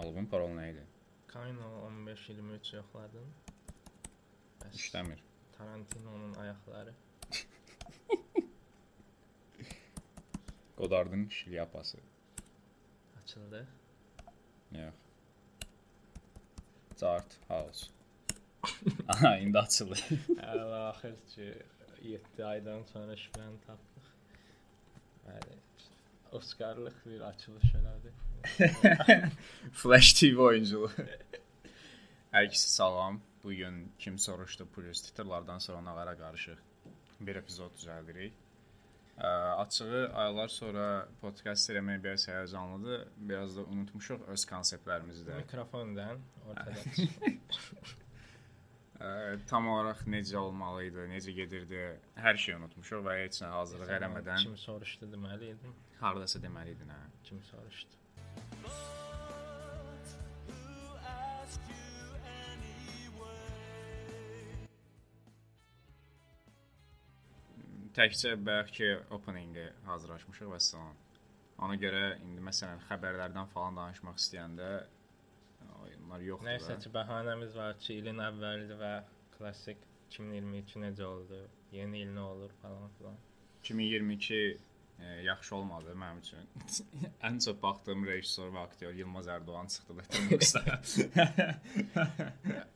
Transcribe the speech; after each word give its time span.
Album 0.00 0.26
parol 0.32 0.54
nə 0.56 0.70
idi? 0.70 0.82
Kino 1.28 1.66
15-23 1.86 2.70
yoxladın. 2.76 3.26
Bəs 4.62 4.78
İşləmir. 4.78 5.20
Tarantino'nun 5.58 6.34
ayaqları. 6.44 6.94
Godard'ın 10.78 11.28
şlyapası. 11.28 11.98
Açıldı. 13.22 13.66
Yox. 14.72 14.94
Chart 17.00 17.38
House. 17.48 17.86
Aha, 19.08 19.36
indi 19.38 19.58
açıldı. 19.58 19.94
Hələ 20.46 20.80
axır 20.88 21.16
ki 21.34 21.54
7 22.02 22.44
aydan 22.44 22.82
sonra 22.92 23.12
şübhəni 23.26 23.60
tapdıq. 23.66 24.06
Bəli. 25.26 25.59
Oscarlıq 26.32 26.94
bir 27.06 27.20
açılış 27.20 27.72
elədi. 27.74 28.12
Flash 29.72 30.12
TV 30.20 30.38
oyunculuğu. 30.38 30.90
Hər 32.32 32.46
ikisi 32.46 32.70
salam. 32.72 33.20
Bu 33.44 33.52
gün 33.52 33.92
kim 33.98 34.18
soruşdu 34.18 34.66
plus 34.74 35.02
titrlardan 35.02 35.58
sonra 35.58 35.84
nağara 35.84 36.16
qarışıq 36.18 36.58
bir 37.20 37.36
epizod 37.36 37.74
düzəldirik. 37.76 38.32
Ə, 39.18 39.30
açığı 39.62 40.10
aylar 40.14 40.48
sonra 40.48 40.84
podkast 41.20 41.70
eləmək 41.72 42.04
biraz 42.04 42.28
həyəcanlıdır. 42.28 43.08
Biraz 43.16 43.56
da 43.56 43.64
unutmuşuq 43.64 44.28
öz 44.34 44.44
konseptlərimizi 44.52 45.26
də. 45.28 45.40
Mikrofondan 45.42 46.22
ortada. 46.48 46.76
Ə, 49.00 49.10
tam 49.48 49.68
olaraq 49.72 50.02
necə 50.12 50.36
olmalı 50.36 50.82
idi, 50.90 51.04
necə 51.08 51.32
gedirdi, 51.36 51.80
hər 52.20 52.36
şeyi 52.42 52.58
unutmuşuq 52.58 53.00
və 53.06 53.14
heç 53.22 53.38
nə 53.40 53.48
hazırlıq 53.54 53.94
eləmədən 53.96 54.42
Kim 54.44 54.58
soruşdu 54.60 55.08
deməli 55.14 55.54
idim. 55.54 55.76
hardasa 56.02 56.42
deməli 56.44 56.76
idin 56.76 56.92
hə. 56.92 57.00
Kim 57.24 57.40
soruşdu? 57.48 57.96
Təkcə 67.96 68.36
bəlkə 68.46 68.88
opening-ə 69.16 69.64
hazırlaşmışıq 69.88 70.50
və 70.52 70.60
salam. 70.62 70.98
Ona 71.64 71.76
görə 71.80 72.02
indi 72.24 72.42
məsələn 72.44 72.80
xəbərlərdən 72.86 73.48
falan 73.54 73.76
danışmaq 73.80 74.20
istəyəndə 74.20 74.68
oyunlar 76.10 76.26
yoxdur. 76.26 76.48
Nəysə 76.48 76.76
ki, 76.82 76.90
bəhanəmiz 76.94 77.54
var 77.56 77.76
ki, 77.78 77.98
ilin 78.00 78.18
əvvəlidir 78.24 78.78
və 78.80 78.94
klassik 79.36 79.78
2022 80.10 80.82
necə 80.82 81.06
oldu? 81.06 81.44
Yeni 81.72 82.02
il 82.02 82.10
nə 82.14 82.20
olur 82.20 82.50
falan 82.62 82.90
filan. 82.98 83.16
2022 83.62 84.58
e, 84.98 85.06
yaxşı 85.24 85.56
olmadı 85.56 85.94
mənim 85.94 86.18
üçün. 86.20 86.48
Ən 87.26 87.38
çox 87.44 87.60
baxdığım 87.62 88.06
rejissor 88.06 88.50
və 88.54 88.64
aktyor 88.66 88.92
Yılmaz 88.94 89.28
Ərdoğan 89.28 89.70
çıxdı 89.74 89.98
Letterboxd-da. 89.98 90.60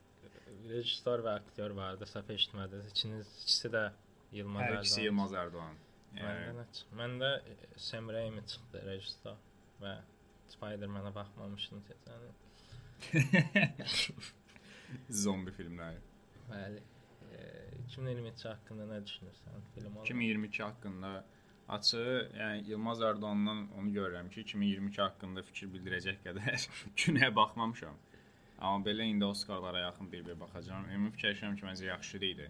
Rejissor 0.69 1.25
və 1.25 1.35
aktyor 1.41 1.75
vardı, 1.77 2.07
səhv 2.09 2.31
eşitmədiniz. 2.37 2.87
İkiniz 2.93 3.35
ikisi 3.43 3.73
də 3.75 3.89
Yılmaz 4.31 4.63
Hər 4.63 4.79
ikisi 4.79 5.01
Erdoğan. 5.01 5.09
Yılmaz 5.09 5.37
Ərdoğan. 5.43 5.83
Məndə 6.15 6.31
Yəni 6.31 6.55
nə 6.61 6.65
çıxdı? 6.77 6.97
Məndə 7.01 7.31
Sam 7.89 8.09
Raimi 8.15 8.41
çıxdı 8.53 8.81
rejissor 8.87 9.37
və 9.83 9.93
Spider-Man-ə 10.55 11.11
baxmamışdım 11.13 11.83
keçən 11.89 12.27
il. 12.29 12.33
zombi 15.23 15.51
filmləri. 15.51 16.01
Bəli. 16.49 16.81
E, 17.31 17.39
2022 17.85 18.49
haqqında 18.49 18.89
nə 18.89 18.99
düşünürsən? 19.05 19.63
Film 19.75 19.95
olur. 19.95 20.05
2022 20.05 20.63
haqqında 20.63 21.25
açığı, 21.67 22.31
yəni 22.39 22.65
Yılmaz 22.69 23.01
Ərdoğandan 23.01 23.67
onu 23.79 23.93
görürəm 23.93 24.29
ki, 24.29 24.41
2022 24.41 25.01
haqqında 25.01 25.43
fikir 25.43 25.71
bildirəcək 25.73 26.21
qədər 26.25 26.67
günə 27.03 27.31
baxmamışam. 27.35 27.97
Amma 28.59 28.85
belə 28.85 29.07
indi 29.11 29.25
Oskarlara 29.25 29.79
yaxın 29.79 30.11
bir-bir 30.11 30.39
baxacağam. 30.39 30.89
Ümumi 30.89 31.11
fikirləşirəm 31.17 31.57
ki, 31.59 31.65
məncə 31.67 31.89
yaxşı 31.89 32.21
idi. 32.23 32.49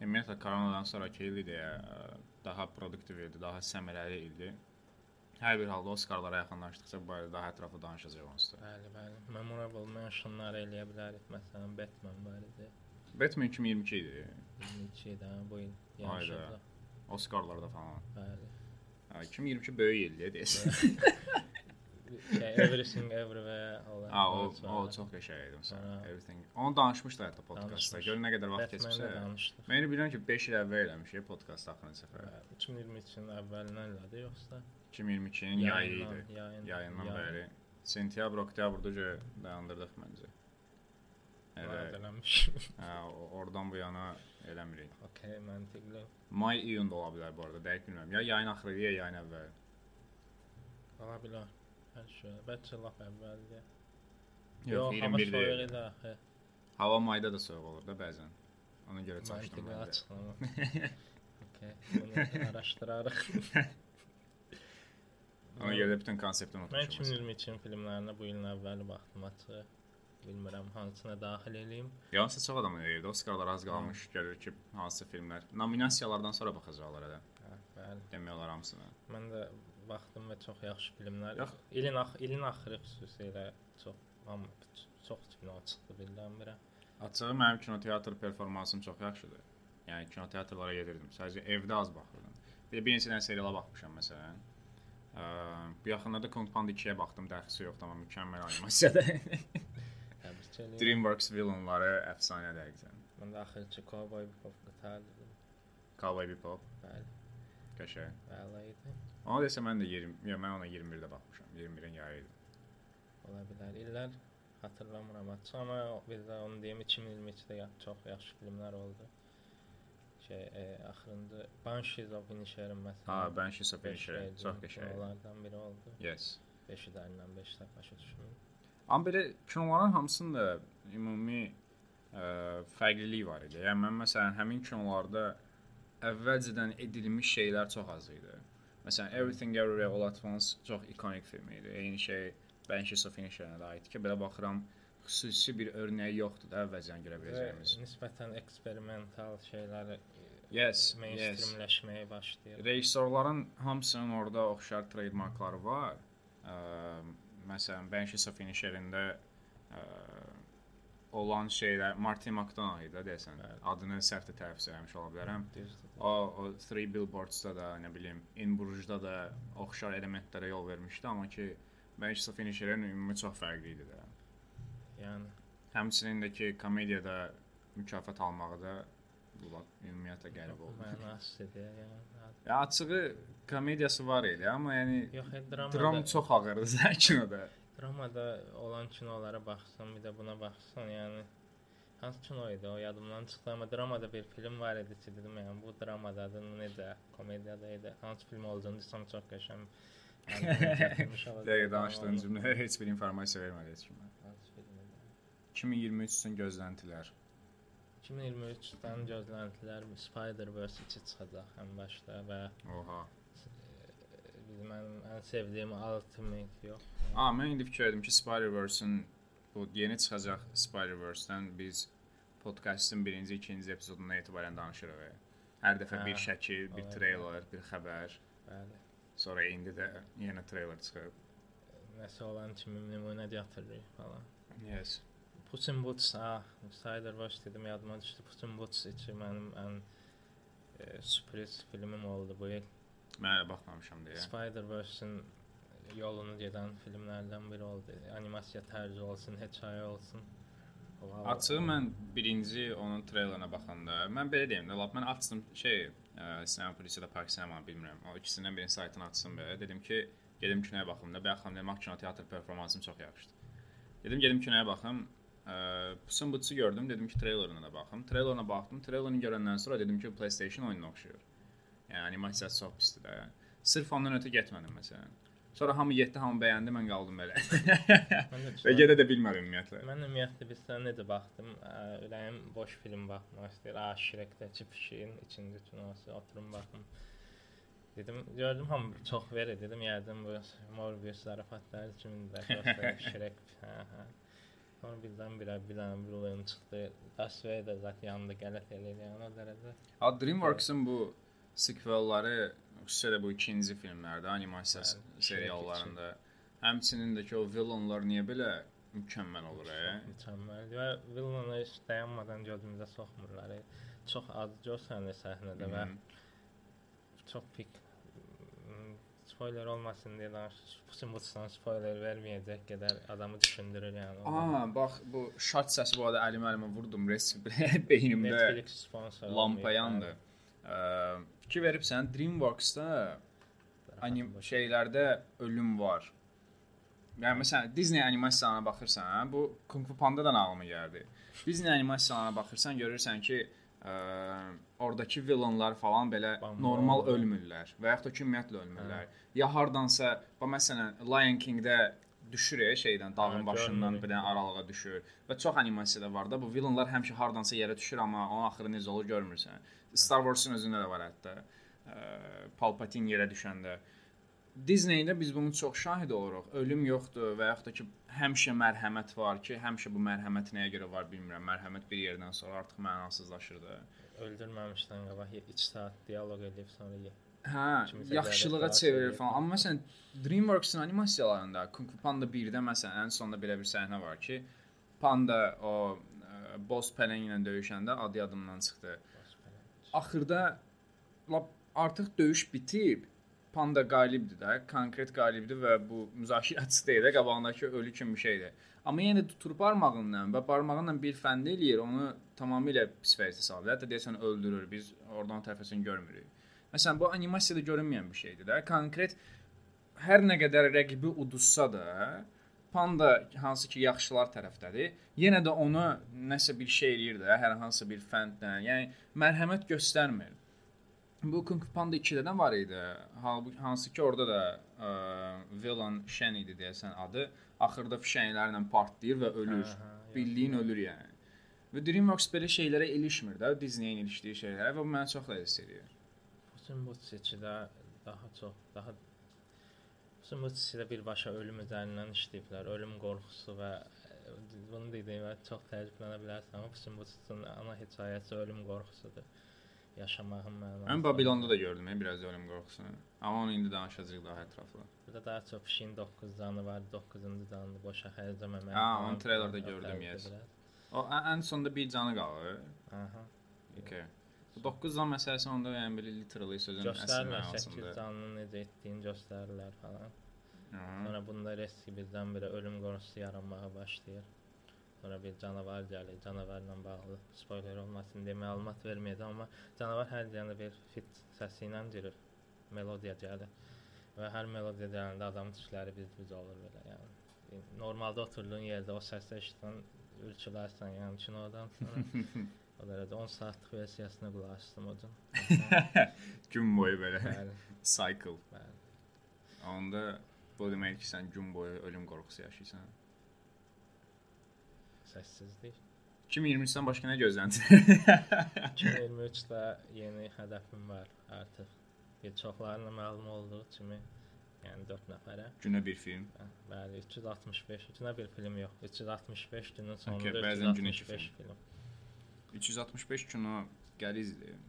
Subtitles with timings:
[0.00, 4.52] Ümumiyyətlə koronadan sonrakı il idi, ə, daha produktiv idi, daha səmərəli idi.
[5.40, 8.52] Hər bir halda Oskarlara yaxınlaşdıqca bu barədə daha ətraflı danışacağıq onsuz.
[8.52, 8.58] da.
[8.66, 9.20] Bəli, bəli.
[9.36, 11.22] Memorable mentionlar eləyə bilərik.
[11.32, 12.66] Məsələn, Batman var idi.
[13.22, 14.24] Batman 2022 idi.
[14.60, 15.70] 22 də bu il
[16.04, 16.58] yaşadı.
[17.16, 18.02] Oskarlarda falan.
[18.18, 18.50] Bəli.
[19.12, 20.76] Hə, 2022 böyük ildir deyəsən.
[22.30, 24.10] Şey, Everything Everywhere olan.
[24.10, 26.04] Ha, o, o çox qəşəng idi məsələn.
[26.10, 26.44] Everything.
[26.54, 28.00] Onu danışmışlar hətta podkastda.
[28.04, 29.70] Gör nə qədər vaxt danışdıq.
[29.70, 32.26] Mən bilirəm ki, 5 il əvvəl eləmişik podkast axırıncı səfər.
[32.26, 34.60] Bəli, 2023-ün əvvəlindən elədi yoxsa
[34.92, 36.26] 2022-nin yayı idi.
[36.36, 37.18] yayın, Yayından yayın.
[37.34, 37.44] bəri.
[37.84, 39.14] Sentyabr, oktyabrda görə
[39.44, 40.28] dayandırdıq məncə.
[41.60, 42.34] Elə, Vədələmiş.
[42.80, 42.90] hə,
[43.38, 44.04] oradan bu yana
[44.48, 44.92] eləmirik.
[45.10, 46.02] Okay, məntiqli.
[46.30, 48.12] May, iyun da ola bilər bu arada, dəqiq bilmirəm.
[48.16, 49.50] Ya yayın axırı, ya yayın əvvəli.
[51.00, 51.46] Ola bilər.
[51.96, 52.34] Hər şey.
[52.48, 53.62] Bəlkə lap əvvəldir.
[54.70, 55.30] Yox, hava 21-də.
[55.30, 56.16] soyuq idi axı.
[56.78, 58.30] Hava mayda da soyuq olur da bəzən.
[58.90, 60.34] Ona görə çaşdım Məntiqli açıqlama.
[61.50, 63.18] Okay, bunu araşdırarıq.
[65.60, 67.04] Ona görə də bütün konsepti Mən unutmuşum.
[67.04, 69.76] 2022-ci filmlərinə bu ilin əvvəli baxdım açıq.
[70.26, 71.88] Bilmirəm hansına daxil eləyim.
[72.12, 73.06] Yalnız çox adam eləyir.
[73.08, 75.46] Oskarlar az qalmış görür ki, hansı filmlər.
[75.62, 77.20] Nominasiyalardan sonra baxacaqlar hələ.
[77.44, 78.04] Hə, bəli.
[78.12, 78.88] Demək olar hamısına.
[79.14, 79.46] Mən də
[79.88, 81.38] baxdım və çox yaxşı filmlər.
[81.40, 81.54] Yox.
[81.72, 83.46] İlin ax ilin axırı xüsusilə
[83.84, 83.96] çox
[84.26, 84.50] hamı
[85.08, 86.54] çox kino çıxdı birdən-birə.
[87.06, 89.42] Açığı mənim kinoteatr performansım çox yaxşıdır.
[89.88, 91.08] Yəni kinoteatrlara gedirdim.
[91.16, 92.36] Sadəcə evdə az baxırdım.
[92.72, 94.44] Bir bir neçə dənə seriala baxmışam məsələn.
[95.90, 97.26] Yaxınlarda Kung Panda 2-yə baxdım.
[97.30, 99.08] Dəxsi yoxdur, amma mükəmməl animasiyadır.
[100.80, 102.98] DreamWorks villainları əfsanədir həqiqətən.
[103.20, 105.30] Mən də axırıncı Cowboy Bebop qıtardım.
[106.00, 107.04] Cowboy Bebop Bəli,
[107.78, 108.14] qəşəng.
[108.30, 108.94] bəli idi.
[109.26, 111.46] Ona desə mən də 20, yox mən ona 21-də baxmışam.
[111.58, 112.30] 21-in yayı idi.
[113.28, 113.74] Ola bilər.
[113.82, 114.14] İllər
[114.62, 115.78] hatırlamıram açıq, amma
[116.08, 119.08] bir də onu deyim 2022-də ya- çox yaxşı filmlər oldu.
[120.30, 123.06] Şey, e, axırıncı Banshees of Inisherin məsələn.
[123.06, 124.92] Ha, Banshees of Inisherin çox qəşəng.
[124.96, 125.94] Onlardan biri oldu.
[126.00, 126.36] Yes.
[126.68, 128.36] 5-i dərindən 5 də başa düşmür.
[128.88, 130.44] Amma belə kinoların hamısında
[130.94, 132.28] ümumi ə,
[132.78, 133.58] fərqlilik var idi.
[133.64, 135.24] Yəni mən məsələn həmin kinolarda
[136.12, 138.36] əvvəlcədən edilmiş şeylər çox az idi.
[138.86, 141.74] Məsələn Everything Everywhere All at Once çox ikonik film idi.
[141.74, 142.32] Eyni şey
[142.68, 144.62] Banshees of Inisherin də aiddir ki, belə baxıram
[145.04, 147.74] xüsusi bir örnəyi yoxdur da əvvəlcədən görə biləcəyimiz.
[147.76, 149.94] Və nisbətən eksperimental şeylər
[150.50, 150.94] Yes, yes.
[151.00, 152.64] mainstreamləşməyə başlayır.
[152.64, 155.98] Rejissorların hamısının orada oxşar trademarkları var.
[156.44, 156.54] Ə,
[157.50, 159.04] məsələn, Banshees of Inisherin-də
[161.12, 163.38] olan şeylər Martin McDonagh idi deyəsən.
[163.42, 163.56] Bəli.
[163.72, 165.46] Adını səhv də tələffüz etmiş ola bilərəm.
[165.98, 169.14] O, o Three Billboards-da da, nə bilim, In Bruges-da da
[169.64, 171.48] oxşar elementlərə yol vermişdi, amma ki
[171.98, 174.00] Manchester Finisher'in ümumi çox fərqli idi də.
[175.02, 175.34] Yəni
[175.74, 177.32] Həmçinin də ki, komediyada
[177.76, 178.72] mükafat almağı da
[179.42, 180.76] bu vaxt ümumiyyətlə qəribə oldu.
[180.84, 181.98] mənasıdır yəni.
[182.46, 183.16] Ya açığı
[183.50, 187.48] komediyası var idi, amma yəni Yox, e, dramada, dram çox ağırdı da kinoda.
[187.80, 191.22] dramada olan kinolara baxsan, bir də buna baxsan, yəni
[192.00, 195.62] hansı kino idi o yadımdan çıxdı, amma dramada bir film var idi ki, dedim, yəni
[195.62, 197.94] bu dramadadır, necə komediyada idi.
[198.00, 199.64] Hansı film olduğunu desəm çox qəşəng.
[201.50, 204.08] Dəqiq danışdığın cümləyə heç bir informasiya vermədi heç kimə.
[204.24, 204.98] Hansı film idi?
[205.54, 207.10] 2023 üçün gözləntilər.
[208.10, 212.38] 2023-dən gözləntilər Spider-Verse 2 çıxacaq ən başda və
[212.78, 213.00] Oha.
[214.48, 216.88] bizim ən, ən sevdiyim Ultimate yox.
[217.14, 218.96] A, mən indi fikirlədim ki, Spider-Verse-in
[219.54, 221.84] bu yeni çıxacaq Spider-Verse-dən biz
[222.42, 225.00] podkastın birinci, ikinci epizodundan etibarən danışırıq.
[225.62, 228.14] Hər dəfə Hə, bir şəkil, bir treyler, bir xəbər,
[228.48, 228.78] Bəli.
[229.16, 229.90] sonra indi də
[230.24, 231.18] yenə treyler çıxıb.
[232.00, 234.24] Nəsə olan kimi nümunə gətiririk falan.
[234.64, 234.98] Yes.
[235.50, 238.22] Puss in Boots, ah, Spider-Verse dedim yadıma düşdü.
[238.28, 239.80] Puss in Boots iki mənim ən
[240.80, 242.62] e, sürpriz filmim oldu bu il.
[243.20, 244.20] Mən baxmamışam deyə.
[244.26, 245.16] Spider-Verse-in
[245.96, 247.96] yolunu gedən filmlərdən biri oldu.
[248.16, 250.22] Animasiya tərzi olsun, hekayə olsun.
[251.02, 255.44] O, hava- Açığı mən birinci onun treylerına baxanda, mən belə deyim də, lap mən açdım
[255.54, 255.86] şey,
[256.16, 258.02] ə, Sinema Plus ya da Park Cinema bilmirəm.
[258.12, 259.60] O ikisindən birinin saytını açdım belə.
[259.60, 260.10] Dedim ki,
[260.40, 261.24] gedim kinoya baxım da.
[261.24, 263.34] Bayaq xanım dedim, kino teatr performansım çox yaxşıdır.
[264.04, 265.08] Dedim gedim kinoya baxım.
[266.06, 268.06] Pusun Boots'u gördüm, dedim ki, treylerına da baxım.
[268.06, 268.82] Treylerına baxdım.
[268.82, 271.20] Treylerini görəndən sonra dedim ki, PlayStation oyununa oxşuyur.
[271.90, 273.16] Yəni animasiyası çox pisdir də.
[273.62, 275.18] Sırf ondan ötə getmədim məsələn.
[275.54, 277.34] Sonra hamı getdi, hamı bəyəndi, mən qaldım belə.
[278.66, 279.80] Və gedə də bilmədim ümumiyyətlə.
[279.88, 281.50] Mən ümumiyyətlə biz sən necə baxdım?
[282.06, 283.76] Ürəyim boş film baxmaq istəyir.
[283.82, 286.86] A, Şrekdəki pişiyin ikinci kinosu oturum baxım.
[287.96, 289.60] Dedim, gördüm hamı çox verir.
[289.60, 290.38] Dedim, yəqin bu
[290.76, 292.46] Morbius zarafatları kimidir.
[292.56, 293.42] Yoxsa Şrek.
[293.62, 294.06] Hə, hə.
[294.80, 296.80] Sonra birdən birə bir dənə bir oyun çıxdı.
[297.18, 299.02] Das Vader zət yanında qələt eləyir.
[299.04, 299.74] Yəni o dərəcə.
[300.00, 300.98] Ha DreamWorks-ın bu
[301.66, 302.36] sequelləri,
[302.86, 306.10] xüsusilə bu ikinci filmlərdə, animasiya Shrek seriallarında,
[306.64, 308.50] həmçinin də ki o villainlar niyə belə
[308.94, 309.92] mükəmməl olur, e?
[310.08, 310.72] Mükəmməl.
[310.72, 313.54] Və Villanı heç dayanmadan gözümüzə soxmurlar.
[314.10, 315.84] Çox az görsənir səhnədə və
[317.30, 317.76] çox pik
[319.40, 320.72] spoiler olmasın deyə danışır.
[320.88, 324.24] Pusin Boots'dan spoiler verməyəcək qədər adamı düşündürür yəni.
[324.28, 327.30] Aa, bax bu şat səsi bu arada əlimə əlimə vurdum, res
[327.90, 330.10] beynimdə Netflix sponsor lampa yandı.
[330.68, 330.76] Ə,
[331.46, 332.90] Fikir veribsən, DreamWorks-da
[334.04, 335.06] anim şeylərdə
[335.46, 336.04] ölüm var.
[337.16, 341.06] Yəni məsələn Disney animasiyalarına baxırsan, bu Kung Fu Panda da ağlıma gəldi.
[341.46, 343.40] Disney animasiyalarına baxırsan, görürsən ki,
[343.84, 343.94] ə,
[344.78, 349.10] oradakı villainlar falan belə Bam, normal ölmürlər və yaxud da ki, ümumiyyətlə ölmürlər.
[349.34, 351.78] Ya hardansa, bax məsələn Lion King-də
[352.32, 355.00] düşür e, şeydən, dağın Hə, başından bir dənə aralığa düşür.
[355.28, 358.90] Və çox animasiyada var da bu villainlar həmişə hardansa yerə düşür, amma onun axırı necə
[358.90, 359.64] olur görmürsən.
[359.94, 361.34] Star Wars-un özündə də var hətta.
[361.90, 361.96] Ə,
[362.60, 363.78] Palpatine yerə düşəndə.
[364.66, 366.50] Disney-də biz bunun çox şahid oluruq.
[366.52, 367.86] Ölüm yoxdur və yaxud da ki,
[368.18, 371.44] həmişə mərhəmət var ki, həmişə bu mərhəmət nəyə görə var bilmirəm.
[371.52, 373.80] Mərhəmət bir yerdən sonra artıq mənasızlaşır da.
[374.20, 377.12] öldürməmişdən qabaq 2 saat dialoq edib sonra.
[377.52, 377.68] Hə,
[378.14, 379.34] yaxşılığa çevirir falan.
[379.38, 379.78] Amma məsələn
[380.24, 384.42] DreamWorks-ın animasiyalarında Kung Fu Panda 1-də məsələn ən sonda belə bir səhnə var ki,
[385.00, 388.98] Panda o ə, boss pələng ilə döyüşəndə adı yadımdan çıxdı.
[389.92, 390.42] Axırda
[391.30, 393.04] lap artıq döyüş bitib.
[393.52, 398.66] Panda qalibdir də, konkret qalibdir və bu müzakirəçi deyil də, qabağındakı ölü kimi bir şeydir.
[398.84, 403.74] Amma yenə də tutur barmağından və barmağıyla bir fənd eləyir, onu tamamilə pis vəziyyətə salır.
[403.74, 404.64] Hətta deyəsən öldürür.
[404.70, 406.26] Biz oradan tərəfəsini görmürük.
[406.72, 408.60] Məsələn, bu animasiyada görünməyən bir şeydir də.
[408.68, 409.16] Konkret
[410.06, 411.86] hər nə qədər rəqibi uduzsa da,
[412.72, 415.82] Panda hansı ki yaxşılar tərəfdədir, yenə də onu
[416.30, 418.52] nəsə bir şey eləyir də, hər hansı bir fəndlə.
[418.62, 420.30] Yəni mərhəmət göstərmir.
[421.22, 422.80] Bu Kung Fu Panda 2-də də var idi.
[423.22, 424.40] Halbuki hansı ki orada da
[424.80, 424.90] ə,
[425.62, 427.26] villain Shen idi deyəsən adı.
[427.60, 429.66] Axırda fişənglərlə partlayır və ölür.
[429.68, 431.10] Hə, hə, Bildiyin ölür yəni.
[431.74, 435.92] Və DreamWorks belə şeylərə ilişmir də, Disney-in ilişdiyi şeylərə və bu mənə çox ləzzət edir.
[436.54, 437.52] Pusin Boots 2-də
[438.06, 438.96] daha çox, daha
[440.22, 442.72] Pusin Boots 2-də birbaşa ölüm üzərindən işləyiblər.
[442.78, 444.34] Ölüm qorxusu və ə,
[444.72, 449.28] bunu dediyimə çox təəccüblənə bilərsən, amma Pusin Boots-un ana hekayəsi ölüm qorxusudur.
[450.00, 450.86] Yaşamağın mənası.
[450.90, 452.92] Mən Babilonda da gördüm hə, biraz ölüm qorxusunu.
[453.20, 454.84] Amma onu indi danışacağıq daha ətraflı.
[455.06, 458.72] Burada daha çox pişiyin 9 canı var, 9-cu canını boşa xərcləməmək.
[458.78, 460.30] Ha, onu treylerdə gördüm, yes.
[460.92, 462.56] O ən, sonda bir canı qalır.
[463.02, 463.22] Aha.
[463.82, 464.02] Okay.
[464.56, 467.94] Bu 9 can məsələsi onda yəni belə literally sözün əsl Göstərirlər 8 mənasında.
[467.98, 470.10] canını necə etdiyini göstərirlər falan.
[470.80, 471.04] Aha.
[471.04, 474.24] Sonra bunda riski birdən-birə ölüm qorxusu yaranmağa başlayır.
[475.00, 479.46] Sonra bir canavar gəlir, canavarla bağlı spoiler olmasın deyə məlumat verməyəcəm, amma
[479.78, 482.16] canavar hər deyəndə bir fit səsi ilə girir.
[482.76, 483.48] Melodiya gəlir.
[484.18, 487.62] Və hər melodiya gələndə adamın tükləri biz-biz olur belə, yəni.
[487.80, 489.80] Normalda oturduğun yerdə o səsi eşidən
[490.28, 492.04] ürkülərsən, yəni kinodan sonra.
[492.80, 495.16] o dərəcə 10 saatlıq versiyasına qulaq asdım o gün.
[496.52, 497.56] Gün boyu belə Bəli,
[497.96, 498.36] cycle.
[498.52, 498.78] bəli.
[499.72, 500.04] Onda
[500.58, 502.86] bu demək ki, sən gün boyu ölüm qorxusu yaşayırsan.
[505.10, 505.78] Səssizlik.
[506.30, 507.84] 2023-dən başqa nə gözləntin?
[508.70, 509.62] 2023-də
[510.00, 511.76] yeni hədəfim var artıq.
[512.22, 513.96] Bir çoxlarına məlum olduğu kimi,
[514.66, 515.46] yəni 4 nəfərə.
[515.64, 516.28] Günə bir film.
[516.70, 518.76] Bəli, 365, günə bir film yox.
[518.90, 521.62] 365 günün sonunda günə iki 365 film.
[522.60, 523.64] 365 kino
[523.98, 524.66] gəl izləyim.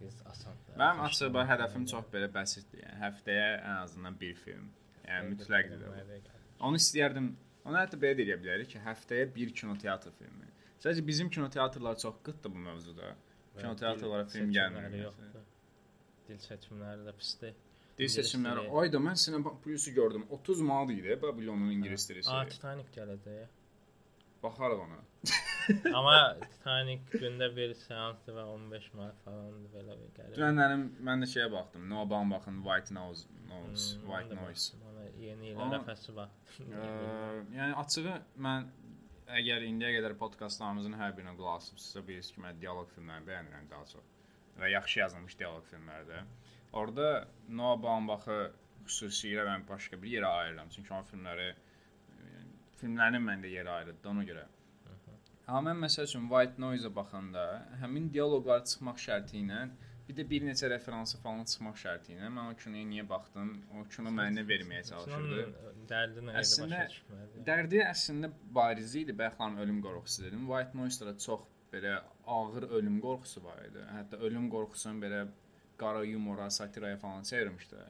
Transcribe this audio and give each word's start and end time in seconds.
Biz 0.00 0.20
asan. 0.30 0.56
Mənim 0.76 1.02
açığı 1.08 1.30
hədəfim 1.50 1.86
çox 1.92 2.08
belə 2.12 2.28
bəsitdir. 2.32 2.84
Yəni 2.84 3.00
həftəyə 3.02 3.48
ən 3.58 3.82
azından 3.82 4.18
bir 4.20 4.34
film. 4.44 4.70
Yəni 5.06 5.34
mütləqdir. 5.34 5.84
Onu 6.66 6.80
istəyərdim. 6.80 7.34
Onu 7.66 7.76
hətta 7.80 7.98
belə 7.98 8.14
deyə 8.20 8.36
bilərik 8.42 8.68
ki, 8.74 8.78
həftəyə 8.84 9.26
bir 9.34 9.50
kinoteatr 9.60 10.12
filmi. 10.18 10.46
Sadəcə 10.82 11.02
bizim 11.06 11.30
kinoteatrlar 11.34 11.96
çox 12.02 12.20
qıtdır 12.26 12.52
bu 12.54 12.58
mövzuda. 12.68 13.14
Kinoteatrlara 13.58 14.24
film 14.30 14.50
gəlmir. 14.54 14.90
Dil 16.28 16.38
seçimləri 16.42 17.04
də 17.06 17.12
pisdir. 17.18 17.54
Dil 17.98 18.08
seçimləri. 18.12 18.66
Ayda 18.80 18.98
mən 19.02 19.16
Cinema 19.24 19.52
Plus-u 19.64 19.90
gördüm. 19.94 20.26
30 20.30 20.60
manat 20.60 20.90
idi 20.90 21.18
Babylonun 21.22 21.70
ingilis 21.70 22.08
dilisi. 22.08 22.30
Aa, 22.30 22.44
Titanic 22.50 22.90
gələcək. 22.96 23.46
Baxarıq 24.42 24.80
ona. 24.86 24.98
Amma 25.98 26.16
Titanic 26.42 27.00
gündə 27.22 27.48
bir 27.56 27.72
seansdır 27.86 28.36
və 28.36 28.44
15 28.56 28.90
manat 28.98 29.22
falandır 29.24 29.70
belə 29.78 29.96
bir 30.02 30.10
gəlir. 30.18 30.34
Dünənlərim 30.36 30.84
mən 31.08 31.24
də 31.24 31.30
şeyə 31.32 31.48
baxdım. 31.54 31.88
Noah 31.90 32.10
Baumbach'ın 32.10 32.60
White 32.68 32.94
Nose, 32.94 33.26
Hmm, 33.46 33.74
White 34.10 34.34
ona 34.34 34.36
da 34.36 34.42
Noise. 34.42 34.76
baxdım, 34.76 34.80
Ona 34.90 34.95
yeni 35.26 35.52
il 35.52 35.62
ərəfəsi 35.66 36.14
var. 36.16 36.32
Ə, 36.64 36.88
yəni 37.56 37.76
açığı 37.82 38.16
mən 38.46 38.68
əgər 39.40 39.66
indiyə 39.66 39.94
qədər 39.98 40.16
podkastlarımızın 40.20 40.98
hər 41.00 41.14
birinə 41.16 41.34
qulaq 41.38 41.60
asıbsınızsa, 41.60 42.04
bilirsiniz 42.08 42.34
ki, 42.36 42.42
mən 42.46 42.60
dialoq 42.62 42.92
filmlərini 42.94 43.30
bəyənirəm 43.30 43.70
daha 43.70 43.88
çox. 43.92 44.12
Və 44.60 44.70
yaxşı 44.72 45.00
yazılmış 45.02 45.38
dialoq 45.40 45.66
filmlərdə. 45.72 46.22
Orda 46.80 47.08
Noah 47.48 47.80
Baumbach'ı 47.82 48.38
xüsusilə 48.86 49.46
mən 49.48 49.66
başqa 49.68 49.98
bir 50.02 50.18
yerə 50.18 50.30
ayırıram. 50.42 50.70
Çünki 50.74 50.94
onun 50.94 51.08
filmləri 51.10 51.48
filmlərinin 52.80 53.24
məndə 53.24 53.50
yeri 53.50 53.70
ayrıdır 53.72 54.12
ona 54.12 54.24
görə. 54.28 54.44
Amma 55.46 55.70
mən 55.70 55.84
məsəl 55.86 56.08
üçün 56.08 56.26
White 56.30 56.60
Noise-a 56.62 56.90
baxanda 56.94 57.44
həmin 57.80 58.08
dialoqlar 58.14 58.64
çıxmaq 58.66 58.98
şərti 59.02 59.38
ilə 59.44 59.60
bir 60.08 60.16
də 60.18 60.24
bir 60.30 60.44
neçə 60.46 60.70
referansı 60.70 61.18
falan 61.22 61.44
çıxmaq 61.50 61.78
şərti 61.82 62.14
ilə 62.14 62.28
mən 62.30 62.52
o 62.52 62.56
kinoya 62.60 62.86
niyə 62.92 63.04
baxdım? 63.08 63.52
O 63.74 63.84
kino 63.90 64.12
mənə 64.14 64.36
nə 64.38 64.44
verməyə 64.48 64.84
çalışırdı? 64.90 65.46
Dərdi 65.90 66.24
nə 66.26 66.34
idi 66.34 66.42
Əslində. 66.42 66.82
Dərdi 67.48 67.82
əslində 67.86 68.30
bariz 68.58 68.94
idi. 69.02 69.14
Bəxlan 69.22 69.58
ölüm 69.62 69.80
qorxusu 69.84 70.26
dedim. 70.26 70.46
White 70.50 70.78
Noise-da 70.78 71.10
da 71.10 71.18
çox 71.26 71.42
belə 71.72 71.96
ağır 72.26 72.68
ölüm 72.78 73.00
qorxusu 73.02 73.42
var 73.44 73.64
idi. 73.66 73.82
Hətta 73.96 74.20
ölüm 74.28 74.50
qorxusunu 74.52 75.02
belə 75.02 75.24
qara 75.78 76.04
yumora, 76.04 76.50
satiraya 76.50 76.96
falan 76.96 77.26
çevirmişdi. 77.26 77.88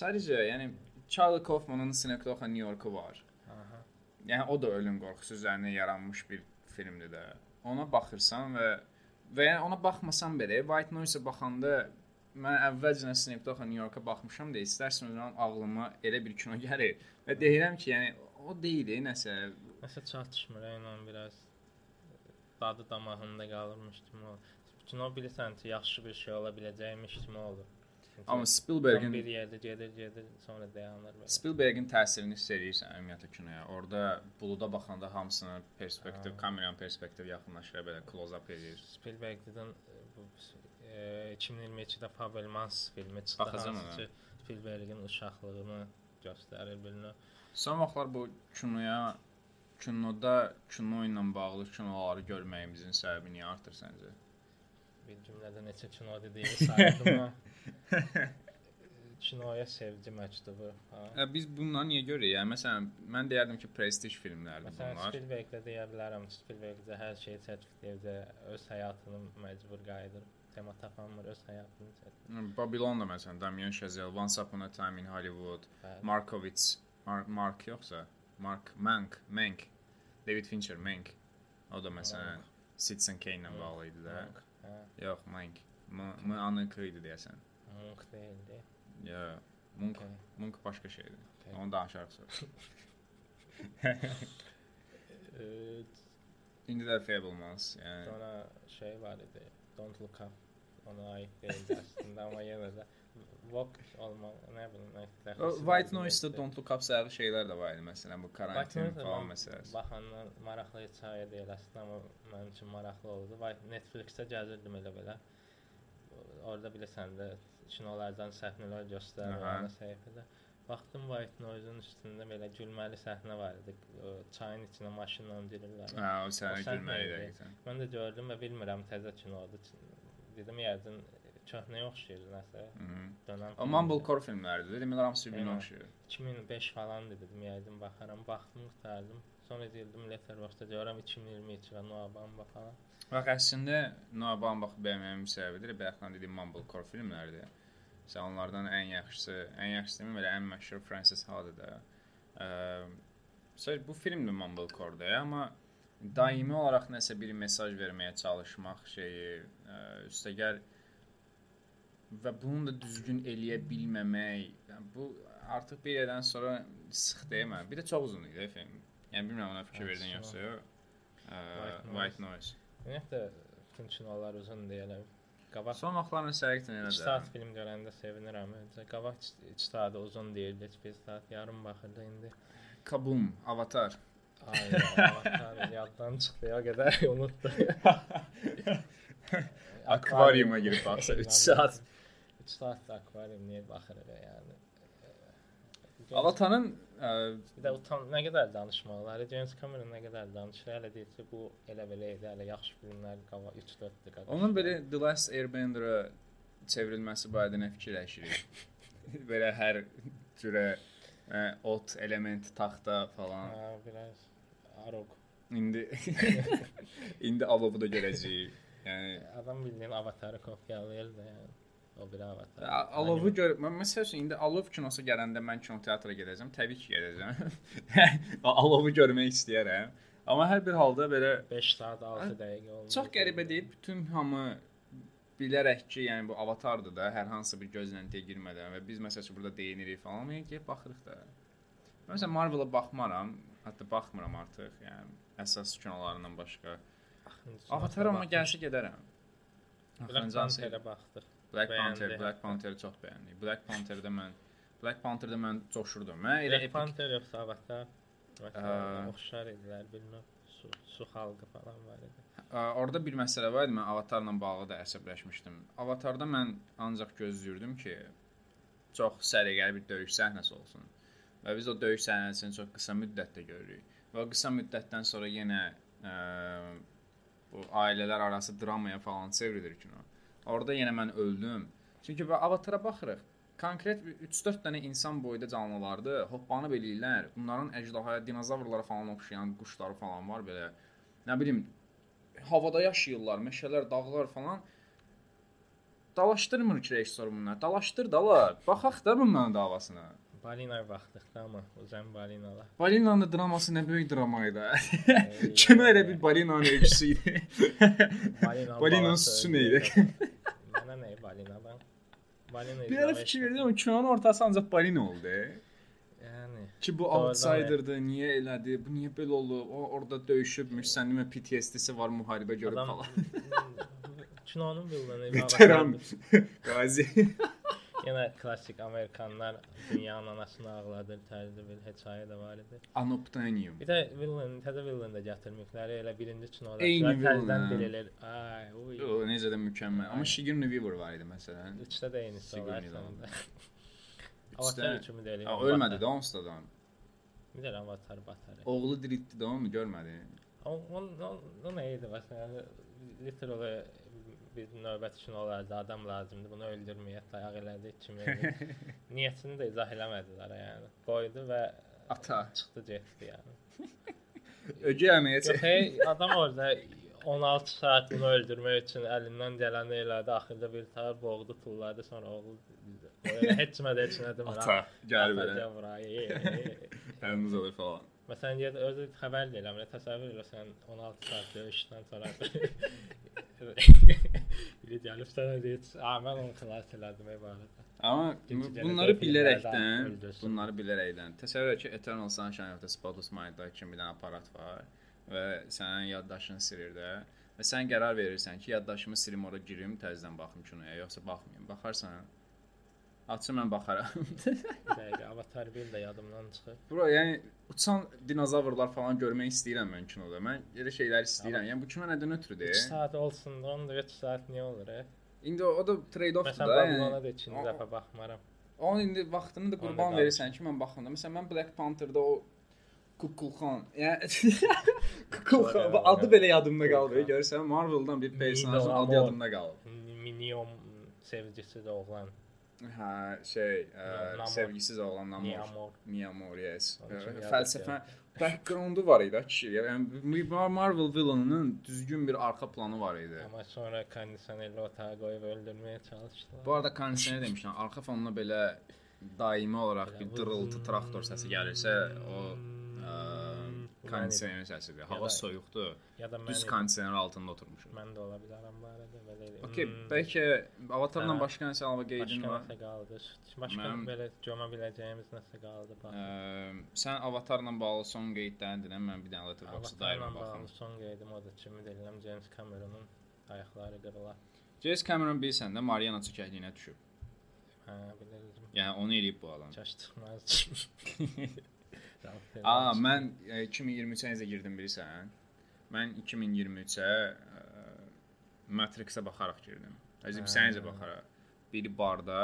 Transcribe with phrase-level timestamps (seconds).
[0.00, 0.70] Sadəcə, yəni
[1.08, 3.24] Charlie Kaufman'ın Synecdoche New York-u var.
[3.50, 3.80] Aha.
[4.26, 6.42] Yəni o da ölüm qorxusu üzərinə yaranmış bir
[6.76, 7.24] filmdir də.
[7.64, 8.68] Ona baxırsan və
[9.34, 11.72] və ona baxmasan belə White Noise-a baxanda
[12.36, 17.36] mən əvvəlcə Synecdoche New York-a baxmışam da istərsən özüm ağlıma elə bir kino gəlir və
[17.40, 18.12] deyirəm ki, yəni
[18.46, 19.36] o deyil, e, nəsə
[19.82, 21.34] Nəsə çatışmır ilə biraz
[22.60, 24.52] dadı damağında qalırmış kimi olur.
[24.86, 27.68] Kino bilirsən ki, yaxşı bir şey ola biləcəkmiş kimi olur.
[28.26, 31.14] Amma Spielbergin bir yerdə gedir, gedir, sonra dayanır.
[31.26, 33.64] Spielbergin təsirini hiss edirsən ümumiyyətlə kinoya.
[33.76, 36.36] Orda buluda baxanda hamısını perspektiv, Ha.
[36.36, 38.82] kameranın perspektiv yaxınlaşır, belə close-up edir.
[38.94, 40.26] Spielberg'dən e, bu
[40.88, 43.72] e, 2022-də Fabelmans filmi çıxdı.
[43.96, 44.08] Ki,
[44.44, 45.86] Spielberg'in uşaqlığını
[46.24, 47.14] göstərir bilinir.
[47.54, 48.28] Son vaxtlar bu
[48.60, 49.16] kinoya
[49.80, 54.12] kinoda kino ilə bağlı kinoları görməyimizin səbəbi niyə artır səncə?
[55.06, 57.18] Bir cümlədə neçə kino dediyi saydım.
[57.18, 57.32] ha.
[59.20, 60.68] Kinoya sevgi məktubu.
[60.92, 61.02] Ha.
[61.16, 62.34] Ə, biz bundan niyə görürük?
[62.34, 65.14] Yəni məsələn, mən deyərdim ki, prestij filmlərdir Məsələn, bunlar.
[65.14, 67.38] Spielbergdə deyə bilərəm, Spielbergdə hər şeyi
[67.94, 68.16] evdə
[68.52, 70.26] öz həyatını məcbur qayıdır.
[70.54, 72.12] Tema tapamır, öz həyatını.
[72.28, 76.02] Hı, Babylon da məsələn, Damien Chazelle, Once Upon a Time in Hollywood, Bəli.
[76.10, 76.68] Markovits,
[77.06, 78.04] Mark, Mark yoxsa
[78.38, 79.66] Mark Mank, Mank,
[80.26, 81.10] David Fincher, Mank.
[81.72, 82.44] O da məsələn
[82.78, 83.60] Citizen Kane ilə Hı.
[83.60, 84.14] bağlı idi də.
[84.22, 85.60] Monk, hə, Yox, Mank.
[85.90, 87.36] M, M anık idi deyəsən.
[87.74, 88.62] Monk deyildi.
[89.04, 89.40] Ya,
[89.78, 90.08] Monk, Okay.
[90.38, 91.18] Monk başqa şeydir.
[91.40, 91.54] Okay.
[91.62, 92.28] Onu danışarıq sonra.
[96.68, 99.42] İndi də Fablemans, yəni Sonra şey var idi.
[99.78, 100.32] Don't look up.
[100.86, 102.86] Ona aid değildi aslında ama yine de
[103.50, 104.92] Vogue olma ne bileyim
[105.26, 108.90] ne O, White Noise-da Don't Look Up sayılı şeylər də var idi məsələn bu karantin
[108.98, 109.74] falan məsələsi.
[109.74, 110.82] Baxandan maraqlı
[111.32, 112.00] deyil əslində amma
[112.32, 113.38] mənim üçün maraqlı oldu.
[113.42, 115.16] White Netflix-də gəzirdim elə belə.
[116.44, 117.30] Orada bilirsən də
[117.76, 120.26] kinolardan səhnələr göstərir səhifədə.
[120.68, 123.74] Baxdım White Noise-un üstündə belə gülməli səhnə var idi.
[124.34, 125.92] Çayın içinə maşınla girirlər.
[125.94, 127.52] Hə, o sən gülməli dəqiqən.
[127.68, 129.70] Mən də gördüm və bilmirəm təzə kinodur.
[130.36, 130.98] Dedim yəqin
[131.50, 132.64] köhnəyə oxşayır nəsə.
[132.82, 133.06] Mhm.
[133.28, 133.56] Dönəm.
[133.62, 134.82] O Mumblecore filmləridir.
[134.84, 135.88] Demək hamısı bir-birinə oxşayır.
[136.08, 138.24] 2005 falan dedim yəqin baxaram.
[138.28, 139.22] Baxdım, qurtardım.
[139.48, 142.78] Sonra girdim Letterboxd-da görürəm 2022 və Noabamba falan.
[143.10, 145.76] Bax əslində Noah Baumbach bəyənməyimin səbəbidir.
[145.78, 147.52] Bayaqdan dediyim Mumblecore filmləridir.
[148.06, 151.78] Məsələn, onlardan ən yaxşısı, ən yaxşısı deməyim, elə ən məşhur Francis Ha-dır
[153.56, 155.46] Sadəcə bu film də Mumblecore-dur, amma
[156.16, 159.30] daimi olaraq nəsə bir mesaj verməyə çalışmaq şeyi,
[160.10, 160.60] üstəgəl
[162.24, 165.10] və bunu da düzgün eləyə bilməmək, yəni bu
[165.56, 166.54] artıq bir yerdən sonra
[166.90, 168.72] sıx deyil Bir də çox uzun idi film.
[169.12, 170.62] Yəni bilmirəm ona fikir verdin yoxsa yox.
[171.92, 172.54] White Noise.
[172.84, 173.20] Ümumiyyətlə
[173.68, 175.04] bütün kinolar uzun deyirlər.
[175.54, 176.98] Qabaq Son vaxtların səriqdən 2 elədir.
[176.98, 178.52] saat film görəndə sevinirəm.
[178.90, 179.14] Qabaq
[179.52, 182.30] 2 saat uzun deyildi, 1 saat yarım baxırdı indi.
[182.84, 183.98] Kabum, Avatar.
[184.46, 184.58] Ay,
[184.96, 187.50] Allah yaddan çıxdı ya qədər unutdu.
[189.86, 191.80] Akvaryuma girib baxsa 3 saat.
[192.46, 194.56] 3 saat da akvaryum niyə baxır elə yəni.
[196.20, 196.66] Avatarın
[197.02, 197.08] ə,
[197.56, 201.40] Bir də utan nə qədər danışmaları, James Cameron nə qədər danışır, hələ deyir ki, bu
[201.72, 204.24] elə belə idi, hələ yaxşı filmlər qava 3-4 dəqiqə.
[204.36, 205.96] onun belə The Last Airbender-a
[206.74, 208.62] çevrilməsi barədə nə fikirləşirik?
[209.32, 209.80] belə hər
[210.38, 211.42] cürə ə,
[211.74, 213.50] ot, element, taxta falan.
[213.56, 214.22] Ha, biraz
[214.86, 215.10] arog.
[215.50, 215.88] İndi
[217.28, 218.54] indi alovu da görəcəyik.
[218.86, 221.54] Yəni Adam bildiyin avatarı kopyalayır da yəni.
[222.00, 222.62] O bir avatar.
[222.68, 223.54] A- Alovu gör.
[223.64, 226.50] Mən məsəl üçün indi Alov kinosu gələndə mən kinoteatra gedəcəm.
[226.56, 227.52] Təbii ki, gedəcəm.
[228.52, 229.94] Alovu görmək istəyirəm.
[230.26, 232.90] Amma hər bir halda belə 5 saat 6 dəqiqə oldu.
[232.96, 233.68] çox qəribə deyil.
[233.76, 234.42] Bütün hamı
[235.40, 239.36] bilərək ki, yəni bu avatardır da, hər hansı bir gözləntiyə girmədən və biz məsəl üçün
[239.38, 241.16] burada deyinirik falan, yəni gəlib baxırıq da.
[242.08, 243.32] Mən məsələn Marvel-a baxmaram,
[243.66, 246.76] hətta baxmıram artıq, yəni əsas kinolarından başqa.
[247.70, 249.00] Avatar amma gəlsə gedərəm.
[250.00, 250.62] Axırıncı hansı?
[250.62, 251.28] Panther-ə baxdıq.
[251.56, 252.42] Black Bəyəndi Panther, Black hətta.
[252.44, 253.38] Panther-i çox bəyəndik.
[253.42, 254.36] Black Panther-də mən
[254.82, 256.18] Black Panther-də mən coşurdum.
[256.22, 257.86] Mən elə Black Panther yoxsa avatar?
[258.42, 260.26] Avatar oxşar idilər, bilmirəm.
[260.56, 262.24] Su, su xalqı falan var idi.
[262.46, 263.74] Ə, orada bir məsələ var idi.
[263.76, 265.56] Mən Avatarla bağlı da əsəbləşmişdim.
[265.84, 266.54] Avatarda mən
[266.86, 267.96] ancaq gözləyirdim ki,
[268.96, 270.84] çox səliqəli bir döyüş səhnəsi olsun.
[271.44, 273.96] Və biz o döyüş səhnəsini çox qısa müddətdə görürük.
[274.14, 275.60] Və qısa müddətdən sonra yenə
[276.02, 276.14] ə,
[277.52, 280.04] bu ailələr arası dramaya falan çevrilir kino.
[280.46, 281.68] Orada yenə mən öldüm.
[282.02, 283.18] Çünki bu Avatara baxırıq.
[283.60, 286.26] Konkret 3-4 dənə insan boyda canlılardır.
[286.30, 287.30] Hoppanıb eləyirlər.
[287.36, 290.68] Bunların əjdahaya, dinozavrlara falan oxşayan quşları falan var belə.
[291.26, 291.62] Nə bilim,
[292.50, 294.60] havada yaşayırlar, meşələr, dağlar falan.
[296.16, 297.60] Dalaşdırmır ki, rejissor bunlar.
[297.60, 298.56] Dalaşdır dalar.
[298.66, 300.12] Baxaq da bunların davasına.
[300.44, 302.66] Balina baxdıq da amma uzan balinalar.
[302.78, 304.62] Balinanın da draması nə böyük drama idi.
[305.54, 307.42] Kino elə bir balinanın öyküsü idi.
[308.46, 309.52] Balina Balinanın öldü.
[309.56, 309.82] nə idi?
[311.26, 311.78] Nə balinadan?
[312.52, 315.28] Balina Bir ara fikir verdim amma kinonun ortası ancaq balina oldu.
[316.22, 318.78] Yəni Ki bu Doğrudan outsiderdır, niyə elədi?
[318.86, 319.70] Bu niyə belə olub?
[319.70, 323.06] O orada döyüşübmüş, sənin demə PTSD-si var, müharibə görüb adam falan.
[324.46, 325.96] kinonun villaini Veteran
[326.62, 327.06] Qazi.
[328.06, 329.56] Yenə klassik Amerikanlar
[329.90, 332.78] dünyanın anasını ağladır tərzdə bir hekayə də var idi.
[333.00, 333.80] Anoptanium.
[333.80, 336.50] Bir də villain, təzə villain də gətirməkləri elə birinci
[336.86, 337.70] Eyni villain, hə.
[337.72, 338.12] bililir.
[338.30, 339.00] Ay, uy.
[339.02, 340.12] O necə də mükəmməl.
[340.14, 341.82] Amma Sigourney Weaver var idi məsələn.
[341.88, 343.34] Üçdə də olar Sigourney.
[344.54, 345.44] Üçdə- Avatar kimi deyil.
[345.50, 346.56] Ha, ölmədi də onsuz da.
[347.56, 348.62] Bir də Avatar batar.
[348.70, 350.14] Oğlu diriltdi də onu görmədi.
[350.64, 351.02] O o
[351.64, 352.60] o nə idi məsələn
[353.26, 353.74] literally
[354.56, 358.24] bir növbət üçün olardı adam lazımdı bunu öldürməyə dayaq elədi kimi.
[359.16, 360.88] Niyyətini də izah eləmədilər yəni.
[361.08, 361.62] Qoydu və
[362.14, 362.38] Ata.
[362.54, 363.52] çıxdı getdi yəni.
[364.90, 366.66] Ögey əməyə Yox, hey, adam orada
[367.26, 370.30] 16 saat bunu öldürmək üçün əlindən gələni elədi.
[370.34, 372.52] Axırda bir tər boğdu, tulladı, sonra oğlu
[373.60, 374.56] heç kimə də heç nə demir.
[374.62, 374.78] Ata
[375.10, 375.52] gəl belə.
[377.22, 378.02] Əlimiz alır falan.
[378.30, 382.26] Məsələn, yer özü xəbər deyirəm, elə təsəvvür elə sən 16 saat döyüşdən sonra
[385.32, 391.38] sənə deyir, "A, mən onu xilas elədim ey barədə." Amma bunları bilərəkdən, bunları bilərəkdən.
[391.42, 394.84] Təsəvvür et ki, Eternal Sunshine of the Spotless Mind-da kimi bir aparat var
[395.32, 395.44] və
[395.78, 397.10] sənin yaddaşın silir də
[397.56, 401.68] və sən qərar verirsən ki, yaddaşımı silim ora girim, təzədən baxım kinoya, yoxsa baxmayım.
[401.68, 402.20] Baxarsan,
[403.34, 404.26] açım mən baxaram.
[404.44, 406.76] Dəqiqə Avatar 1 də yadımdan çıxır.
[406.90, 407.38] Bro, yəni
[407.74, 410.40] uçan dinozavrlar falan görmək istəyirəm mən kinoda.
[410.48, 411.68] Mən elə şeylər istəyirəm.
[411.70, 412.74] Yəni bu kino nədən 3 ötürüdür?
[412.88, 414.88] saat olsun, da, onda 3 saat niyə olur?
[414.88, 415.06] E?
[415.42, 416.76] İndi o, o da trade-offdur Məsələn, da.
[416.82, 418.38] Babylona Yəni, da ikinci dəfə baxmaram.
[418.78, 421.10] onun indi vaxtını da qurban verirsən ki, mən baxanda.
[421.14, 422.42] Məsələn, mən Black Panther-da o
[423.18, 423.84] Kukulxan.
[424.04, 424.26] Yəni
[425.34, 427.22] Kukulxan adı belə yadımda qaldı.
[427.34, 429.94] Görsən Marvel-dan bir personajın adı yadımda qaldı.
[430.26, 430.68] Minion
[431.22, 432.28] sevgisi də oğlan.
[432.76, 433.10] Hə,
[433.44, 434.50] şey, ə, Namor.
[434.52, 435.94] sevgisiz oğlan Namor.
[436.06, 436.98] Niamor, yes.
[437.08, 438.00] Yadıq Fəlsəfə
[438.40, 439.70] backgroundu var idi kişi.
[439.78, 443.40] Yəni Marvel villainının düzgün bir arxa planı var idi.
[443.44, 446.64] Amma sonra kondisionerli otağa qoyub öldürməyə çalışdılar.
[446.66, 448.62] Bu arada kondisioner demişəm, arxa fonuna belə
[449.38, 451.94] daimi olaraq bir dırıltı traktor səsi gəlirsə,
[452.28, 452.75] o ə,
[454.10, 454.98] kondisioner.
[455.00, 455.90] Ya Hava soyuqdur.
[456.18, 457.90] Ya da Düz kondisioner altında oturmuşuq.
[457.98, 459.64] Mən də ola bilərəm bu arada belə eləyim.
[459.68, 460.44] Okay, Hmm, bəlkə
[460.98, 461.40] avatarla Hə.
[461.44, 462.60] başqa nəsə əlavə qeydin başqa var?
[462.66, 463.20] nəsə qaldı.
[463.64, 466.14] Başqa Mən- belə gömə biləcəyimiz nəsə qaldı bax.
[466.14, 466.26] Ə,
[467.04, 470.68] sən avatarla bağlı son qeydlərini dinlə, mən bir dənə Letterboxd Avatarla daima bağlı baxım.
[470.78, 473.06] son qeydim o da kimi deyiləm James Cameronun
[473.50, 474.36] ayaqları qırılar.
[474.82, 476.94] James Cameron bilsən də Mariana çəkəkliyinə düşüb.
[477.86, 478.64] Hə, bilirdim.
[478.74, 479.70] Yəni onu eləyib bu adam.
[479.72, 479.96] Kaş
[482.62, 485.30] Aa, mən e, 2023-ə necə girdim bilirsən?
[485.94, 487.66] Mən 2023-ə ə,
[488.80, 489.94] Matrix-ə baxaraq girdim.
[490.24, 490.46] Özü Hə.
[490.46, 491.28] bilsən necə baxaraq?
[491.72, 492.40] Biri barda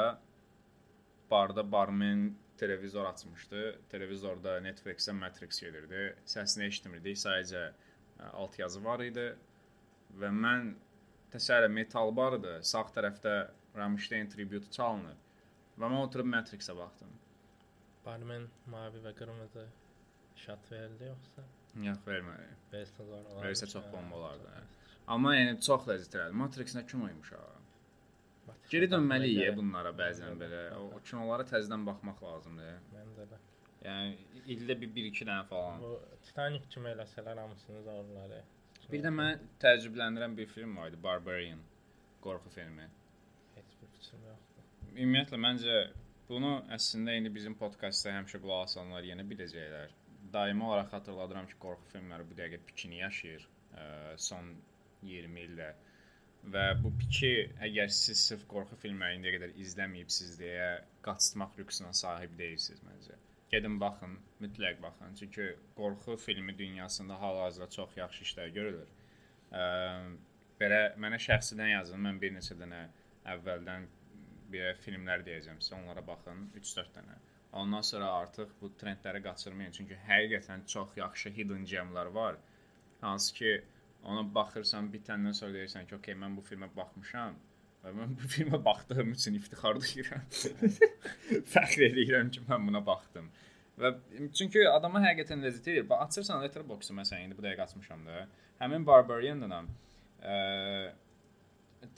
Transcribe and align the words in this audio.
barda 1.31 1.63
barmen 1.71 2.35
televizor 2.57 3.05
açmışdı. 3.09 3.63
Televizorda 3.89 4.59
Netflix-ə 4.61 5.15
Matrix 5.17 5.59
gedirdi. 5.59 6.05
Səsini 6.29 6.69
eşitmirdik, 6.69 7.17
sadəcə 7.17 7.63
ə, 7.71 8.29
alt 8.31 8.59
yazı 8.59 8.83
var 8.85 9.01
idi 9.03 9.31
və 10.21 10.29
mən 10.29 10.73
təsəvvür 11.33 11.67
et, 11.67 11.73
metal 11.73 12.13
bardı, 12.15 12.59
sağ 12.69 12.85
tərəfdə 12.95 13.33
Rammstein 13.77 14.29
tribute 14.29 14.69
çalınır. 14.75 15.17
Və 15.79 15.89
mən 15.89 16.03
oturub 16.05 16.29
Matrix-ə 16.29 16.75
baxdım. 16.77 17.09
Barmen 18.05 18.47
mavi 18.71 18.99
və 19.05 19.13
qırmızı 19.19 19.65
şat 20.43 20.71
verildi 20.71 21.07
yoxsa? 21.11 21.43
Yox, 21.87 21.99
vermədi. 22.07 22.47
Versə 22.73 23.05
zor 23.07 23.21
olar. 23.31 23.45
Versə 23.45 23.69
çox 23.71 23.85
bomba 23.93 24.17
olardı, 24.19 24.49
hə. 24.57 24.63
Amma 25.15 25.33
yəni 25.35 25.55
çox 25.63 25.87
ləzzət 25.89 26.17
elədi. 26.19 26.37
Matrix 26.41 26.75
nə 26.77 26.83
kino 26.89 27.09
imiş 27.11 27.31
ha. 27.37 27.43
Geri 28.69 28.89
dönməliyik 28.91 29.55
bunlara 29.57 29.91
bəzən 29.95 30.39
belə. 30.39 30.61
O, 30.79 30.99
kinolara 31.07 31.45
təzədən 31.47 31.85
baxmaq 31.87 32.21
lazımdır. 32.23 32.77
Mən 32.95 33.13
də 33.19 33.27
də. 33.31 33.39
Yəni 33.83 34.43
ildə 34.55 34.75
bir 34.81 34.91
1-2 34.95 35.27
dənə 35.27 35.43
falan. 35.49 35.81
Bu 35.83 35.93
Titanic 36.27 36.67
kimi 36.71 36.91
eləsələr 36.93 37.39
hamısını 37.43 37.83
zorlar. 37.87 38.35
Bir 38.91 39.03
də 39.03 39.11
mən 39.15 39.43
təəccübləndirən 39.63 40.35
bir 40.37 40.47
film 40.51 40.77
var 40.77 40.91
idi, 40.91 40.99
Barbarian. 41.03 41.59
Qorxu 42.23 42.49
filmi. 42.55 42.87
heç 43.55 43.75
bir 43.81 43.87
fikrim 43.95 44.23
yoxdur. 44.29 44.67
Ümumiyyətlə 44.93 45.39
məncə 45.45 45.75
bunu 46.33 46.53
əslində 46.75 47.15
indi 47.17 47.31
bizim 47.33 47.55
podkastda 47.59 48.13
həmişə 48.17 48.41
qulaq 48.43 48.67
asanlar 48.67 49.05
yenə 49.07 49.25
biləcəklər. 49.29 49.93
Daimi 50.33 50.65
olaraq 50.67 50.89
xatırladıram 50.93 51.47
ki, 51.49 51.57
qorxu 51.61 51.89
filmləri 51.93 52.25
bu 52.29 52.37
dəqiqə 52.39 52.59
pikini 52.69 53.01
yaşayır 53.03 53.43
ə, 53.45 53.85
son 54.27 54.49
20 55.09 55.43
ildə. 55.47 55.69
Və 56.53 56.63
bu 56.81 56.91
piki 56.99 57.31
əgər 57.67 57.91
siz 57.95 58.25
sırf 58.27 58.47
qorxu 58.51 58.79
filmləri 58.81 59.19
indiyə 59.19 59.35
qədər 59.37 59.53
izləməyibsiz 59.63 60.35
deyə 60.41 60.71
qaçırtmaq 61.05 61.55
lüksünə 61.61 61.93
sahib 61.95 62.35
deyilsiniz 62.39 62.83
məncə. 62.87 63.19
Gedin 63.53 63.77
baxın, 63.79 64.17
mütləq 64.41 64.81
baxın. 64.83 65.15
Çünki 65.19 65.47
qorxu 65.77 66.17
filmi 66.17 66.57
dünyasında 66.57 67.19
hal-hazırda 67.21 67.69
çox 67.77 67.97
yaxşı 67.97 68.23
işlər 68.27 68.53
görülür. 68.57 68.89
Ə, 69.53 69.63
belə 70.59 70.81
mənə 70.99 71.21
şəxsidən 71.27 71.75
yazın. 71.77 72.01
Mən 72.07 72.19
bir 72.23 72.33
neçə 72.35 72.57
dənə 72.59 72.87
əvvəldən 73.35 73.87
bir 74.53 74.79
filmlər 74.85 75.23
deyəcəm 75.27 75.61
sizə. 75.61 75.77
Onlara 75.81 76.03
baxın, 76.07 76.49
3-4 76.59 76.97
dənə. 76.97 77.19
Ondan 77.61 77.85
sonra 77.85 78.09
artıq 78.21 78.49
bu 78.61 78.71
trendləri 78.81 79.21
qaçırmayın. 79.27 79.71
Çünki 79.77 79.97
həqiqətən 80.07 80.65
çox 80.73 80.97
yaxşı 80.97 81.29
hidden 81.37 81.65
gemlər 81.69 82.09
var. 82.13 82.37
Hansı 83.01 83.33
ki, 83.39 83.51
ona 84.03 84.23
baxırsan, 84.35 84.89
bitəndən 84.93 85.33
sonra 85.37 85.57
deyirsən 85.59 85.87
ki, 85.87 85.95
"Okay, 85.95 86.15
mən 86.15 86.37
bu 86.37 86.41
filmə 86.41 86.69
baxmışam." 86.75 87.35
Və 87.83 87.91
mən 87.99 88.15
bu 88.19 88.29
filmə 88.35 88.63
baxdığım 88.65 89.11
üçün 89.11 89.33
iftixar 89.39 89.79
duyuram. 89.81 90.21
Fəxr 91.53 91.81
edirəm 91.89 92.31
ki, 92.31 92.41
mən 92.49 92.67
buna 92.67 92.85
baxdım. 92.85 93.29
Və 93.81 93.91
çünki 94.37 94.63
adama 94.69 95.01
həqiqətən 95.03 95.43
ləzzət 95.45 95.71
edir. 95.73 95.89
Bax, 95.89 96.05
açırsan 96.07 96.43
Letterboxd-u 96.45 96.95
məsələn, 96.95 97.25
indi 97.27 97.37
bu 97.37 97.45
dəqiqə 97.45 97.65
açmışam 97.67 98.05
da. 98.07 98.27
Həmin 98.61 98.85
Barbarian-dan 98.87 99.69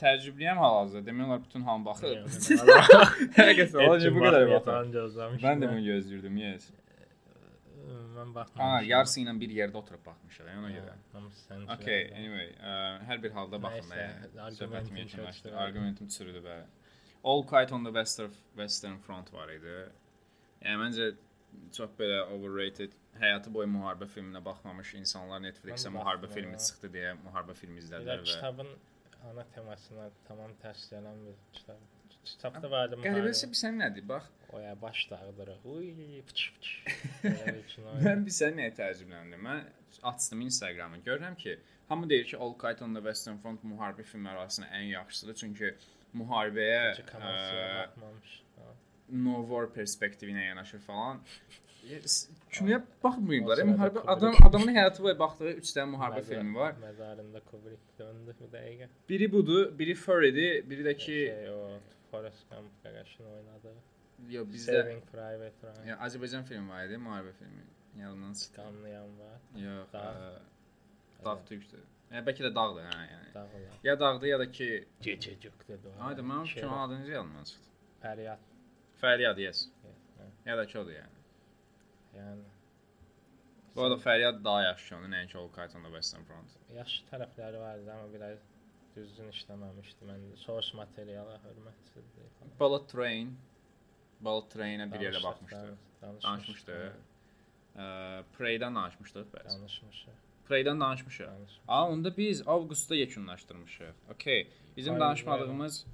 təəccüblüyəm 0.02 0.58
hal-hazırda. 0.64 1.06
Demək 1.10 1.28
olar 1.30 1.44
bütün 1.44 1.62
hamı 1.68 1.86
baxır. 1.86 2.18
Həqiqətən 3.38 3.78
olacaq 3.88 4.16
bu 4.16 4.24
qədər 4.26 4.48
baxır. 4.56 5.38
Mən 5.44 5.62
də 5.64 5.70
bunu 5.72 5.84
gözləyirdim, 5.90 6.38
yes. 6.44 6.70
mən 8.16 8.30
Ha, 8.32 8.34
baxmamışam. 8.40 8.88
yarısı 8.90 9.20
ilə 9.22 9.34
bir 9.42 9.52
yerdə 9.60 9.78
oturub 9.82 10.02
baxmışıq, 10.08 10.48
yəni 10.50 10.62
ona 10.64 10.72
görə. 10.74 10.96
sənin 11.44 11.68
Okay, 11.76 12.08
anyway, 12.18 12.48
ə, 12.64 12.74
hər 13.10 13.22
bir 13.24 13.32
halda 13.36 13.60
baxın 13.62 13.92
Söhbətimi 14.58 15.04
yekunlaşdır. 15.04 15.52
çəkdi. 15.52 15.60
Arqumentim 15.66 16.08
çürüdü 16.16 16.42
və 16.48 16.58
All 17.24 17.44
Quiet 17.50 17.72
on 17.74 17.84
the 17.86 17.92
Western 17.94 18.32
Western 18.56 18.98
Front 19.06 19.34
var 19.34 19.50
idi. 19.54 19.76
Yəni 20.66 20.82
məncə 20.82 21.12
çox 21.76 21.92
belə 22.00 22.24
overrated. 22.34 22.96
Həyatı 23.20 23.54
boyu 23.54 23.68
müharibə 23.72 24.08
filminə 24.12 24.42
baxmamış 24.46 24.96
insanlar 25.00 25.40
Netflix-ə 25.46 25.92
müharibə 25.94 26.28
filmi 26.34 26.58
çıxdı 26.60 26.90
deyə 26.98 27.14
müharibə 27.22 27.54
filmi 27.56 27.80
izlədilər 27.84 28.24
və 28.26 28.32
kitabın 28.34 28.74
ana 29.32 29.46
temasına 29.56 30.10
tamam 30.28 30.56
tərs 30.64 30.88
gələn 30.94 31.22
bir 31.28 31.38
kitab. 31.54 31.84
Kitabda 32.26 32.72
vardı 32.72 32.98
qəribəsi 33.06 33.52
bir 33.52 33.60
sən 33.60 33.76
nədir? 33.82 34.08
Bax, 34.10 34.30
O 34.54 34.60
ya 34.60 34.82
baş 34.82 35.12
dağıdırıq. 35.12 35.66
Uy, 35.66 35.98
bir 35.98 37.64
kino. 37.68 37.94
Mən 38.08 38.26
bir 38.26 38.36
sən 38.38 38.56
nəyə 38.60 38.72
təəccübləndim? 38.80 39.42
Mən 39.48 39.66
açdım 40.12 40.42
Instagramı. 40.46 40.98
Görürəm 41.06 41.36
ki, 41.38 41.60
hamı 41.90 42.10
deyir 42.10 42.26
ki, 42.26 42.38
the 42.94 43.02
Western 43.08 43.38
Front 43.38 43.64
müharibə 43.64 44.04
filmləri 44.04 44.38
arasında 44.46 44.68
ən 44.68 44.88
yaxşısıdır, 44.94 45.36
çünki 45.36 45.76
müharibəyə 46.14 46.96
ə. 47.04 47.90
Ha. 48.58 48.72
no 49.10 49.42
war 49.50 49.68
perspektivinə 49.76 50.46
yanaşır 50.46 50.80
falan. 50.80 51.22
Kinoya 52.52 52.84
baxmayıblar. 53.04 53.58
O 53.58 53.60
ya, 53.60 53.66
sırada 53.66 53.72
Müharibə 53.78 54.00
Kubrick. 54.00 54.12
adam 54.12 54.34
adamın 54.48 54.68
həyatı 54.76 55.04
boyu 55.04 55.20
baxdığı 55.20 55.52
3 55.62 55.70
dənə 55.76 55.90
müharibə 55.96 56.20
Məzar- 56.22 56.30
filmi 56.30 56.56
var. 56.56 56.74
Məzarında 56.86 57.40
Kubrick 57.52 57.84
döndü 58.00 58.36
bu 58.40 58.46
dəqiqə. 58.58 58.88
Biri 59.10 59.32
budur, 59.32 59.80
biri 59.80 59.96
Furry'dir, 59.96 60.70
biri 60.70 60.84
də 60.90 60.94
ki, 60.98 61.06
Şey, 61.06 61.50
o 61.50 61.70
Forrest 62.12 62.50
Gump 62.50 62.84
qardaşın 62.84 63.24
oynadı. 63.26 63.74
yo 64.30 64.44
bizdə 64.44 64.82
Saving 64.82 65.04
Private 65.12 65.68
Ryan. 65.68 65.86
ya 65.88 65.96
Azərbaycan 66.06 66.44
filmi 66.44 66.70
var 66.70 66.86
idi, 66.86 66.94
müharibə 66.94 67.34
filmi. 67.40 67.64
Yadımdan 68.02 68.34
çıxdı. 68.34 68.56
Qanlayan 68.56 69.10
var. 69.20 69.38
Yox, 69.66 69.94
Dağ. 69.94 70.00
ə, 70.00 71.26
Dağ 71.26 71.38
türkdür. 71.50 71.80
Yəni 72.12 72.24
bəlkə 72.28 72.42
də 72.48 72.52
dağdır, 72.56 72.84
hə, 72.92 73.04
yəni. 73.14 73.34
Dağılar. 73.34 73.78
Ya 73.84 74.00
dağdır 74.00 74.28
ya 74.28 74.40
da 74.40 74.52
ki, 74.52 74.86
Gecəcük 75.02 75.56
dedi 75.68 75.88
o. 75.88 76.04
hayda 76.04 76.22
mənim 76.22 76.46
Şey 76.48 76.62
kino 76.62 76.72
var, 76.72 76.86
adını 76.88 77.10
yadımdan 77.10 77.44
çıxdı. 77.44 77.68
Fəryad. 78.04 78.38
Fəryad, 79.02 79.40
yes. 79.42 79.68
hə. 79.84 80.50
Ya 80.50 80.58
da 80.58 80.66
ki 80.68 80.80
odur 80.80 80.92
yəni. 80.92 81.12
Yəni 82.16 82.44
Bu 83.76 83.84
arada 83.84 83.96
Fəryad 84.00 84.38
daha 84.44 84.62
yaxşı 84.64 84.88
kinodur, 84.90 85.10
nəinki 85.12 85.38
the 85.84 85.92
Western 85.98 86.24
Front. 86.24 86.50
yaxşı 86.76 87.02
tərəfləri 87.12 87.60
vardı, 87.60 87.92
amma 87.94 88.14
biraz 88.14 88.40
düzgün 88.96 89.28
işləməmişdi. 89.36 90.06
Mən 90.12 90.22
source 90.46 90.78
materiala 90.78 91.36
hörmətsizlik 91.48 92.30
falan. 92.40 92.54
Bullet 92.60 92.88
Train 92.94 93.34
Bullet 94.22 94.48
Train-ə 94.54 94.86
bir 94.94 95.00
yerdə 95.06 95.20
Danışdıq, 95.24 95.28
baxmışdıq. 95.30 95.76
danış- 96.02 96.24
Danışmışdıq. 96.24 96.94
Ə, 97.76 98.24
Prey-dən 98.38 98.76
danışmışdıq 98.80 99.26
bəs. 99.36 99.50
Danışmışıq. 99.58 100.16
Prey-dən 100.50 100.80
danışmışıq. 100.82 101.28
Danış. 101.28 101.60
Aa, 101.68 101.90
onda 101.92 102.18
biz 102.18 102.48
avqustda 102.48 102.96
yekunlaşdırmışıq. 102.96 103.92
Okay. 104.14 104.48
Bizim 104.78 104.94
Aynen, 104.94 105.08
danışmadığımız 105.08 105.86